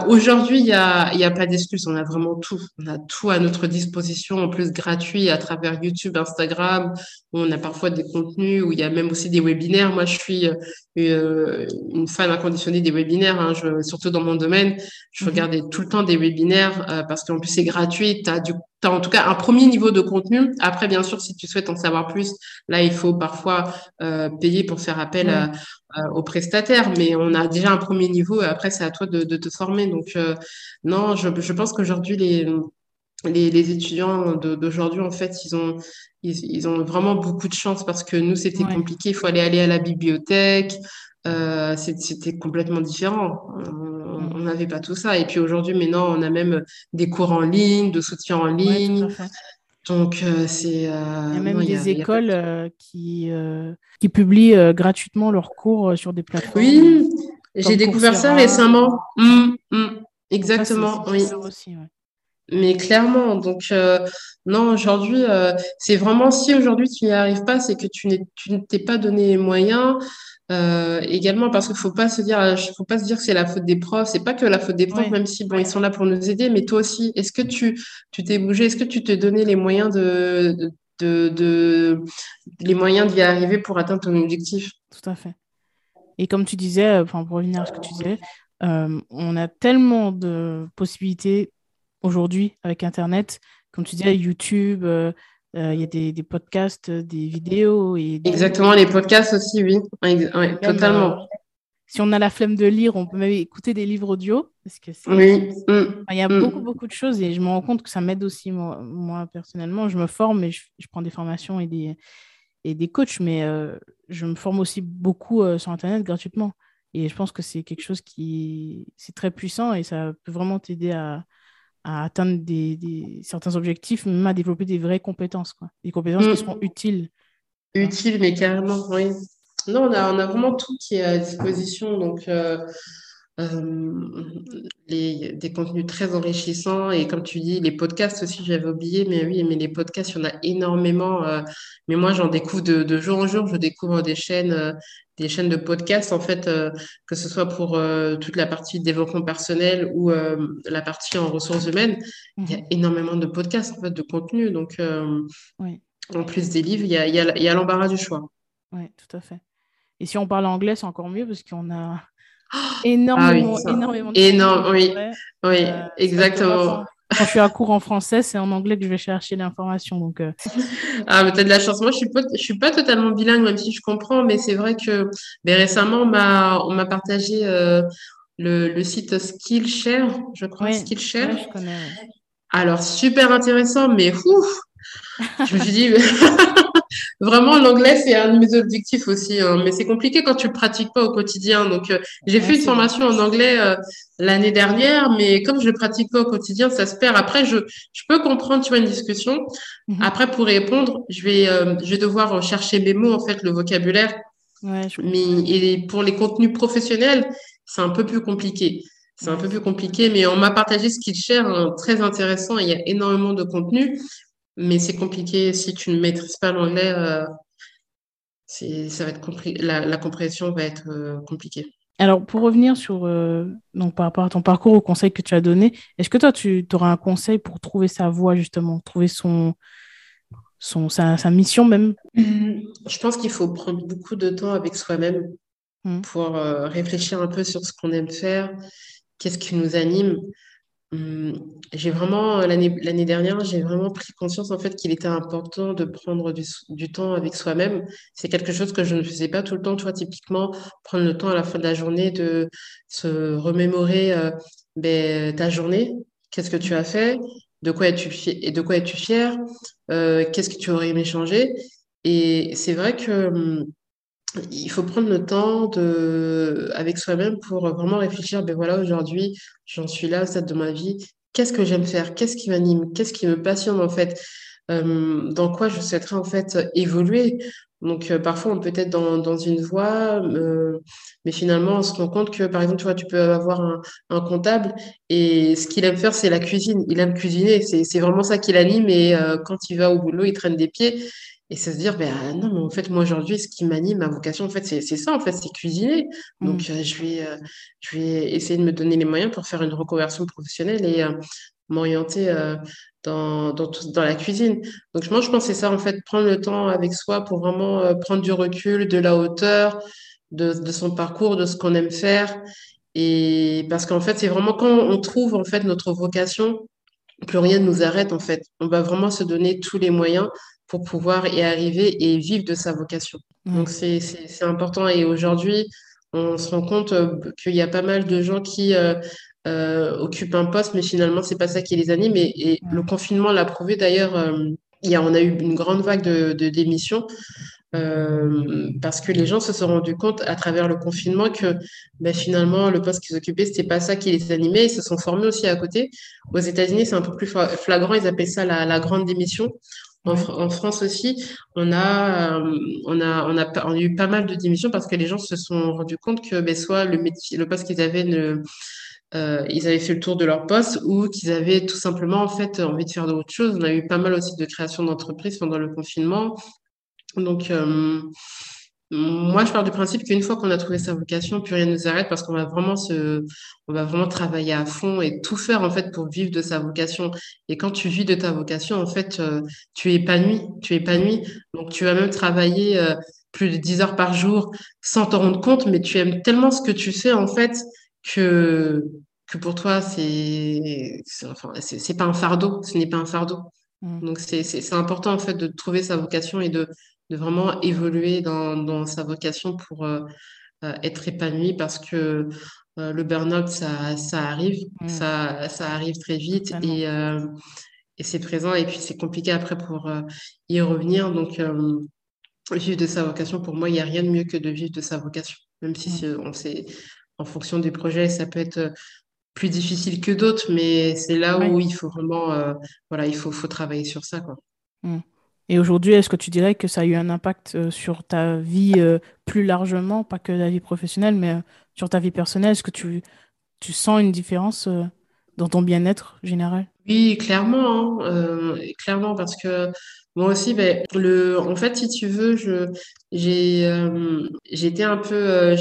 [0.08, 1.88] aujourd'hui, il n'y a, y a pas d'excuse.
[1.88, 2.60] On a vraiment tout.
[2.80, 6.94] On a tout à notre disposition, en plus gratuit à travers YouTube, Instagram.
[7.34, 9.92] Où on a parfois des contenus où il y a même aussi des webinaires.
[9.92, 10.50] Moi, je suis
[10.96, 12.32] une fan
[12.80, 13.54] des webinaires, hein.
[13.54, 14.78] je, surtout dans mon domaine.
[15.12, 15.32] Je mhm.
[15.32, 18.24] regardais tout le temps des webinaires euh, parce qu'en plus c'est gratuit.
[18.24, 18.42] Tu as,
[18.90, 20.54] en tout cas un premier niveau de contenu.
[20.62, 22.34] Après, bien sûr, si tu souhaites en savoir plus,
[22.70, 25.52] là, il faut parfois euh, payer pour faire appel à,
[25.98, 29.08] euh, aux prestataires, mais on a déjà un premier niveau et après c'est à toi
[29.08, 29.88] de, te former.
[29.88, 30.36] Donc euh,
[30.86, 32.46] non, je, pense qu'aujourd'hui les,
[33.26, 35.80] les, étudiants d'aujourd'hui en fait ils ont
[36.24, 39.60] ils, ont vraiment beaucoup de chance parce que nous c'était compliqué, il faut aller aller
[39.60, 40.76] à la bibliothèque,
[41.28, 43.48] euh, c'était complètement différent.
[44.34, 45.18] On n'avait pas tout ça.
[45.18, 46.64] Et puis aujourd'hui, maintenant, on a même
[46.94, 49.08] des cours en ligne, de soutien en ligne.
[49.88, 50.88] Donc, euh, c'est.
[50.88, 53.32] Euh, il y a même des écoles euh, qui,
[54.00, 56.64] qui publient gratuitement leurs cours sur des plateformes.
[56.64, 57.10] Oui,
[57.56, 59.00] j'ai découvert ça récemment.
[59.18, 59.88] Mmh, mmh,
[60.30, 61.24] exactement, oui.
[62.54, 63.74] Mais clairement, donc
[64.46, 65.24] non, aujourd'hui,
[65.80, 69.28] c'est vraiment si aujourd'hui tu n'y arrives pas, c'est que tu ne t'es pas donné
[69.28, 69.96] les moyens.
[70.52, 73.46] Euh, également parce qu'il faut pas se dire, faut pas se dire que c'est la
[73.46, 74.10] faute des profs.
[74.10, 76.30] C'est pas que la faute des profs, même si bon, ils sont là pour nous
[76.30, 77.80] aider, mais toi aussi, est-ce que tu,
[78.12, 82.04] tu t'es bougé, est-ce que tu te donnais les moyens de, de, de,
[82.60, 84.72] les moyens d'y arriver pour atteindre ton objectif?
[84.90, 85.36] Tout à fait.
[86.18, 88.20] Et comme tu disais, euh, enfin pour revenir à ce que tu disais,
[88.64, 91.52] euh, on a tellement de possibilités
[92.02, 93.40] aujourd'hui avec Internet,
[93.72, 94.84] comme tu disais, YouTube.
[94.84, 95.14] Euh,
[95.54, 97.98] il y a des, des, podcasts, des vidéos.
[97.98, 99.80] Et Exactement, les podcasts aussi, oui,
[100.62, 101.22] totalement.
[101.22, 101.26] Euh,
[101.88, 104.50] si on a la flemme de lire, on peut même écouter des livres audio.
[104.64, 105.50] Parce que oui.
[105.68, 106.06] Mm.
[106.12, 106.40] il y a mm.
[106.40, 109.90] beaucoup, beaucoup de choses et je me rends compte que ça m'aide aussi, moi, personnellement.
[109.90, 111.98] Je me forme et je, prends des formations et des,
[112.64, 113.78] et des coachs, mais euh,
[114.08, 116.54] je me forme aussi beaucoup sur Internet gratuitement.
[116.94, 120.60] Et je pense que c'est quelque chose qui c'est très puissant et ça peut vraiment
[120.60, 121.26] t'aider à,
[121.84, 125.70] à atteindre des, certains objectifs, même à développer des vraies compétences, quoi.
[125.84, 126.36] des compétences qui mm.
[126.36, 127.10] seront utiles.
[127.74, 129.12] Utiles, mais carrément, oui.
[129.68, 131.98] Non, on a, on a vraiment tout qui est à disposition.
[131.98, 132.68] Donc, euh, euh,
[134.88, 139.26] les, des contenus très enrichissants et comme tu dis, les podcasts aussi, j'avais oublié, mais
[139.26, 141.24] oui, mais les podcasts, il y en a énormément.
[141.24, 141.42] Euh,
[141.88, 144.74] mais moi, j'en découvre de, jour en jour, je découvre des chaînes, euh,
[145.18, 146.50] des chaînes de podcasts, en fait,
[147.06, 147.80] que ce soit pour
[148.20, 151.98] toute la partie développement personnel ou la partie en ressources humaines.
[152.38, 152.66] Il y a mhm.
[152.72, 154.50] énormément de podcasts, en fait, de contenu.
[154.50, 158.32] Donc, en plus des livres, il y a, il y a l'embarras du choix.
[158.72, 159.42] Oui, tout à fait.
[160.00, 162.02] Et si on parle anglais, c'est encore mieux parce qu'on a
[162.84, 164.94] énormément, ah oui, énormément Énorme, oui,
[165.44, 166.86] oui, euh, exactement.
[167.18, 169.98] quand je suis à court en français, c'est en anglais que je vais chercher l'information.
[169.98, 170.32] Donc, euh.
[171.08, 171.82] Ah, mais t'as de la chance.
[171.82, 174.56] Moi, je suis pas, je suis pas totalement bilingue, même si je comprends, mais c'est
[174.56, 175.10] vrai que
[175.44, 177.82] mais récemment, on m'a, on m'a partagé euh,
[178.38, 181.38] le, le, site Skillshare, je crois, Skillshare.
[181.38, 181.78] je connais,
[182.52, 184.60] Alors, super intéressant, mais ouf,
[185.48, 185.90] je me suis dit,
[187.22, 189.40] vraiment, l'anglais, c'est un de mes objectifs aussi.
[189.40, 189.62] Hein.
[189.64, 191.66] mais c'est compliqué quand tu le pratiques pas au quotidien.
[191.66, 193.76] Donc, euh, j'ai fait une formation en anglais euh,
[194.20, 197.16] l'année dernière, mais comme je le pratique pas au quotidien, ça se perd.
[197.16, 197.58] Après, je,
[197.94, 199.46] je peux comprendre, tu vois, une discussion.
[199.88, 200.02] Mhm.
[200.02, 203.52] Après, pour répondre, je vais, euh, je vais devoir chercher mes mots, en fait, le
[203.52, 204.14] vocabulaire.
[204.64, 207.28] Ouais, mais et pour les contenus professionnels,
[207.66, 208.84] c'est un peu plus compliqué.
[209.16, 212.58] C'est un peu plus compliqué, mais on m'a partagé ce qu'il cherche, hein, très intéressant.
[212.58, 214.00] Il y a énormément de contenu
[214.58, 216.94] mais c'est compliqué si tu ne maîtrises pas l'anglais.
[216.94, 217.26] Euh,
[218.48, 221.74] ça va être la, la, compréhension va être euh, compliquée.
[222.00, 225.36] Alors, pour revenir sur, euh, donc, par rapport à ton parcours, au conseil que tu
[225.36, 229.08] as donné, est-ce que toi, tu auras un conseil pour trouver sa voie, justement, trouver
[229.08, 229.54] son,
[230.60, 231.94] son, sa, sa mission même?
[232.16, 235.28] Je pense qu'il faut prendre beaucoup de temps avec soi-même
[235.86, 236.02] mmh.
[236.02, 238.52] pour réfléchir un peu sur ce qu'on aime faire,
[239.20, 240.18] qu'est-ce qui nous anime.
[240.94, 241.34] Hum,
[241.72, 245.86] j'ai vraiment, l'année, l'année dernière, j'ai vraiment pris conscience en fait qu'il était important de
[245.86, 247.86] prendre du, du temps avec soi-même.
[248.14, 249.78] C'est quelque chose que je ne faisais pas tout le temps.
[249.78, 252.50] Tu vois, typiquement, prendre le temps à la fin de la journée de
[252.90, 254.32] se remémorer euh,
[254.76, 255.94] ben, ta journée,
[256.30, 257.18] qu'est-ce que tu as fait,
[257.62, 259.38] de quoi es-tu et de quoi es-tu fier,
[259.92, 261.54] euh, qu'est-ce que tu aurais aimé changer?
[262.04, 263.66] Et c'est vrai que hum,
[264.52, 269.88] il faut prendre le temps de, avec soi-même pour vraiment réfléchir, ben voilà, aujourd'hui, j'en
[269.88, 270.98] suis là, au stade de ma vie,
[271.34, 274.22] qu'est-ce que j'aime faire, qu'est-ce qui m'anime, qu'est-ce qui me passionne en fait,
[274.70, 277.40] euh, dans quoi je souhaiterais en fait évoluer?
[277.82, 280.78] Donc euh, parfois on peut être dans, une voie, euh,
[281.26, 284.76] mais finalement on se rend compte que par exemple tu peux avoir un, un comptable
[285.10, 288.54] et ce qu'il aime faire c'est la cuisine, il aime cuisiner, c'est vraiment ça qui
[288.54, 289.16] l'anime et
[289.46, 291.04] quand il va au boulot il traîne des pieds
[291.52, 294.08] et se dire, ben ah non, mais en fait, moi aujourd'hui, ce qui m'anime, ma
[294.08, 296.08] vocation, en fait, c'est ça, en fait, c'est cuisiner.
[296.40, 296.72] Donc, mmh.
[296.72, 297.36] euh, je, vais, euh,
[297.82, 301.12] je vais essayer de me donner les moyens pour faire une reconversion professionnelle et euh,
[301.68, 302.34] m'orienter
[303.04, 304.62] dans, dans, dans, la cuisine.
[304.96, 307.40] Donc, moi, je pense que c'est ça, en fait, prendre le temps avec soi pour
[307.40, 309.82] vraiment prendre du recul, de la hauteur,
[310.32, 312.34] de, de son parcours, de ce qu'on aime faire.
[312.96, 316.66] Et parce qu'en fait, c'est vraiment quand on trouve, en fait, notre vocation,
[317.28, 318.42] plus rien ne nous arrête, en fait.
[318.62, 320.28] On va vraiment se donner tous les moyens
[320.72, 323.20] pour pouvoir y arriver et vivre de sa vocation.
[323.46, 324.00] Donc c'est
[324.42, 325.68] important et aujourd'hui,
[326.14, 328.94] on se rend compte euh, qu'il y a pas mal de gens qui euh,
[329.48, 332.16] euh, occupent un poste, mais finalement, c'est pas ça qui les anime.
[332.16, 334.14] Et, le confinement l'a prouvé d'ailleurs.
[334.84, 337.06] il y a, on a eu une grande vague de, de démissions
[338.82, 341.56] parce que les gens se sont rendus compte à travers le confinement que
[342.02, 344.66] ben, finalement, le poste qu'ils occupaient, c'était pas ça qui les animait.
[344.66, 345.90] Ils se sont formés aussi à côté.
[346.34, 347.94] Aux États-Unis, c'est un peu plus flagrant.
[347.94, 349.54] Ils appellent ça la, la grande démission.
[350.04, 351.24] En, France aussi,
[351.56, 354.88] on a, euh, on, a, on, a, on a eu pas mal de démissions parce
[354.88, 357.82] que les gens se sont rendus compte que ben, soit le, métier, le poste qu'ils
[357.82, 358.42] avaient, ne,
[359.14, 362.28] euh, ils avaient fait le tour de leur poste ou qu'ils avaient tout simplement en
[362.28, 363.58] fait envie de faire d'autres choses.
[363.60, 366.36] On a eu pas mal aussi de création d'entreprises pendant le confinement.
[367.16, 368.02] Donc, euh,
[368.94, 371.72] moi, je pars du principe qu'une fois qu'on a trouvé sa vocation, plus rien ne
[371.72, 373.24] nous arrête parce qu'on va vraiment se,
[373.70, 376.60] on va vraiment travailler à fond et tout faire en fait pour vivre de sa
[376.60, 377.12] vocation.
[377.48, 379.42] Et quand tu vis de ta vocation, en fait, euh,
[379.74, 381.22] tu es épanoui, tu es épanoui.
[381.54, 382.96] Donc, tu vas même travailler euh,
[383.32, 386.62] plus de 10 heures par jour sans t'en rendre compte, mais tu aimes tellement ce
[386.62, 387.58] que tu fais en fait
[388.04, 388.84] que
[389.28, 393.38] que pour toi, c'est, enfin, c'est pas un fardeau, ce n'est pas un fardeau.
[393.82, 394.06] Mmh.
[394.06, 396.68] Donc, c'est important en fait de trouver sa vocation et de
[397.12, 400.06] de vraiment évoluer dans, dans sa vocation pour euh,
[400.64, 402.30] euh, être épanoui parce que
[402.80, 404.88] euh, le burn-out, ça, ça arrive, mmh.
[404.88, 406.86] ça, ça arrive très vite et,
[407.98, 409.92] et c'est présent et puis c'est compliqué après pour
[410.48, 411.12] y revenir.
[411.12, 411.42] Donc,
[412.52, 414.72] vivre de sa vocation, pour moi, il n'y a rien de mieux que de vivre
[414.72, 416.22] de sa vocation, même si mmh.
[416.22, 416.66] on sait,
[417.18, 418.72] en fonction des projets, ça peut être
[419.34, 422.56] plus difficile que d'autres, mais c'est là où il faut vraiment,
[422.90, 424.38] voilà, il faut, faut travailler sur ça, quoi.
[424.84, 425.00] Mmh.
[425.52, 428.38] Et aujourd'hui, est-ce que tu dirais que ça a eu un impact euh, sur ta
[428.38, 431.42] vie euh, plus largement, pas que la vie professionnelle, mais euh,
[431.76, 432.54] sur ta vie personnelle?
[432.54, 433.02] Est-ce que tu,
[433.60, 434.70] tu sens une différence
[435.36, 436.68] dans ton bien-être général?
[436.88, 439.68] Oui, clairement, hein, clairement, parce que
[440.16, 442.38] moi aussi, ben, le, en fait, si tu veux,
[443.12, 443.70] j'ai,
[444.50, 445.54] j'étais un peu,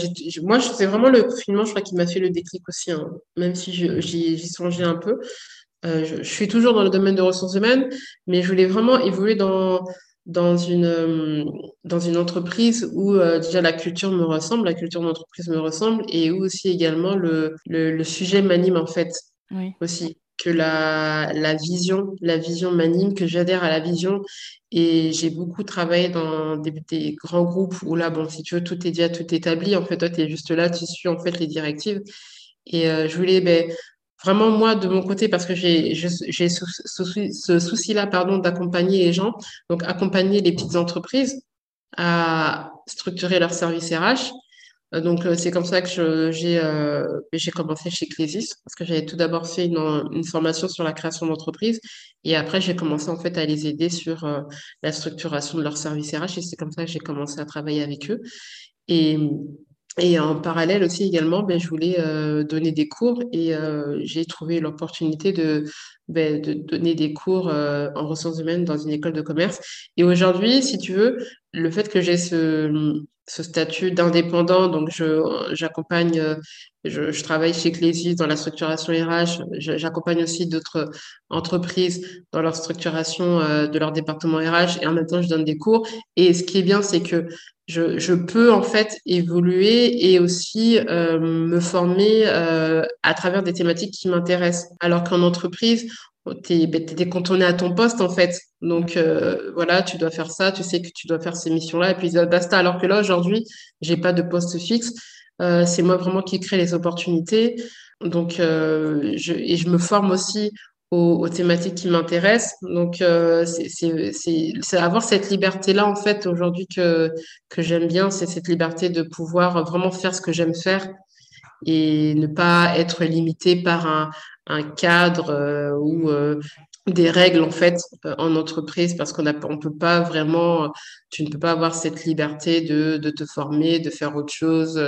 [0.42, 3.56] moi, c'est vraiment le confinement, je crois, qui m'a fait le déclic aussi, hein, même
[3.56, 5.18] si j'y songeais un peu.
[5.86, 7.88] Euh, je, suis toujours dans le domaine de ressources humaines,
[8.26, 9.82] mais je voulais vraiment évoluer dans,
[10.26, 11.44] dans, une, euh,
[11.84, 16.04] dans une entreprise où euh, déjà la culture me ressemble, la culture d'entreprise me ressemble,
[16.08, 19.10] et où aussi également le, le, le sujet m'anime en fait
[19.52, 19.72] oui.
[19.80, 20.18] aussi.
[20.42, 24.22] que la, la vision, la vision m'anime, que j'adhère à la vision.
[24.72, 28.86] Et j'ai beaucoup travaillé dans des, grands groupes où là, bon, si tu veux, tout
[28.86, 29.74] est déjà tout établi.
[29.76, 32.00] En fait, toi, tu es juste là, tu suis en fait les directives.
[32.66, 33.70] Et euh, je voulais ben,
[34.24, 39.34] vraiment, moi, de mon côté, parce que j'ai ce, ce souci-là, pardon, d'accompagner les gens,
[39.68, 41.42] donc accompagner les petites entreprises
[41.96, 44.32] à structurer leur service RH
[44.94, 48.84] euh, donc, euh, c'est comme ça que j'ai euh, j'ai commencé chez Clésis, parce que
[48.84, 51.80] j'avais tout d'abord fait une, formation sur la création d'entreprise,
[52.24, 54.26] et après, j'ai commencé en fait à les aider sur
[54.82, 57.82] la structuration de leur service RH, et c'est comme ça que j'ai commencé à travailler
[57.82, 58.20] avec eux.
[58.88, 59.18] Et,
[60.00, 61.96] et en parallèle aussi également, ben, je voulais
[62.44, 63.52] donner des cours, et
[64.02, 65.64] j'ai trouvé l'opportunité de,
[66.08, 69.60] ben, donner des cours en ressources humaines dans une école de commerce.
[69.96, 71.18] Et aujourd'hui, si tu veux,
[71.52, 72.16] le fait que j'ai
[73.30, 74.66] ce statut d'indépendant.
[74.68, 74.90] Donc,
[75.52, 76.34] j'accompagne, euh,
[76.84, 79.44] je, je, travaille chez Clésis dans la structuration RH.
[79.58, 80.90] J'accompagne aussi d'autres
[81.28, 85.44] entreprises dans leur structuration euh, de leur département RH et en même temps, je donne
[85.44, 85.86] des cours.
[86.16, 87.28] Et ce qui est bien, c'est que
[87.70, 93.92] je, je, peux en fait évoluer et aussi euh, me former à travers des thématiques
[93.92, 94.70] qui m'intéressent.
[94.80, 95.90] Alors qu'en entreprise,
[96.44, 98.38] tu es, ben, es, à ton poste en fait.
[98.60, 101.92] Donc euh, voilà, tu dois faire ça, tu sais que tu dois faire ces missions-là
[101.92, 102.58] et puis basta.
[102.58, 103.46] Alors que là aujourd'hui,
[103.80, 104.92] j'ai pas de poste fixe.
[105.40, 107.56] Euh, c'est moi vraiment qui crée les opportunités.
[108.02, 110.52] Donc euh, je, et je me forme aussi
[110.90, 112.56] aux, thématiques qui m'intéressent.
[112.62, 112.96] Donc
[113.44, 117.12] c'est avoir cette liberté-là en fait aujourd'hui que
[117.48, 120.88] que j'aime bien, c'est cette liberté de pouvoir vraiment faire ce que j'aime faire
[121.66, 124.10] et ne pas être limité par un,
[124.46, 126.40] un cadre euh, ou euh,
[126.86, 130.72] des règles en fait euh, en entreprise parce qu'on on peut pas vraiment
[131.10, 134.80] tu ne peux pas avoir cette liberté de, de te former de faire autre chose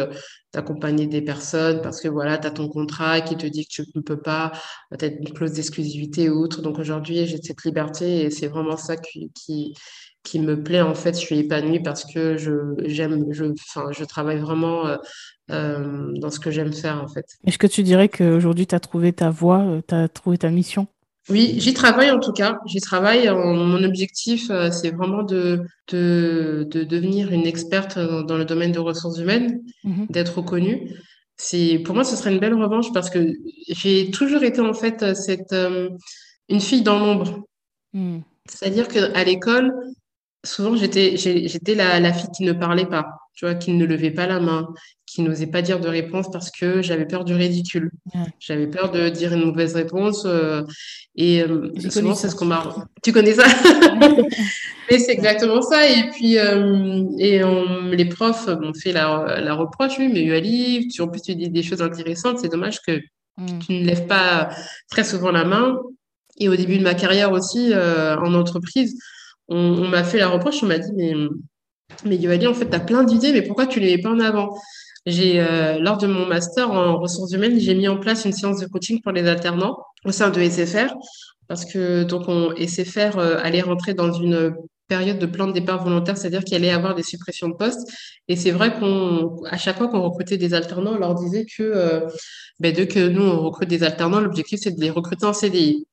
[0.52, 3.84] d'accompagner des personnes parce que voilà tu as ton contrat qui te dit que tu
[3.94, 4.52] ne peux pas
[4.90, 6.62] peut-être une clause d'exclusivité ou autre.
[6.62, 9.74] Donc aujourd'hui j'ai cette liberté et c'est vraiment ça qui,
[10.34, 11.14] me plaît en fait.
[11.14, 14.96] Je suis épanouie parce que je j'aime je travaille vraiment
[15.50, 17.26] euh, dans ce que j'aime faire en fait.
[17.46, 20.50] Est-ce que tu dirais qu'aujourd'hui tu as trouvé ta voie, euh, tu as trouvé ta
[20.50, 20.86] mission?
[21.28, 22.58] Oui, j'y travaille en tout cas.
[22.66, 23.28] J'y travaille.
[23.30, 28.78] Mon objectif, euh, c'est vraiment de, de, de, devenir une experte dans le domaine des
[28.78, 30.06] ressources humaines, mhm.
[30.10, 30.90] d'être reconnue.
[31.36, 33.32] C'est, pour moi, ce serait une belle revanche parce que
[33.68, 35.54] j'ai toujours été en fait cette,
[36.48, 37.44] une fille dans l'ombre.
[37.92, 38.20] Hmm.
[38.48, 39.72] C'est-à-dire qu'à l'école,
[40.44, 44.10] souvent j'étais, j'étais la, la fille qui ne parlait pas, tu vois, qui ne levait
[44.10, 44.68] pas la main,
[45.12, 47.90] qui n'osait pas dire de réponse parce que j'avais peur du ridicule.
[48.40, 50.24] J'avais peur de dire une mauvaise réponse.
[50.24, 50.62] Euh,
[51.16, 52.74] et euh, souvent, c'est ce qu'on m'a.
[53.02, 53.44] Tu connais ça?
[54.90, 55.86] Mais c'est exactement ça.
[55.86, 57.42] Et puis, euh, et
[57.94, 61.50] les profs m'ont fait la, la, reproche oui, mais Ali, tu, en plus, tu dis
[61.50, 62.38] des choses intéressantes.
[62.38, 63.00] C'est dommage que
[63.36, 63.58] mm.
[63.66, 64.48] tu ne lèves pas
[64.90, 65.78] très souvent la main.
[66.38, 68.98] Et au début de ma carrière aussi, en entreprise,
[69.48, 70.62] on, on m'a fait la reproche.
[70.62, 71.12] On m'a dit, mais.
[72.06, 74.08] Mais Yoali, en fait, tu as plein d'idées, mais pourquoi tu ne les mets pas
[74.08, 74.56] en avant?
[75.06, 78.60] J'ai, euh, lors de mon master en ressources humaines, j'ai mis en place une séance
[78.60, 80.94] de coaching pour les alternants au sein de SFR
[81.48, 84.54] parce que donc on, SFR euh, allait rentrer dans une
[84.88, 87.90] période de plan de départ volontaire, c'est-à-dire qu'il allait avoir des suppressions de postes.
[88.28, 91.62] Et c'est vrai qu'on, à chaque fois qu'on recrutait des alternants, on leur disait que,
[91.62, 92.00] euh,
[92.60, 95.86] ben, dès que nous on recrute des alternants, l'objectif c'est de les recruter en CDI.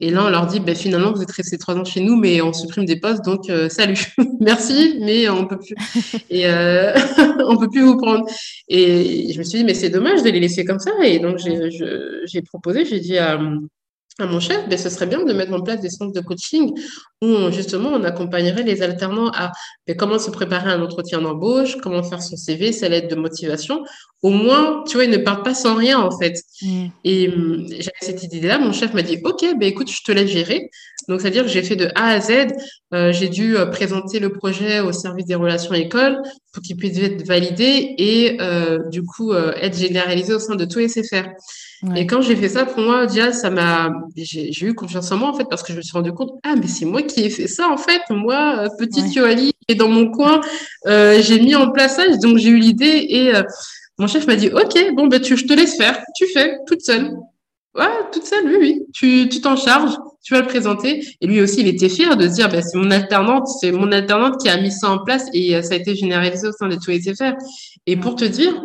[0.00, 2.42] Et là, on leur dit, ben, finalement, vous êtes restés trois ans chez nous, mais
[2.42, 3.98] on supprime des postes, donc euh, salut,
[4.40, 5.74] merci, mais on peut plus,
[6.30, 6.92] et euh,
[7.46, 8.26] on peut plus vous prendre.
[8.68, 10.90] Et je me suis dit, mais c'est dommage de les laisser comme ça.
[11.04, 13.38] Et donc, j'ai proposé, j'ai dit à,
[14.20, 16.72] à mon chef, ben, ce serait bien de mettre en place des centres de coaching
[17.20, 19.50] où justement on accompagnerait les alternants à
[19.88, 23.16] ben, comment se préparer à un entretien d'embauche, comment faire son CV, sa lettre de
[23.16, 23.82] motivation.
[24.22, 26.36] Au moins, tu vois, ils ne partent pas sans rien en fait.
[27.02, 30.30] Et hum, j'avais cette idée-là, mon chef m'a dit, OK, ben, écoute, je te laisse
[30.30, 30.70] gérer.
[31.08, 32.52] Donc, c'est-à-dire que j'ai fait de A à Z,
[32.94, 36.22] euh, j'ai dû euh, présenter le projet au service des relations écoles
[36.54, 40.80] pour qu'il puisse être validé et euh, du coup être généralisé au sein de tout
[40.80, 41.26] SFR.
[41.96, 45.28] Et quand j'ai fait ça, pour moi, déjà, ça m'a, j'ai eu confiance en moi,
[45.28, 47.30] en fait, parce que je me suis rendu compte, ah, mais c'est moi qui ai
[47.30, 48.00] fait ça, en fait.
[48.10, 49.22] Moi, euh, petite ouais.
[49.22, 50.40] Yoali, qui est dans mon coin,
[50.86, 53.42] euh, j'ai mis en place ça, donc j'ai eu l'idée et euh,
[53.98, 56.80] mon chef m'a dit, OK, bon, ben, tu, je te laisse faire, tu fais, toute
[56.80, 57.12] seule.
[57.74, 58.82] Ouais, toute seule, oui, oui.
[58.94, 59.94] Tu, tu t'en charges,
[60.24, 61.04] tu vas le présenter.
[61.20, 63.92] Et lui aussi, il était fier de se dire, ben, c'est mon alternante, c'est mon
[63.92, 66.76] alternante qui a mis ça en place et ça a été généralisé au sein de
[66.76, 67.34] tous les SFR.
[67.86, 68.64] Et pour te dire,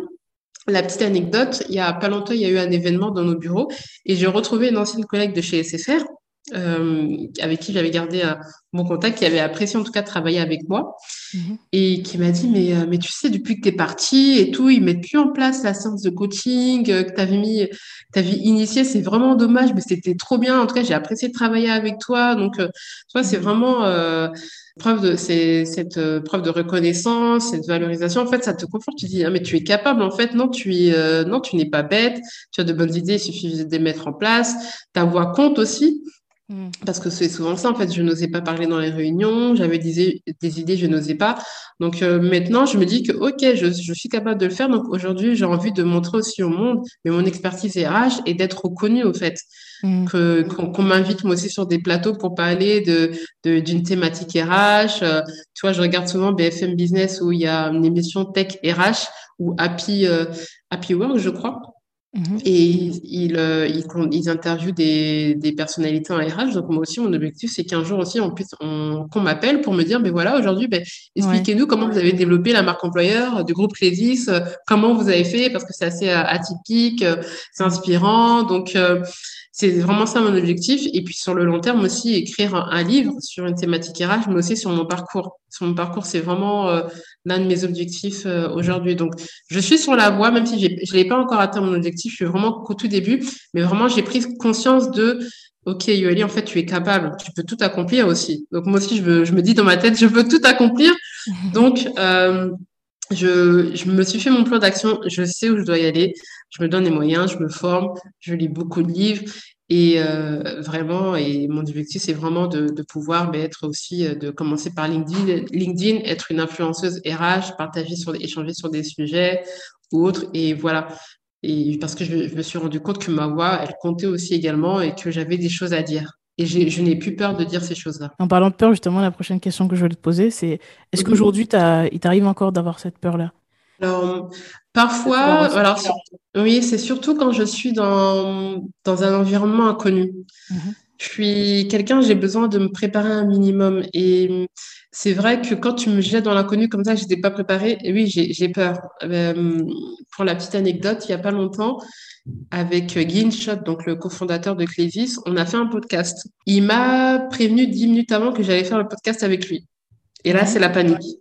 [0.66, 3.22] la petite anecdote, il y a pas longtemps, il y a eu un événement dans
[3.22, 3.70] nos bureaux
[4.06, 6.02] et j'ai retrouvé une ancienne collègue de chez SFR
[6.52, 8.22] avec qui j'avais gardé
[8.72, 10.96] mon contact, qui avait apprécié en tout cas de travailler avec moi
[11.34, 11.58] mhm.
[11.72, 14.70] et qui m'a dit mais, mais tu sais, depuis que tu es parti et tout,
[14.70, 17.68] ils mettent plus en place la séance de coaching que tu avais mis,
[18.14, 18.84] avais initié.
[18.84, 20.60] C'est vraiment dommage, mais c'était trop bien.
[20.60, 22.34] En tout cas, j'ai apprécié de travailler avec toi.
[22.34, 22.64] Donc, tu
[23.12, 23.42] vois, c'est mhm.
[23.42, 24.30] vraiment
[24.80, 28.98] preuve de c'est cette euh, preuve de reconnaissance, cette valorisation, en fait, ça te conforte.
[28.98, 30.02] Tu dis, ah, mais tu es capable.
[30.02, 32.18] En fait, non, tu es, euh, non, tu n'es pas bête.
[32.50, 33.14] Tu as de bonnes idées.
[33.14, 34.54] Il suffit de les mettre en place.
[34.92, 36.02] Ta voix compte aussi.
[36.50, 36.70] Mm.
[36.84, 39.78] Parce que c'est souvent ça, en fait, je n'osais pas parler dans les réunions, j'avais
[39.78, 41.38] des, des, idées, je n'osais pas.
[41.78, 44.68] Donc euh, maintenant, je me dis que, OK, je, je, suis capable de le faire.
[44.68, 48.64] Donc aujourd'hui, j'ai envie de montrer aussi au monde, mais mon expertise RH et d'être
[48.64, 49.38] reconnue, au fait.
[49.84, 50.06] Mm.
[50.06, 53.12] Que, qu'on, m'invite moi aussi sur des plateaux pour parler de,
[53.44, 55.02] de, d'une thématique RH.
[55.02, 55.22] Euh,
[55.54, 59.06] tu vois, je regarde souvent BFM Business où il y a une émission Tech RH
[59.38, 60.24] ou Happy, euh,
[60.70, 61.62] Happy Work, je crois.
[62.12, 62.40] Mhm.
[62.44, 62.60] Et
[63.04, 66.54] ils, euh, ils, interviewent des, des, personnalités en RH.
[66.54, 69.84] Donc, moi aussi, mon objectif, c'est qu'un jour aussi, on puisse, qu'on m'appelle pour me
[69.84, 70.82] dire, ben voilà, aujourd'hui, ben,
[71.14, 75.22] expliquez-nous comment vous avez développé la marque employeur du groupe Clédis, euh, comment vous avez
[75.22, 77.04] fait, parce que c'est assez euh, atypique,
[77.52, 78.42] c'est inspirant.
[78.42, 78.76] Donc,
[79.52, 80.82] c'est vraiment ça mon objectif.
[80.92, 84.36] Et puis sur le long terme aussi, écrire un, livre sur une thématique RH, mais
[84.36, 85.38] aussi sur mon parcours.
[85.48, 86.82] Sur mon parcours, c'est vraiment euh,
[87.24, 88.94] l'un de mes objectifs euh, aujourd'hui.
[88.96, 89.14] Donc,
[89.48, 92.16] je suis sur la voie, même si je n'ai pas encore atteint mon objectif, je
[92.16, 93.24] suis vraiment au tout début,
[93.54, 95.20] mais vraiment, j'ai pris conscience de
[95.66, 98.46] Ok, Yoeli, en fait, tu es capable, tu peux tout accomplir aussi.
[98.50, 100.94] Donc, moi aussi, je, veux, je me dis dans ma tête, je veux tout accomplir.
[101.52, 102.50] Donc, euh,
[103.10, 106.14] je, je, me suis fait mon plan d'action, je sais où je dois y aller,
[106.50, 109.24] je me donne les moyens, je me forme, je lis beaucoup de livres
[109.72, 114.16] et euh, vraiment, et mon objectif, c'est vraiment de, de pouvoir mais être aussi, euh,
[114.16, 119.44] de commencer par LinkedIn, LinkedIn, être une influenceuse RH, partager sur, échanger sur des sujets
[119.92, 120.24] ou autres.
[120.34, 120.88] Et voilà.
[121.44, 124.34] Et parce que je, je me suis rendu compte que ma voix, elle comptait aussi
[124.34, 126.18] également et que j'avais des choses à dire.
[126.36, 128.12] Et je n'ai plus peur de dire ces choses-là.
[128.18, 130.58] En parlant de peur, justement, la prochaine question que je voulais te poser, c'est
[130.90, 131.46] est-ce qu'aujourd'hui,
[131.92, 133.32] il t'arrive encore d'avoir cette peur-là?
[133.82, 134.30] Alors,
[134.72, 135.80] parfois, alors,
[136.36, 140.12] oui, c'est surtout quand je suis dans, dans un environnement inconnu.
[140.50, 140.74] Mhm.
[140.98, 143.82] Je suis quelqu'un, j'ai besoin de me préparer un minimum.
[143.94, 144.46] Et
[144.92, 147.78] c'est vrai que quand tu me jettes dans l'inconnu comme ça, je n'étais pas préparée,
[147.82, 148.78] et oui, j'ai peur.
[149.02, 149.62] Euh,
[150.14, 151.78] pour la petite anecdote, il n'y a pas longtemps,
[152.50, 156.28] avec Guy Schott, donc le cofondateur de Clévis, on a fait un podcast.
[156.44, 159.66] Il m'a prévenu dix minutes avant que j'allais faire le podcast avec lui.
[160.24, 161.18] Et là, c'est la panique.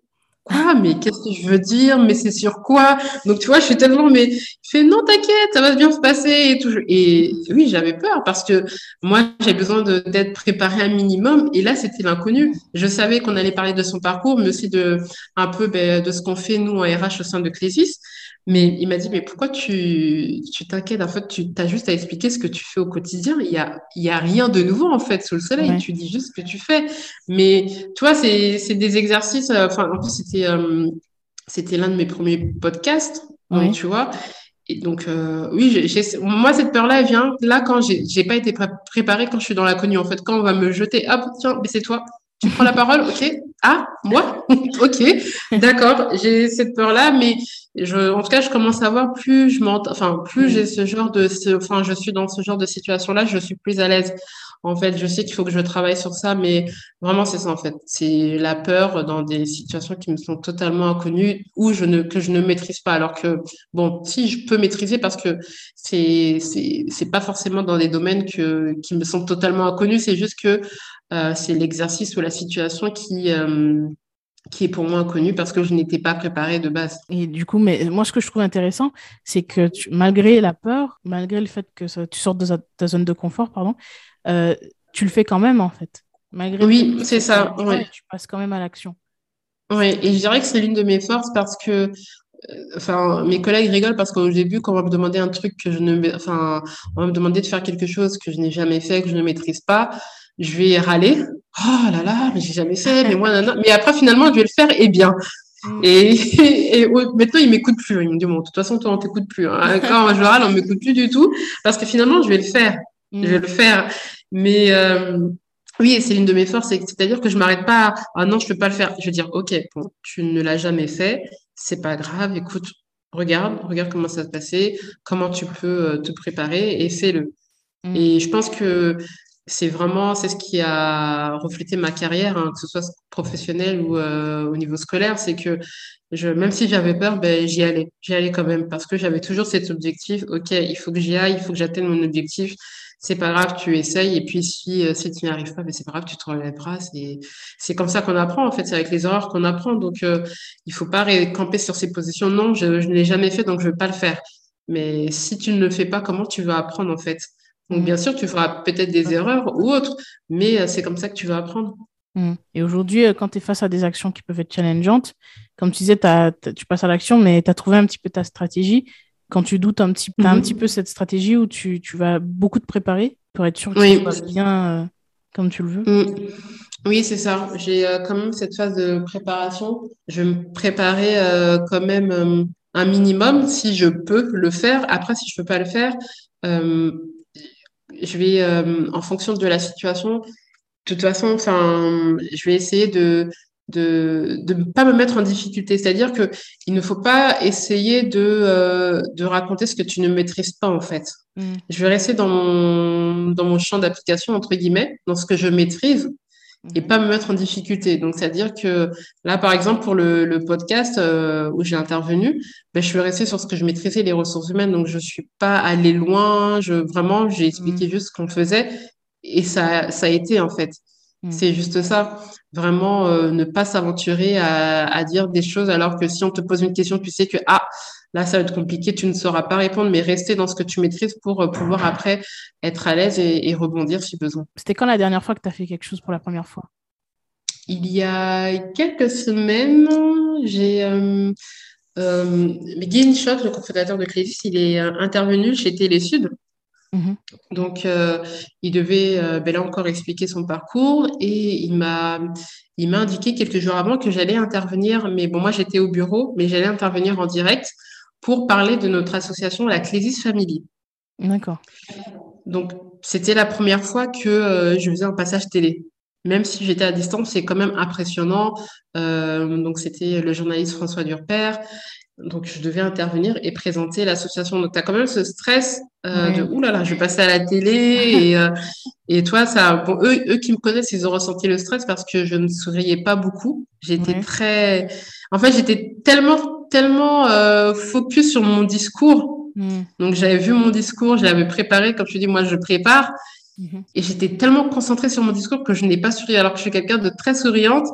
[0.52, 2.00] Ah, mais qu'est-ce que je veux dire?
[2.00, 2.98] Mais c'est sur quoi?
[3.26, 4.40] Donc, tu vois, je suis tellement, mais il
[4.70, 6.74] fait non, t'inquiète, ça va bien se passer et tout.
[6.88, 8.66] Et oui, j'avais peur parce que
[9.04, 11.50] moi, j'ai besoin d'être préparé un minimum.
[11.54, 12.56] Et là, c'était l'inconnu.
[12.74, 14.98] Je savais qu'on allait parler de son parcours, mais aussi de
[15.36, 18.00] un peu ben, de ce qu'on fait, nous, en RH au sein de Clésis.
[18.48, 21.02] Mais il m'a dit, mais pourquoi tu t'inquiètes?
[21.02, 23.38] En fait, tu as juste à expliquer ce que tu fais au quotidien.
[23.40, 25.78] Il n'y a, y a rien de nouveau, en fait, sous le soleil.
[25.78, 26.86] Tu dis juste ce que tu fais.
[27.28, 29.50] Mais tu vois, c'est des exercices.
[29.52, 30.90] Euh, enfin, en plus, c'était euh,
[31.48, 33.24] c'était l'un de mes premiers podcasts.
[33.74, 34.12] tu vois.
[34.72, 38.54] Et donc, euh, oui, moi, cette peur-là, elle vient là quand j'ai pas été
[38.86, 39.98] préparée, quand je suis dans l'inconnu.
[39.98, 42.06] En fait, quand on va me jeter, hop, tiens, mais c'est toi.
[42.42, 43.32] Tu prends la parole, ok.
[43.64, 44.46] Ah, moi?
[44.82, 45.04] Ok,
[45.60, 47.36] d'accord, j'ai cette peur-là, mais
[47.76, 51.12] je, en tout cas, je commence à voir plus je enfin, plus j'ai ce genre
[51.12, 54.14] de, enfin, je suis dans ce genre de situation-là, je suis plus à l'aise.
[54.62, 56.66] En fait, je sais qu'il faut que je travaille sur ça, mais
[57.00, 57.74] vraiment, c'est ça, en fait.
[57.86, 62.20] C'est la peur dans des situations qui me sont totalement inconnues ou je ne, que
[62.20, 62.94] je ne maîtrise pas.
[62.94, 63.38] Alors que,
[63.74, 65.38] bon, si je peux maîtriser parce que
[65.76, 70.18] c'est, c'est, c'est pas forcément dans des domaines que, qui me sont totalement inconnus, c'est
[70.18, 70.60] juste que
[71.14, 73.88] euh, c'est l'exercice ou la situation qui, euh,
[74.52, 77.00] qui est pour moi inconnu parce que je n'étais pas préparée de base.
[77.10, 78.92] Et du coup, mais moi, ce que je trouve intéressant,
[79.24, 83.14] c'est que malgré la peur, malgré le fait que tu sortes de ta zone de
[83.14, 83.76] confort, pardon,
[84.28, 84.56] euh,
[84.94, 86.04] tu le fais quand même, en fait.
[86.32, 87.56] Malgré oui, c'est ça.
[87.92, 88.96] Tu passes quand même à l'action.
[89.72, 91.92] Oui, et je dirais que c'est l'une de mes forces parce que
[92.76, 95.72] enfin, mes collègues rigolent parce qu'au début, quand on va me demander un truc que
[95.72, 96.64] je ne, enfin,
[96.96, 99.16] on va me demander de faire quelque chose que je n'ai jamais fait, que je
[99.16, 99.90] ne maîtrise pas,
[100.40, 101.18] je vais râler.
[101.60, 104.48] Oh là là, mais j'ai jamais fait, mais moi, mais après, finalement, je vais le
[104.48, 105.14] faire et bien.
[105.64, 105.82] Mm.
[105.84, 108.02] Et, et, maintenant, il m'écoute plus.
[108.04, 109.48] Il me dit, bon, de toute façon, toi, on t'écoute plus.
[109.48, 109.80] Hein.
[109.88, 111.34] Quand je râle, on m'écoute plus du tout
[111.64, 112.78] parce que finalement, je vais le faire.
[113.12, 113.42] Je vais mm.
[113.42, 113.92] le faire.
[114.32, 115.18] Mais, euh,
[115.80, 118.48] oui, c'est une de mes forces, c'est-à-dire que je m'arrête pas à, ah non, je
[118.48, 118.94] peux pas le faire.
[119.00, 121.24] Je vais dire, OK, bon, tu ne l'as jamais fait,
[121.56, 122.68] c'est pas grave, écoute,
[123.14, 127.34] regarde, regarde comment ça se passait, comment tu peux euh, te préparer et fais-le.
[127.86, 127.96] Mm.
[127.96, 128.98] Et je pense que
[129.50, 133.98] c'est vraiment c'est ce qui a reflété ma carrière, hein, que ce soit professionnel ou
[133.98, 135.60] euh, au niveau scolaire, c'est que
[136.12, 139.46] même si j'avais peur, ben, j'y allais, j'y allais quand même parce que j'avais toujours
[139.46, 140.24] cet objectif.
[140.30, 142.54] Ok, il faut que j'y aille, il faut que j'atteigne mon objectif.
[143.00, 144.18] c'est pas grave, tu essayes.
[144.18, 146.80] Et puis si, euh, tu n'y arrives pas, mais c'est pas grave, tu te relèveras.
[146.80, 147.20] C'est,
[147.58, 148.66] c'est comme ça qu'on apprend, en fait.
[148.66, 149.76] C'est avec les erreurs qu'on apprend.
[149.76, 150.24] Donc, euh,
[150.66, 152.30] il faut pas camper sur ses positions.
[152.30, 154.20] Non, je, je ne l'ai jamais fait, donc je ne veux pas le faire.
[154.68, 157.20] Mais si tu ne le fais pas, comment tu vas apprendre, en fait?
[157.70, 159.96] Donc, bien sûr, tu feras peut-être des erreurs ou autres,
[160.30, 161.76] mais euh, c'est comme ça que tu vas apprendre.
[162.16, 162.34] Mmh.
[162.56, 165.14] Et aujourd'hui, quand tu es face à des actions qui peuvent être challengeantes,
[165.58, 166.00] comme tu disais,
[166.56, 168.86] tu passes à l'action, mais tu as trouvé un petit peu ta stratégie
[169.30, 170.42] quand tu doutes un petit, as un mhm.
[170.42, 173.80] petit peu cette stratégie où tu, tu, vas beaucoup te préparer pour être sûr que
[173.80, 174.04] oui.
[174.12, 174.86] ça bien euh,
[175.36, 175.84] comme tu le veux.
[175.84, 176.16] Mm.
[176.86, 177.50] Oui, c'est ça.
[177.56, 179.82] J'ai euh, quand même cette phase de préparation.
[180.08, 184.86] Je vais me préparer euh, quand même un minimum si je peux le faire.
[184.90, 185.94] Après, si je peux pas le faire,
[188.02, 188.44] je vais,
[188.94, 190.24] en fonction de la situation, de
[190.86, 193.30] toute façon, enfin, je vais essayer de
[193.70, 195.78] de ne pas me mettre en difficulté.
[195.78, 196.30] C'est-à-dire que
[196.68, 200.70] il ne faut pas essayer de, euh, de raconter ce que tu ne maîtrises pas,
[200.70, 201.04] en fait.
[201.36, 201.54] Mm.
[201.70, 205.48] Je vais rester dans mon, dans mon champ d'application, entre guillemets, dans ce que je
[205.48, 206.10] maîtrise
[206.76, 207.98] et pas me mettre en difficulté.
[207.98, 208.92] Donc, c'est-à-dire que
[209.24, 212.44] là, par exemple, pour le, le podcast euh, où j'ai intervenu,
[212.74, 214.72] ben, je suis restée sur ce que je maîtrisais, les ressources humaines.
[214.72, 216.60] Donc, je suis pas allée loin.
[216.60, 217.92] Je, vraiment, j'ai expliqué mm.
[217.92, 218.70] juste ce qu'on faisait
[219.24, 220.72] et ça, ça a été, en fait.
[221.24, 221.32] Mm.
[221.32, 222.20] C'est juste ça.
[222.52, 226.62] Vraiment, euh, ne pas s'aventurer à, dire des choses alors que si on te pose
[226.62, 227.68] une question, tu sais que, ah,
[228.14, 230.64] là, ça va être compliqué, tu ne sauras pas répondre, mais rester dans ce que
[230.64, 232.22] tu maîtrises pour euh, pouvoir après
[232.64, 234.46] être à l'aise et, rebondir si besoin.
[234.56, 236.64] C'était quand la dernière fois que tu as fait quelque chose pour la première fois?
[237.68, 239.88] Il y a quelques semaines,
[240.44, 240.84] j'ai.
[240.84, 241.32] Euh,
[241.98, 246.30] euh, Guy le cofondateur de Crédit, il est intervenu chez Télé Sud.
[246.92, 247.18] Mhm.
[247.52, 248.24] Donc, euh,
[248.64, 252.20] il devait euh, ben là encore expliquer son parcours et il m'a
[252.78, 256.34] il m'a indiqué quelques jours avant que j'allais intervenir, mais bon, moi j'étais au bureau,
[256.38, 257.72] mais j'allais intervenir en direct
[258.22, 260.64] pour parler de notre association, la Clésis Family.
[261.20, 261.62] D'accord.
[262.46, 265.86] Donc, c'était la première fois que euh, je faisais un passage télé.
[266.26, 268.54] Même si j'étais à distance, c'est quand même impressionnant.
[268.94, 271.54] donc, c'était le journaliste François Durper
[272.20, 274.60] donc, je devais intervenir et présenter l'association.
[274.60, 277.22] Donc, tu as quand même ce stress euh, de «Ouh là là, je vais passer
[277.22, 277.72] à la télé.
[277.72, 278.50] et, euh,
[279.08, 282.04] et toi, ça, bon, eux, eux qui me connaissent, ils ont ressenti le stress parce
[282.04, 283.66] que je ne souriais pas beaucoup.
[283.82, 284.90] J'étais très...
[285.32, 289.52] En fait, j'étais tellement, tellement euh, focus sur mon discours.
[289.56, 289.82] Mm.
[290.00, 291.96] Donc, j'avais vu mon discours, je l'avais préparé.
[291.96, 293.12] Comme je dis, moi, je prépare.
[293.60, 293.84] Mm-hmm.
[293.96, 296.64] Et j'étais tellement concentrée sur mon discours que je n'ai pas souri alors que je
[296.64, 297.88] suis quelqu'un de très souriante.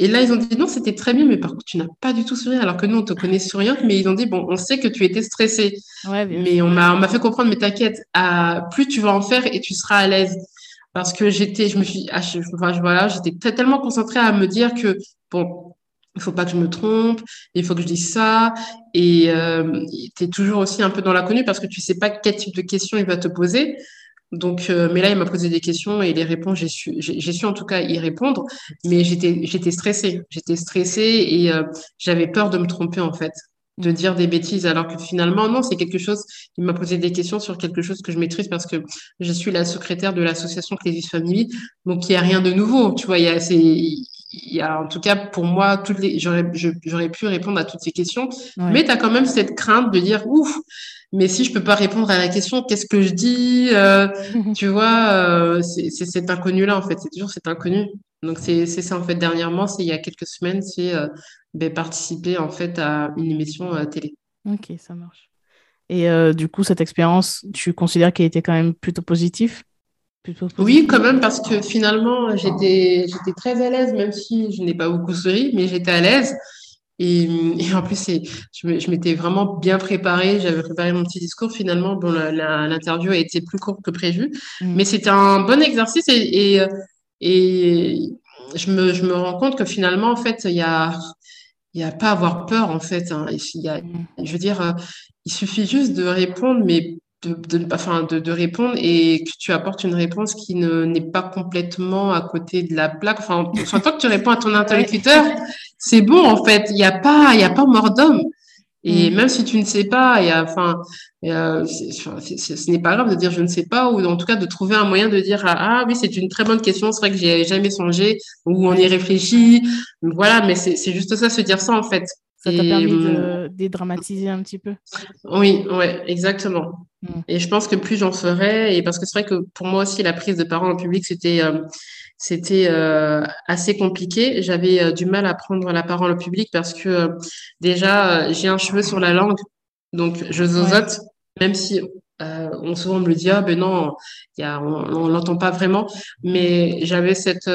[0.00, 2.12] Et là, ils ont dit non, c'était très bien, mais par contre, tu n'as pas
[2.12, 4.44] du tout souri, alors que nous, on te connaît souriante, mais ils ont dit bon,
[4.48, 5.78] on sait que tu étais stressée.
[6.08, 8.02] mais on m'a fait comprendre, mais t'inquiète,
[8.72, 10.36] plus tu vas en faire et tu seras à l'aise.
[10.92, 12.20] Parce que j'étais, je me suis, ah,
[12.80, 14.96] voilà, j'étais tellement concentrée à me dire que
[15.30, 15.73] bon,
[16.16, 17.20] il faut pas que je me trompe,
[17.54, 18.54] il faut que je dise ça,
[18.92, 19.84] et euh,
[20.16, 22.54] tu es toujours aussi un peu dans l'inconnu parce que tu sais pas quel type
[22.54, 23.76] de questions il va te poser.
[24.32, 27.32] Donc, euh, mais là, il m'a posé des questions et les réponses, j'ai su, j'ai
[27.32, 28.44] su en tout cas y répondre.
[28.84, 30.22] Mais j'étais, j'étais stressée.
[30.30, 31.62] J'étais stressée et euh,
[31.98, 33.32] j'avais peur de me tromper en fait,
[33.78, 34.66] de dire des bêtises.
[34.66, 36.24] Alors que finalement, non, c'est quelque chose.
[36.56, 38.82] Il m'a posé des questions sur quelque chose que je maîtrise parce que
[39.20, 41.48] je suis la secrétaire de l'association Clésis Family.
[41.86, 42.92] Donc, il n'y a rien de nouveau.
[42.94, 43.56] Tu vois, il y a, c'est,
[44.34, 46.44] il y a en tout cas pour moi toutes les j'aurais
[46.84, 50.00] j'aurais pu répondre à toutes ces questions mais tu as quand même cette crainte de
[50.00, 50.58] dire ouf
[51.14, 54.08] mais si je peux pas répondre à la question, qu'est-ce que je dis euh,
[54.56, 56.98] Tu vois, euh, c'est cet inconnu-là, en fait.
[56.98, 57.86] C'est toujours cet inconnu.
[58.24, 61.06] Donc, c'est ça, en fait, dernièrement, c'est il y a quelques semaines, c'est euh,
[61.54, 64.16] ben, participer, en fait, à une émission à télé.
[64.44, 65.30] Ok, ça marche.
[65.88, 69.62] Et du coup, cette expérience, tu considères qu'elle était quand même plutôt positive?
[70.24, 73.06] Plutôt Oui, quand même, parce que finalement, j'étais
[73.36, 76.34] très à l'aise, même si je n'ai pas beaucoup souri, mais j'étais à l'aise.
[76.98, 77.24] Et,
[77.58, 78.08] et, en plus,
[78.52, 80.40] je m'étais vraiment bien préparée.
[80.40, 81.52] J'avais préparé mon petit discours.
[81.52, 84.30] Finalement, bon, l'interview a été plus courte que prévu.
[84.62, 84.74] Mm.
[84.74, 86.62] Mais c'était un bon exercice et, et,
[87.20, 87.98] et,
[88.54, 90.96] je, me, je me rends compte que finalement, en fait, il y a,
[91.74, 93.12] il y a pas à avoir peur, en fait.
[93.12, 93.26] Hein.
[93.30, 94.06] Il y a, mm.
[94.22, 94.72] je veux dire, euh,
[95.26, 96.96] il suffit juste de répondre, mais
[97.26, 101.22] de, de, enfin, de, de, répondre et que tu apportes une réponse qui n'est pas
[101.22, 103.20] complètement à côté de la plaque.
[103.20, 105.24] Enfin, enfin, toi que tu réponds à ton interlocuteur,
[105.78, 106.66] c'est bon en fait.
[106.70, 108.22] Il n'y a pas, il a pas mort d'homme.
[108.84, 109.14] Et mm.
[109.14, 110.82] même si tu ne sais pas, il y a, enfin,
[111.22, 114.46] ce n'est pas grave de dire je ne sais pas ou en tout cas de
[114.46, 117.10] trouver un moyen de dire ah, ah oui c'est une très bonne question, c'est vrai
[117.10, 119.62] que j'ai jamais songé ou on y réfléchit.
[120.02, 122.04] Voilà, mais c'est juste ça, se dire ça en fait.
[122.36, 124.74] Ça t'a permis de hum, dédramatiser un petit peu.
[125.24, 126.86] Oui, ouais, exactement.
[127.04, 127.20] Mm.
[127.28, 129.82] Et je pense que plus j'en ferais, et parce que c'est vrai que pour moi
[129.82, 131.60] aussi la prise de parole en public c'était euh,
[132.16, 134.42] c'était euh, assez compliqué.
[134.42, 137.08] J'avais euh, du mal à prendre la parole en public parce que euh,
[137.60, 139.38] déjà, j'ai un cheveu sur la langue,
[139.92, 141.00] donc je zozote,
[141.40, 141.80] même si
[142.20, 143.92] on souvent me le dit, ah ben non,
[144.38, 145.86] y a, on l'entend pas vraiment.
[146.22, 147.50] Mais j'avais cette,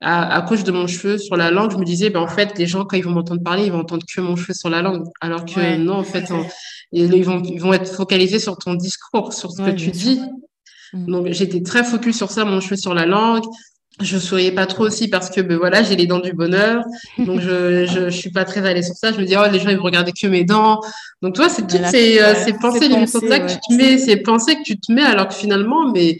[0.00, 2.66] à, cause de mon cheveu sur la langue, je me disais, ben, en fait, les
[2.66, 5.04] gens, quand ils vont m'entendre parler, ils vont entendre que mon cheveu sur la langue.
[5.20, 6.30] Alors que non, en fait,
[6.92, 10.20] ils, vont, ils vont être focalisés sur ton discours, sur ce que tu dis.
[10.92, 11.10] Mm.
[11.10, 13.44] Donc, j'étais très focus sur ça, mon cheveu sur la langue.
[14.00, 16.84] Je souriais pas trop aussi parce que, ben voilà, j'ai les dents du bonheur.
[17.18, 19.12] Donc, je, je, je suis pas très allée sur ça.
[19.12, 20.80] Je me dis, oh, les gens, ils vont regarder que mes dents.
[21.22, 24.62] Donc, toi, c'est toutes ces, euh, ces pensées, que tu te mets, ces pensées que
[24.62, 26.18] tu te mets alors que finalement, mais,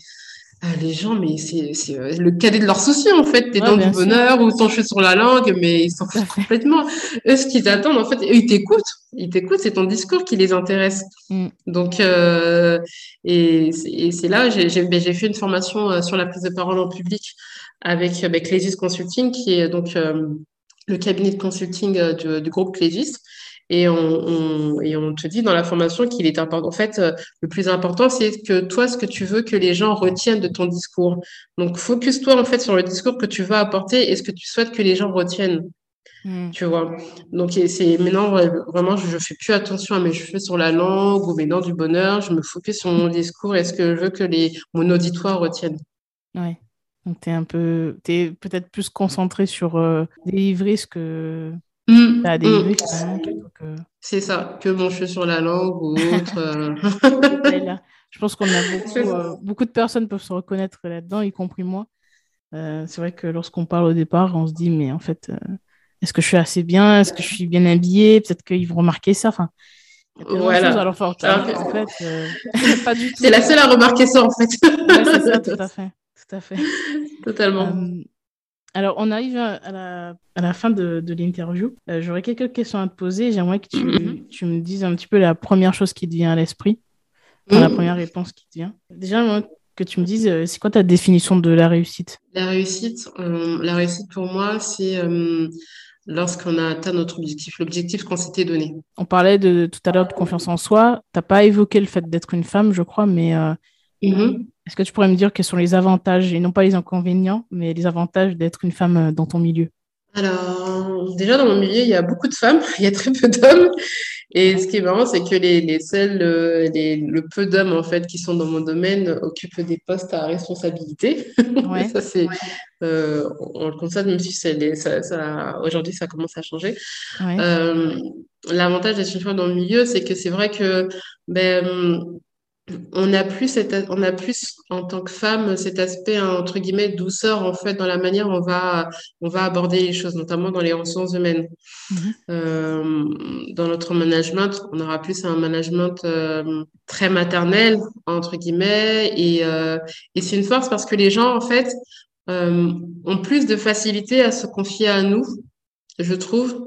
[0.62, 3.51] ah, les gens, mais c'est euh, le cadet de leur souci, en fait.
[3.51, 6.87] T'es dans du bonheur ou ton cheveu sur la langue, mais ils s'en foutent complètement.
[7.28, 8.81] Eux, ce qu'ils attendent, en fait, ils t'écoutent.
[9.12, 11.05] Ils t'écoutent, c'est ton discours qui les intéresse.
[11.28, 11.49] Mm.
[11.66, 12.78] Donc, euh,
[13.24, 16.89] et, c'est là, ben, j'ai fait une formation euh, sur la prise de parole en
[16.89, 17.35] public
[17.83, 23.19] avec, avec Clésis Consulting, qui est donc le cabinet de consulting du, du groupe Clésis.
[23.69, 26.69] Et on, et on te dit dans la formation qu'il est important.
[26.69, 29.75] En fait, euh, le plus important, c'est que toi, ce que tu veux que les
[29.75, 31.21] gens retiennent de ton discours.
[31.59, 34.47] Donc, focus-toi en fait sur le discours que tu vas apporter et ce que tu
[34.47, 35.69] souhaites que les gens retiennent.
[36.25, 36.51] Hmm.
[36.51, 36.97] Tu vois.
[37.33, 38.31] Donc, c'est maintenant
[38.69, 41.61] vraiment, je, ne fais plus attention à mes cheveux sur la langue ou mes dents
[41.61, 42.21] du bonheur.
[42.21, 45.41] Je me focus sur mon discours et ce que je veux que les, mon auditoire
[45.41, 45.77] retienne.
[46.37, 46.59] Ouais.
[47.05, 51.53] Donc, tu es un peu, es peut-être plus concentré sur euh, délivrer ce que
[51.89, 53.77] Mmh, mmh.
[54.01, 56.39] C'est ça, que mon cheveu sur la langue ou autre.
[56.39, 56.75] Euh.
[58.11, 61.63] Je pense qu'on a beaucoup, euh, beaucoup de personnes peuvent se reconnaître là-dedans, y compris
[61.63, 61.87] moi.
[62.55, 65.31] Euh, c'est vrai que lorsqu'on parle au départ, on se dit, mais en fait,
[66.03, 67.01] est-ce que je suis assez bien?
[67.01, 68.21] Est-ce que je suis bien habillée?
[68.21, 69.29] Peut-être qu'ils vont remarquer ça.
[69.29, 69.51] Enfin,
[70.29, 70.81] voilà.
[70.81, 71.87] alors, en fait,
[72.85, 73.17] pas du tout.
[73.19, 74.49] C'est la seule à remarquer ça, en fait.
[74.49, 75.91] c'est ça, tout à fait.
[76.17, 76.57] Tout à fait.
[77.23, 77.73] Totalement.
[78.77, 81.74] Alors, on arrive à la, à la fin de, de l'interview.
[81.89, 83.32] Euh, j'aurais quelques questions à te poser.
[83.32, 84.28] J'aimerais que tu, mhm.
[84.28, 86.78] tu, me dises un petit peu la première chose qui te vient à l'esprit,
[87.48, 87.74] la mhm.
[87.74, 88.74] première réponse qui te vient.
[88.90, 89.43] Déjà,
[89.77, 92.19] que tu me dises, euh, c'est quoi ta définition de la réussite?
[92.35, 95.01] La réussite, euh, la réussite pour moi, c'est
[96.07, 98.77] lorsqu'on a atteint notre objectif, l'objectif qu'on s'était donné.
[98.98, 101.01] On parlait de, tout à l'heure de confiance en soi.
[101.15, 103.32] Tu n'as pas évoqué le fait d'être une femme, je crois, mais
[104.02, 104.47] mhm.
[104.66, 107.47] Est-ce que tu pourrais me dire quels sont les avantages, et non pas les inconvénients,
[107.51, 109.68] mais les avantages d'être une femme euh, dans ton milieu?
[110.14, 113.12] Alors, déjà dans mon milieu, il y a beaucoup de femmes, il y a très
[113.12, 113.70] peu d'hommes.
[114.32, 117.73] Et ce qui est marrant, c'est que les, les seuls, euh, les, le peu d'hommes
[117.73, 121.32] en fait qui sont dans mon domaine occupent des postes à responsabilité.
[121.66, 121.89] Ouais.
[121.89, 122.28] ça c'est,
[122.85, 126.77] euh, on le constate même si ça, ça, aujourd'hui ça commence à changer.
[127.20, 127.97] Euh,
[128.51, 130.89] l'avantage d'être une femme dans le milieu, c'est que c'est vrai que
[131.27, 132.05] ben,
[132.93, 136.89] on a plus cette, on a plus en tant que femme cet aspect entre guillemets
[136.89, 138.91] douceur en fait dans la manière on va
[139.21, 141.47] on va aborder les choses notamment dans les ressources humaines
[141.93, 142.13] mm-hmm.
[142.31, 143.05] euh,
[143.55, 149.79] dans notre management on aura plus un management euh, très maternel entre guillemets et, euh,
[150.17, 151.73] et c'est une force parce que les gens en fait
[152.29, 155.23] ont plus de facilité à se confier à nous
[156.01, 156.67] je trouve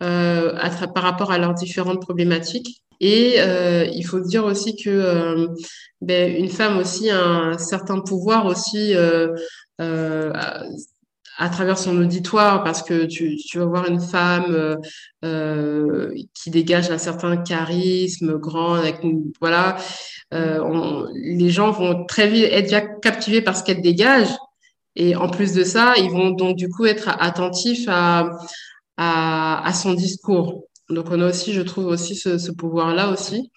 [0.00, 5.48] par rapport à leurs différentes problématiques et euh, il faut dire aussi que euh,
[6.00, 9.34] ben, une femme aussi a un certain pouvoir aussi euh,
[9.80, 10.32] euh
[11.38, 14.78] à, travers son auditoire, parce que tu, tu vas voir une femme
[15.22, 19.02] euh, qui dégage un certain charisme grand, avec
[19.38, 19.76] voilà,
[20.32, 24.28] on, les gens vont très vite être captivés par ce qu'elle dégage.
[24.94, 28.30] Et en plus de ça, ils vont donc du coup être attentifs à,
[28.96, 30.64] à, à son discours.
[30.88, 33.50] Donc on a aussi, je trouve aussi ce, pouvoir-là aussi.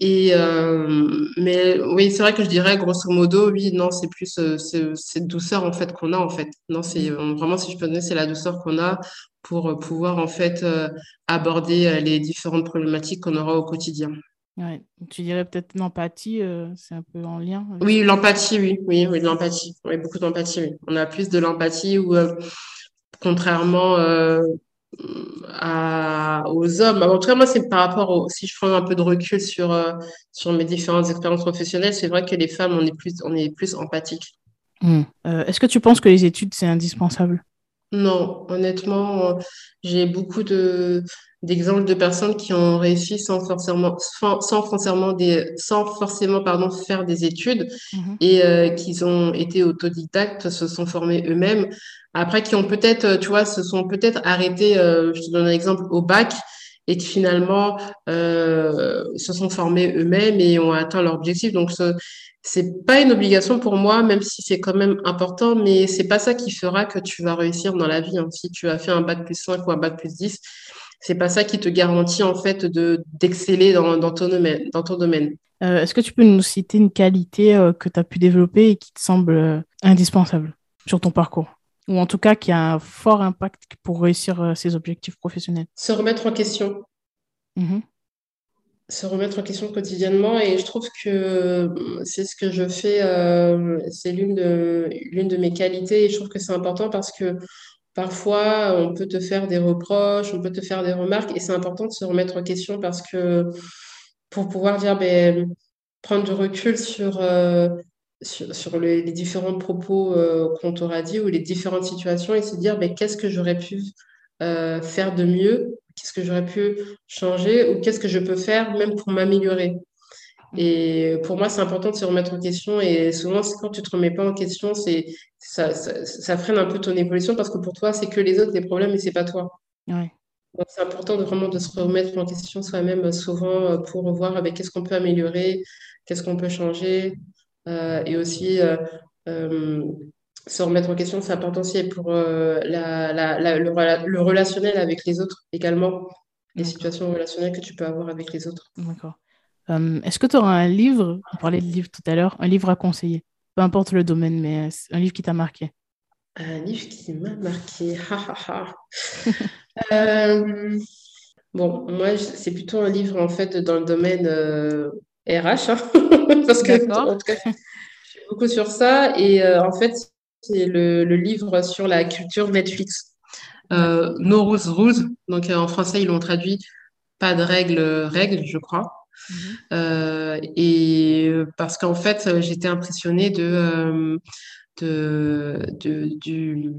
[0.00, 4.38] Et euh, mais oui, c'est vrai que je dirais grosso modo, oui, non, c'est plus
[4.38, 4.56] euh,
[4.94, 6.48] cette douceur en fait qu'on a en fait.
[6.68, 7.34] Non, c'est mm.
[7.36, 9.00] vraiment si je peux donner, c'est la douceur qu'on a
[9.42, 10.64] pour euh, pouvoir en fait
[11.26, 14.12] aborder les différentes problématiques qu'on aura au quotidien.
[14.56, 14.82] Ouais.
[15.10, 16.42] Tu dirais peut-être l'empathie,
[16.76, 17.66] c'est un peu en lien.
[17.80, 20.60] Oui, l'empathie, oui, oui, oui, l'empathie, oui, beaucoup d'empathie.
[20.60, 20.70] Oui.
[20.86, 22.14] On a plus de l'empathie ou
[23.20, 23.96] contrairement
[25.48, 27.02] à, aux hommes.
[27.02, 29.40] En tout cas, moi, c'est par rapport au, si je prends un peu de recul
[29.40, 29.92] sur, euh,
[30.32, 33.50] sur mes différentes expériences professionnelles, c'est vrai que les femmes, on est plus, on est
[33.50, 34.34] plus empathiques.
[34.80, 35.02] Hmm.
[35.26, 37.44] Euh, est-ce que tu penses que les études, c'est indispensable?
[37.92, 39.34] Non, honnêtement, euh,
[39.84, 41.04] j'ai beaucoup de,
[41.42, 47.04] d'exemples de personnes qui ont réussi sans forcément, sans, forcément, des, sans forcément pardon, faire
[47.04, 48.16] des études mhm.
[48.20, 51.68] et qui ont été autodidactes, se sont formés eux-mêmes.
[52.14, 55.50] Après, qui ont peut-être, tu vois, se sont peut-être arrêtés, euh, je te donne un
[55.50, 56.34] exemple, au bac
[56.86, 57.78] et qui finalement
[58.08, 61.52] euh, se sont formés eux-mêmes et ont atteint leur objectif.
[61.52, 61.94] Donc, ce
[62.44, 66.18] c'est pas une obligation pour moi, même si c'est quand même important, mais c'est pas
[66.18, 68.18] ça qui fera que tu vas réussir dans la vie.
[68.18, 68.26] Hein.
[68.32, 70.40] Si tu as fait un bac plus 5 ou un bac plus 10,
[70.98, 74.68] c'est pas ça qui te garantit en fait de d'exceller dans, ton domaine.
[74.72, 75.36] Domaine.
[75.60, 78.92] Est-ce que tu peux nous citer une qualité que tu as pu développer et qui
[78.92, 81.61] te semble indispensable sur ton parcours?
[81.88, 85.66] Ou en tout cas qui a un fort impact pour réussir ses objectifs professionnels.
[85.74, 86.82] Se remettre en question.
[87.56, 87.80] Mmh
[88.88, 90.38] se remettre en question quotidiennement.
[90.38, 91.72] Et je trouve que
[92.04, 92.98] c'est ce que je fais,
[93.90, 96.04] c'est l'une de, l'une de mes qualités.
[96.04, 97.38] Et je trouve que c'est important parce que
[97.94, 101.52] Parfois, on peut te faire des reproches, on peut te faire des remarques, et c'est
[101.52, 103.50] important de se remettre en question parce que
[104.30, 105.54] pour pouvoir dire, ben,
[106.00, 107.68] prendre du recul sur, euh,
[108.22, 112.78] sur, les, différents propos euh, qu'on t'aura dit ou les différentes situations et se dire,
[112.78, 113.82] ben, qu'est-ce que j'aurais pu
[114.42, 118.76] euh, faire de mieux, qu'est-ce que j'aurais pu changer ou qu'est-ce que je peux faire
[118.76, 119.76] même pour m'améliorer?
[120.56, 122.80] Et pour moi, c'est important de se remettre en question.
[122.80, 125.06] Et souvent, quand tu ne te remets pas en question, c'est,
[125.38, 128.52] ça, ça, freine un peu ton évolution parce que pour toi, c'est que les autres
[128.52, 129.50] les problèmes et c'est pas toi.
[130.58, 134.36] Donc, c'est important de vraiment de se remettre en question soi-même souvent euh, pour voir
[134.36, 135.62] avec qu'est-ce qu'on peut améliorer,
[136.04, 137.14] qu'est-ce qu'on peut changer?
[137.68, 138.76] Euh, et aussi, euh,
[140.46, 145.20] se remettre en question, c'est important aussi pour la, la, le, le, relationnel avec les
[145.20, 146.08] autres également,
[146.54, 148.72] les situations relationnelles que tu peux avoir avec les autres.
[148.76, 149.18] D'accord.
[149.70, 152.48] Euh, est-ce que tu auras un livre, on parlait de livre tout à l'heure, un
[152.48, 153.24] livre à conseiller?
[153.54, 155.72] Peu importe le domaine, mais un livre qui t'a marqué.
[156.36, 157.96] Un livre qui m'a marqué.
[159.90, 160.78] Euh,
[161.54, 164.26] bon, moi, c'est plutôt un livre en fait dans le domaine
[165.28, 169.16] RH, euh, hein, parce que en tout cas, je suis beaucoup sur ça.
[169.18, 169.92] Et en fait,
[170.40, 173.14] c'est le, le, livre sur la culture Netflix.
[173.70, 175.08] no Rules Rules.
[175.28, 176.58] Donc en français, ils l'ont traduit
[177.18, 179.02] pas de règles, règles, je crois.
[179.30, 179.36] Mhm.
[179.72, 184.18] Euh, et parce qu'en fait, j'étais impressionnée de, euh,
[184.80, 186.72] de, de, du,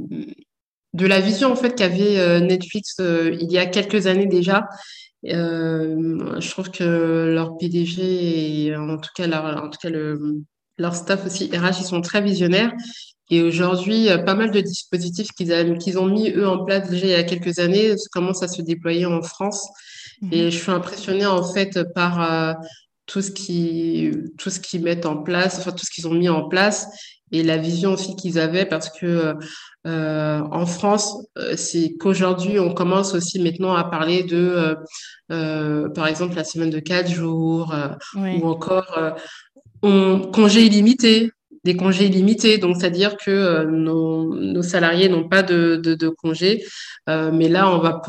[0.93, 4.67] de la vision en fait qu'avait euh, Netflix il y a quelques années déjà.
[5.23, 10.41] Je trouve que leur PDG et en tout cas leur, en tout cas le,
[10.77, 12.71] leur staff aussi RH, ils sont très visionnaires.
[13.29, 17.15] Et aujourd'hui, pas mal de dispositifs qu'ils ont mis eux en place déjà il y
[17.15, 19.65] a quelques années commencent à se déployer en France.
[20.31, 20.51] Et mhm.
[20.51, 22.53] je suis impressionnée en fait par euh,
[23.05, 26.29] tout ce qui tout ce qu'ils mettent en place, enfin tout ce qu'ils ont mis
[26.29, 26.87] en place
[27.31, 29.33] et la vision aussi qu'ils avaient parce que
[29.85, 34.77] euh, en France, euh, c'est qu'aujourd'hui on commence aussi maintenant à parler de
[35.27, 37.73] par exemple la semaine de quatre jours
[38.15, 39.15] ou encore
[39.81, 41.31] on, congé illimité
[41.63, 42.57] des congés illimités.
[42.57, 46.65] Donc, c'est-à-dire que nos, nos, salariés n'ont pas de, de, de congés.
[47.07, 48.01] mais là, on va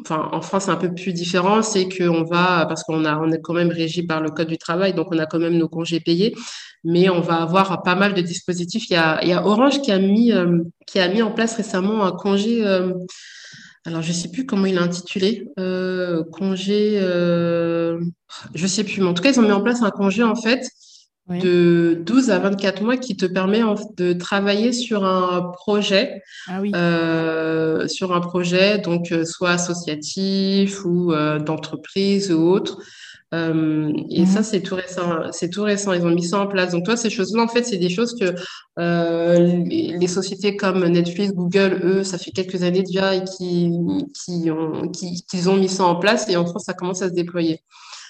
[0.00, 3.30] enfin, en France, c'est un peu plus différent, c'est qu'on va, parce qu'on a, on
[3.30, 5.68] est quand même régi par le Code du travail, donc on a quand même nos
[5.68, 6.34] congés payés,
[6.84, 8.88] mais on va avoir pas mal de dispositifs.
[8.90, 11.30] Il y a, il y a Orange qui a mis, euh, qui a mis en
[11.30, 12.92] place récemment un congé, euh,
[13.84, 18.00] alors je sais plus comment il a intitulé, euh, congé, euh,
[18.54, 20.36] je sais plus, mais en tout cas, ils ont mis en place un congé, en
[20.36, 20.68] fait,
[21.28, 23.60] de 12 à 24 mois qui te permet
[23.96, 31.12] de travailler sur un projet, ah euh, sur un projet donc euh, soit associatif ou
[31.12, 32.78] euh, d'entreprise ou autre.
[33.32, 34.44] et ça, mhm.
[34.44, 35.32] c'est tout récent.
[35.32, 35.92] C'est tout récent.
[35.92, 36.72] Ils ont mis ça en place.
[36.72, 38.34] Donc, toi, ces choses-là, en fait, c'est des choses que
[38.76, 43.70] les, sociétés comme Netflix, Google, eux, ça fait quelques années déjà et qui,
[44.22, 46.28] qui ont, qui, qui ont mis ça en place.
[46.28, 47.60] Et en France, ça commence à se déployer.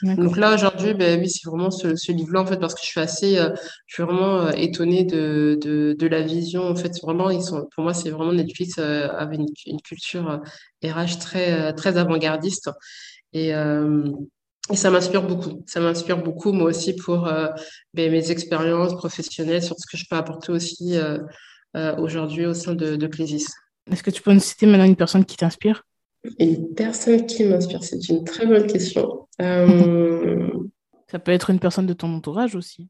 [0.03, 2.87] Donc là, aujourd'hui, ben, oui, c'est vraiment ce, ce livre-là, en fait, parce que je
[2.87, 3.51] suis assez, euh,
[3.87, 6.63] je suis vraiment euh, étonnée de, de, de, la vision.
[6.63, 10.41] En fait, vraiment, ils sont, pour moi, c'est vraiment Netflix euh, avait une, une, culture
[10.85, 12.71] RH très, très avant-gardiste.
[13.33, 15.63] Et, et ça m'inspire beaucoup.
[15.67, 17.31] Ça m'inspire beaucoup, moi aussi, pour
[17.95, 20.99] ben, mes expériences professionnelles, sur ce que je peux apporter aussi
[21.75, 23.47] aujourd'hui au sein de, de Clésis.
[23.91, 25.85] Est-ce que tu peux nous citer maintenant une personne qui t'inspire?
[26.39, 29.27] Une personne qui m'inspire, c'est une très bonne question.
[29.41, 30.49] Euh,
[31.11, 32.89] ça peut être une personne de ton entourage aussi.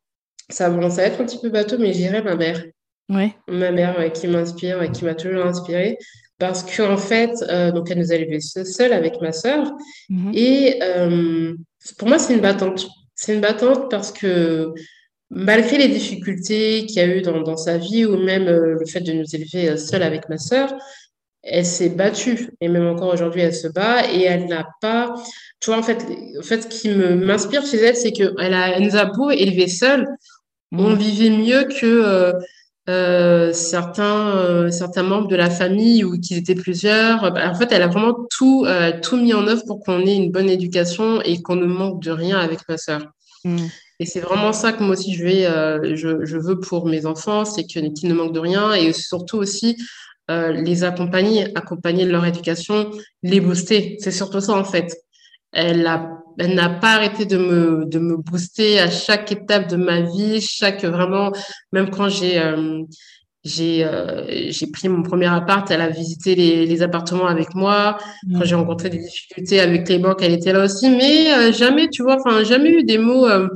[0.50, 2.62] Ça, bon, ça va être un petit peu bateau, mais j'irai ma mère.
[3.08, 3.34] Ouais.
[3.48, 5.98] Ma mère qui m'inspire, qui m'a toujours inspirée.
[6.38, 9.72] Parce qu'en fait, euh, donc elle nous a élevés seule avec ma sœur.
[10.08, 10.32] Mhm.
[10.34, 11.54] Et euh,
[11.98, 12.88] pour moi, c'est une battante.
[13.14, 14.72] C'est une battante parce que
[15.30, 19.00] malgré les difficultés qu'il y a eu dans, dans, sa vie ou même le fait
[19.00, 20.74] de nous élever seule avec ma sœur,
[21.42, 25.14] elle s'est battue et même encore aujourd'hui elle se bat et elle n'a pas
[25.60, 26.06] tu vois en fait
[26.38, 29.06] en fait ce qui me m'inspire chez elle c'est que elle, a, elle nous a
[29.06, 30.06] beau élever seule
[30.72, 30.96] on mm.
[30.96, 32.32] vivait mieux que euh,
[32.88, 37.70] euh, certains euh, certains membres de la famille ou qu'ils étaient plusieurs bah, en fait
[37.72, 38.66] elle a vraiment tout
[39.02, 42.12] tout mis en œuvre pour qu'on ait une bonne éducation et qu'on ne manque de
[42.12, 43.02] rien avec ma sœur
[43.44, 43.66] mm.
[44.00, 47.44] Et c'est vraiment ça que moi aussi je vais, je, je, veux pour mes enfants,
[47.44, 49.76] c'est qu'ils ne manquent de rien et surtout aussi
[50.30, 52.90] euh, les accompagner, accompagner leur éducation,
[53.22, 53.96] les booster.
[54.00, 54.92] C'est surtout ça en fait.
[55.52, 59.76] Elle a Elle n'a pas arrêté de me, de me booster à chaque étape de
[59.76, 61.30] ma vie, chaque vraiment,
[61.72, 62.82] même quand j'ai euh,
[63.44, 67.98] j'ai euh, j'ai pris mon premier appart, elle a visité les, les appartements avec moi.
[68.32, 70.88] Quand j'ai rencontré des difficultés avec les banques, elle était là aussi.
[70.88, 73.48] Mais euh, jamais, tu vois, enfin jamais eu des mots euh,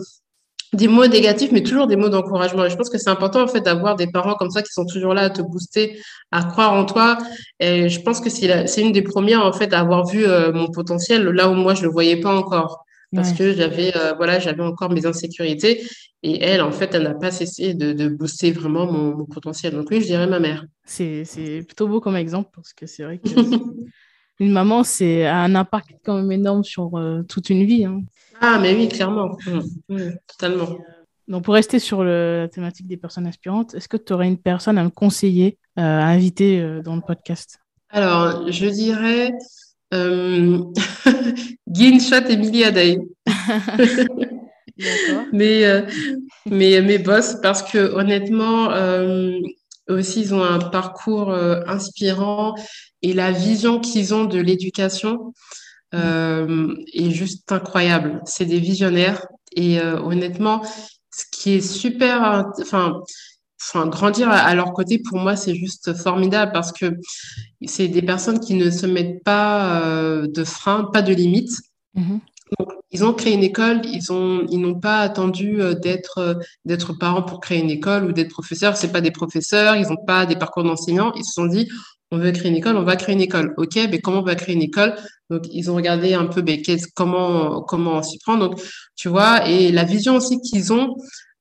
[0.73, 2.65] des mots négatifs, mais toujours des mots d'encouragement.
[2.65, 4.85] Et je pense que c'est important en fait d'avoir des parents comme ça qui sont
[4.85, 5.99] toujours là à te booster,
[6.33, 7.19] à croire en toi.
[7.61, 10.69] Et je pense que c'est une des premières en fait à avoir vu euh, mon
[10.69, 12.85] potentiel là où moi je le voyais pas encore
[13.15, 15.83] parce que j'avais euh, voilà j'avais encore mes insécurités
[16.23, 19.75] et elle en fait elle n'a pas cessé de, de booster vraiment mon, mon, potentiel.
[19.75, 20.67] Donc oui, je dirais ma mère.
[20.85, 23.29] C'est c'est plutôt beau comme exemple parce que c'est vrai que
[24.41, 27.85] une maman c'est un impact quand même énorme sur euh, toute une vie.
[27.85, 28.03] Hein.
[28.41, 29.37] Ah, mais oui, clairement.
[29.47, 29.61] Mmh.
[29.95, 30.71] Mmh, totalement.
[30.71, 30.97] Euh,
[31.29, 34.39] donc, pour rester sur le, la thématique des personnes inspirantes, est-ce que tu aurais une
[34.39, 37.59] personne à me conseiller, euh, à inviter euh, dans le podcast?
[37.91, 39.33] Alors, je dirais
[39.93, 40.63] euh,
[41.69, 43.01] Ginshat Emily Adaï.
[45.33, 45.83] mais, euh,
[46.47, 48.71] mais mes boss, parce que honnêtement,
[49.89, 51.33] aussi, ils ont un parcours
[51.67, 52.55] inspirant
[53.03, 55.33] et la vision qu'ils ont de l'éducation
[55.93, 58.21] est juste incroyable.
[58.25, 59.27] C'est des visionnaires
[59.57, 60.63] et euh, honnêtement,
[61.11, 63.01] ce qui est super, enfin,
[63.61, 66.99] enfin grandir à, leur côté pour moi c'est juste formidable parce que
[67.65, 71.59] c'est des personnes qui ne se mettent pas euh, de frein, pas de limites.
[71.97, 72.21] Mm-hmm.
[72.59, 76.35] Donc, ils ont créé une école, ils ont, ils n'ont pas attendu euh, d'être, euh,
[76.65, 78.77] d'être parents pour créer une école ou d'être professeurs.
[78.77, 81.13] C'est pas des professeurs, ils n'ont pas des parcours d'enseignants.
[81.17, 81.69] Ils se sont dit,
[82.11, 83.55] on veut créer une école, on va créer une école.
[83.57, 84.95] OK, mais comment on va créer une école?
[85.31, 86.63] Donc, ils ont regardé un peu mais,
[86.95, 88.37] comment, comment on s'y prend.
[88.37, 88.61] Donc,
[88.95, 90.95] tu vois, et la vision aussi qu'ils ont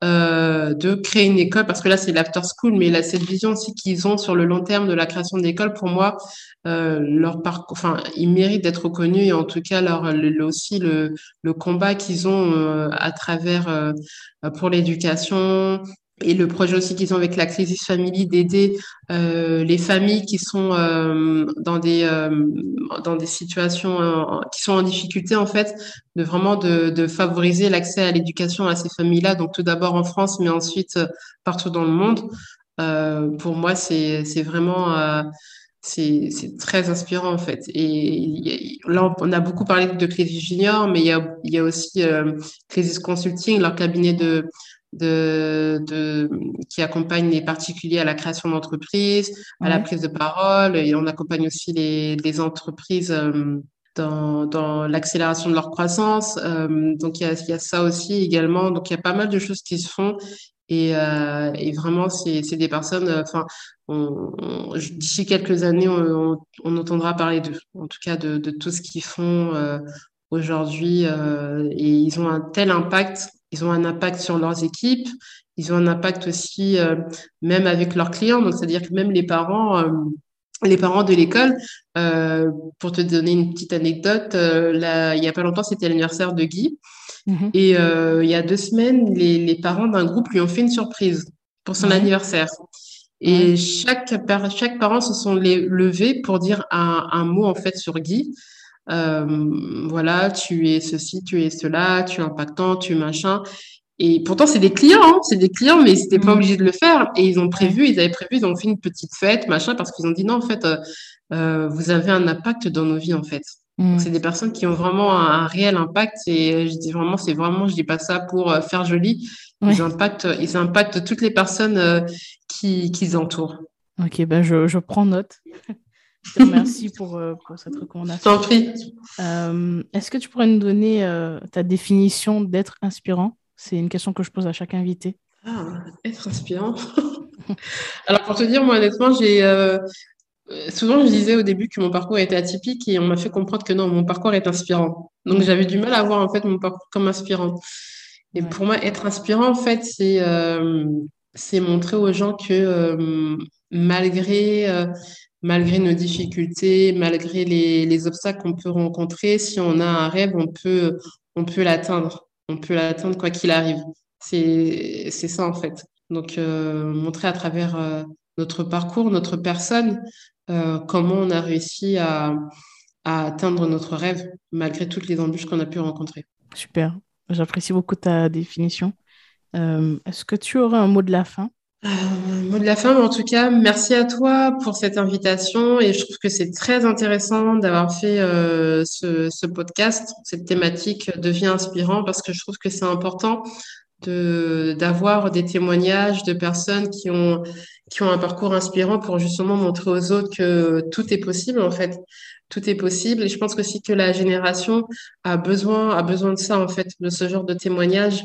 [0.04, 3.52] euh, de créer une école, parce que là, c'est l'after school, mais là, cette vision
[3.52, 6.18] aussi qu'ils ont sur le long terme de la création de l'école, pour moi,
[6.68, 10.80] euh, leur parcours, enfin, ils méritent d'être reconnus et en tout cas, leur, le, aussi
[10.80, 11.14] le,
[11.44, 13.94] le combat qu'ils ont euh, à travers euh,
[14.58, 15.84] pour l'éducation,
[16.22, 18.78] et le projet aussi qu'ils ont avec la Crisis Family d'aider
[19.12, 22.46] euh, les familles qui sont euh, dans des euh,
[23.04, 24.24] dans des situations euh,
[24.54, 25.76] qui sont en difficulté en fait
[26.16, 30.06] de vraiment de, de favoriser l'accès à l'éducation à ces familles-là donc tout d'abord en
[30.06, 31.08] France mais ensuite euh,
[31.44, 32.22] partout dans le monde
[33.40, 35.24] pour moi c'est c'est vraiment
[35.86, 37.64] c'est très inspirant en fait.
[37.68, 41.58] Et là, on a beaucoup parlé de Crisis Junior, mais il y a, il y
[41.60, 42.34] a aussi euh,
[42.68, 44.50] Crisis Consulting, leur cabinet de,
[44.96, 46.30] de, de,
[46.70, 49.32] qui accompagne les particuliers à la création d'entreprises,
[49.62, 50.76] à la prise de parole.
[50.76, 53.58] Et on accompagne aussi les, les entreprises euh,
[53.96, 56.38] dans, dans l'accélération de leur croissance.
[56.44, 58.72] Euh, donc, il y, a, y a ça aussi également.
[58.72, 60.18] Donc, il y a pas mal de choses qui se font.
[60.68, 63.46] Et, euh, et vraiment, c'est des personnes, enfin,
[64.98, 68.82] d'ici quelques années, on, on, entendra parler d'eux, en tout cas de, de tout ce
[68.82, 69.78] qu'ils font euh,
[70.32, 71.06] aujourd'hui.
[71.06, 75.08] Euh, et ils ont un tel impact ils ont un impact sur leurs équipes,
[75.56, 76.96] ils ont un impact aussi euh,
[77.42, 78.42] même avec leurs clients.
[78.42, 79.90] Donc, c'est-à-dire que même les parents, euh,
[80.64, 81.56] les parents de l'école,
[81.98, 86.34] euh, pour te donner une petite anecdote, là, il n'y a pas longtemps, c'était l'anniversaire
[86.34, 86.78] de Guy.
[87.28, 87.50] Mm-hmm.
[87.54, 87.70] Et
[88.24, 91.26] il y a deux semaines, les, les parents d'un groupe lui ont fait une surprise
[91.64, 92.50] pour son anniversaire.
[93.22, 94.14] Et chaque,
[94.56, 98.36] chaque parent se sont levés pour dire un, un mot en fait sur Guy.
[98.90, 103.44] Euh, voilà, tu es ceci, tu es cela, tu es impactant, tu es machin.
[103.98, 106.38] Et pourtant, c'est des clients, hein, c'est des clients, mais ils n'étaient pas mm.
[106.38, 107.10] obligés de le faire.
[107.16, 109.92] Et ils ont prévu, ils avaient prévu, ils ont fait une petite fête, machin, parce
[109.92, 110.78] qu'ils ont dit non, en fait, euh,
[111.34, 113.44] euh, vous avez un impact dans nos vies, en fait.
[113.78, 114.00] Mm.
[114.00, 116.18] C'est des personnes qui ont vraiment un, réel impact.
[116.28, 119.30] Et je dis vraiment, c'est vraiment, je dis pas ça pour faire joli.
[119.62, 122.06] Ils impactent, ils impactent toutes les personnes
[122.48, 123.58] qui, qui les entourent.
[124.00, 125.40] Ok, ben je, je prends note.
[126.26, 128.36] Je te remercie pour, euh, pour cette recommandation.
[128.36, 128.70] T'en prie.
[129.20, 133.38] Euh, Est-ce que tu pourrais nous donner euh, ta définition d'être inspirant?
[133.56, 135.18] C'est une question que je pose à chaque invité.
[135.46, 136.76] Ah, être inspirant.
[138.08, 139.44] Alors, pour te dire, moi, honnêtement, j'ai.
[139.44, 139.78] Euh,
[140.70, 143.64] souvent, je disais au début que mon parcours était atypique et on m'a fait comprendre
[143.64, 145.12] que non, mon parcours est inspirant.
[145.26, 147.56] Donc, j'avais du mal à voir en fait mon parcours comme inspirant.
[148.34, 148.50] Et ouais.
[148.50, 150.86] pour moi, être inspirant, en fait, c'est euh,
[151.36, 153.38] c'est montrer aux gens que euh,
[153.70, 154.88] malgré
[155.42, 160.34] malgré nos difficultés, malgré les, les obstacles qu'on peut rencontrer, si on a un rêve,
[160.36, 160.98] on peut,
[161.36, 162.28] on l'atteindre.
[162.48, 163.82] On peut l'atteindre quoi qu'il arrive.
[164.20, 165.86] C'est, ça en fait.
[166.10, 168.04] Donc euh, montrer à travers euh,
[168.38, 170.02] notre parcours, notre personne,
[170.50, 172.36] euh, comment on a réussi à,
[173.04, 176.26] à atteindre notre rêve malgré toutes les embûches qu'on a pu rencontrer.
[176.54, 176.98] Super.
[177.30, 178.94] J'apprécie beaucoup ta définition.
[179.54, 181.50] Est-ce que tu aurais un mot de la fin?
[181.86, 181.90] Euh,
[182.50, 185.94] mot de la fin, mais en tout cas, merci à toi pour cette invitation et
[185.94, 190.14] je trouve que c'est très intéressant d'avoir fait euh, ce, ce, podcast.
[190.24, 193.44] Cette thématique devient inspirant parce que je trouve que c'est important
[194.02, 197.44] de d'avoir des témoignages de personnes qui ont
[197.92, 201.72] qui ont un parcours inspirant pour justement montrer aux autres que tout est possible en
[201.72, 202.00] fait.
[202.50, 204.86] Tout est possible et je pense aussi que la génération
[205.24, 208.24] a besoin a besoin de ça en fait, de ce genre de témoignages,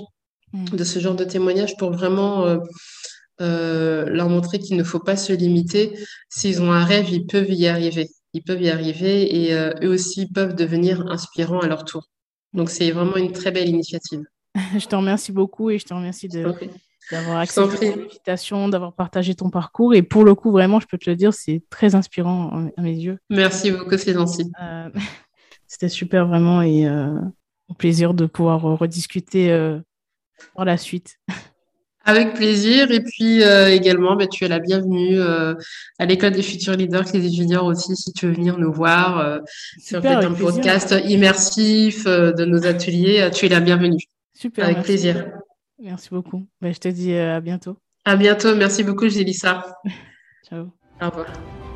[0.55, 0.65] mm.
[0.77, 2.57] de ce genre de témoignages pour vraiment euh,
[3.41, 5.99] euh, leur montrer qu'il ne faut pas se limiter.
[6.29, 8.11] S'ils ont un rêve, ils peuvent y arriver.
[8.33, 12.09] Ils peuvent y arriver et euh, eux aussi peuvent devenir inspirants à leur tour.
[12.53, 14.23] Donc c'est vraiment une très belle initiative.
[14.79, 19.95] je te remercie beaucoup et je te remercie d'avoir accepté l'invitation, d'avoir partagé ton parcours.
[19.95, 22.95] Et pour le coup, vraiment, je peux te le dire, c'est très inspirant à mes
[22.95, 23.19] yeux.
[23.31, 24.51] Merci beaucoup, c'est gentil.
[24.61, 24.91] Euh,
[25.67, 27.33] c'était super, vraiment, et un
[27.79, 29.49] plaisir de pouvoir rediscuter
[30.55, 31.19] par la suite.
[32.05, 32.91] Avec plaisir.
[32.91, 35.55] Et puis euh, également, bah, tu es la bienvenue euh,
[35.99, 39.39] à l'école des futurs leaders, les juniors aussi, si tu veux venir nous voir euh,
[39.79, 43.31] sur un podcast immersif de nos ateliers.
[43.35, 44.03] tu es la bienvenue.
[44.35, 44.65] Super.
[44.65, 45.31] Avec plaisir.
[45.79, 46.47] Merci beaucoup.
[46.61, 47.77] Bah, je te dis à bientôt.
[48.05, 48.55] À bientôt.
[48.55, 49.77] Merci beaucoup, Gélissa.
[50.49, 50.71] Ciao.
[51.01, 51.70] Au revoir.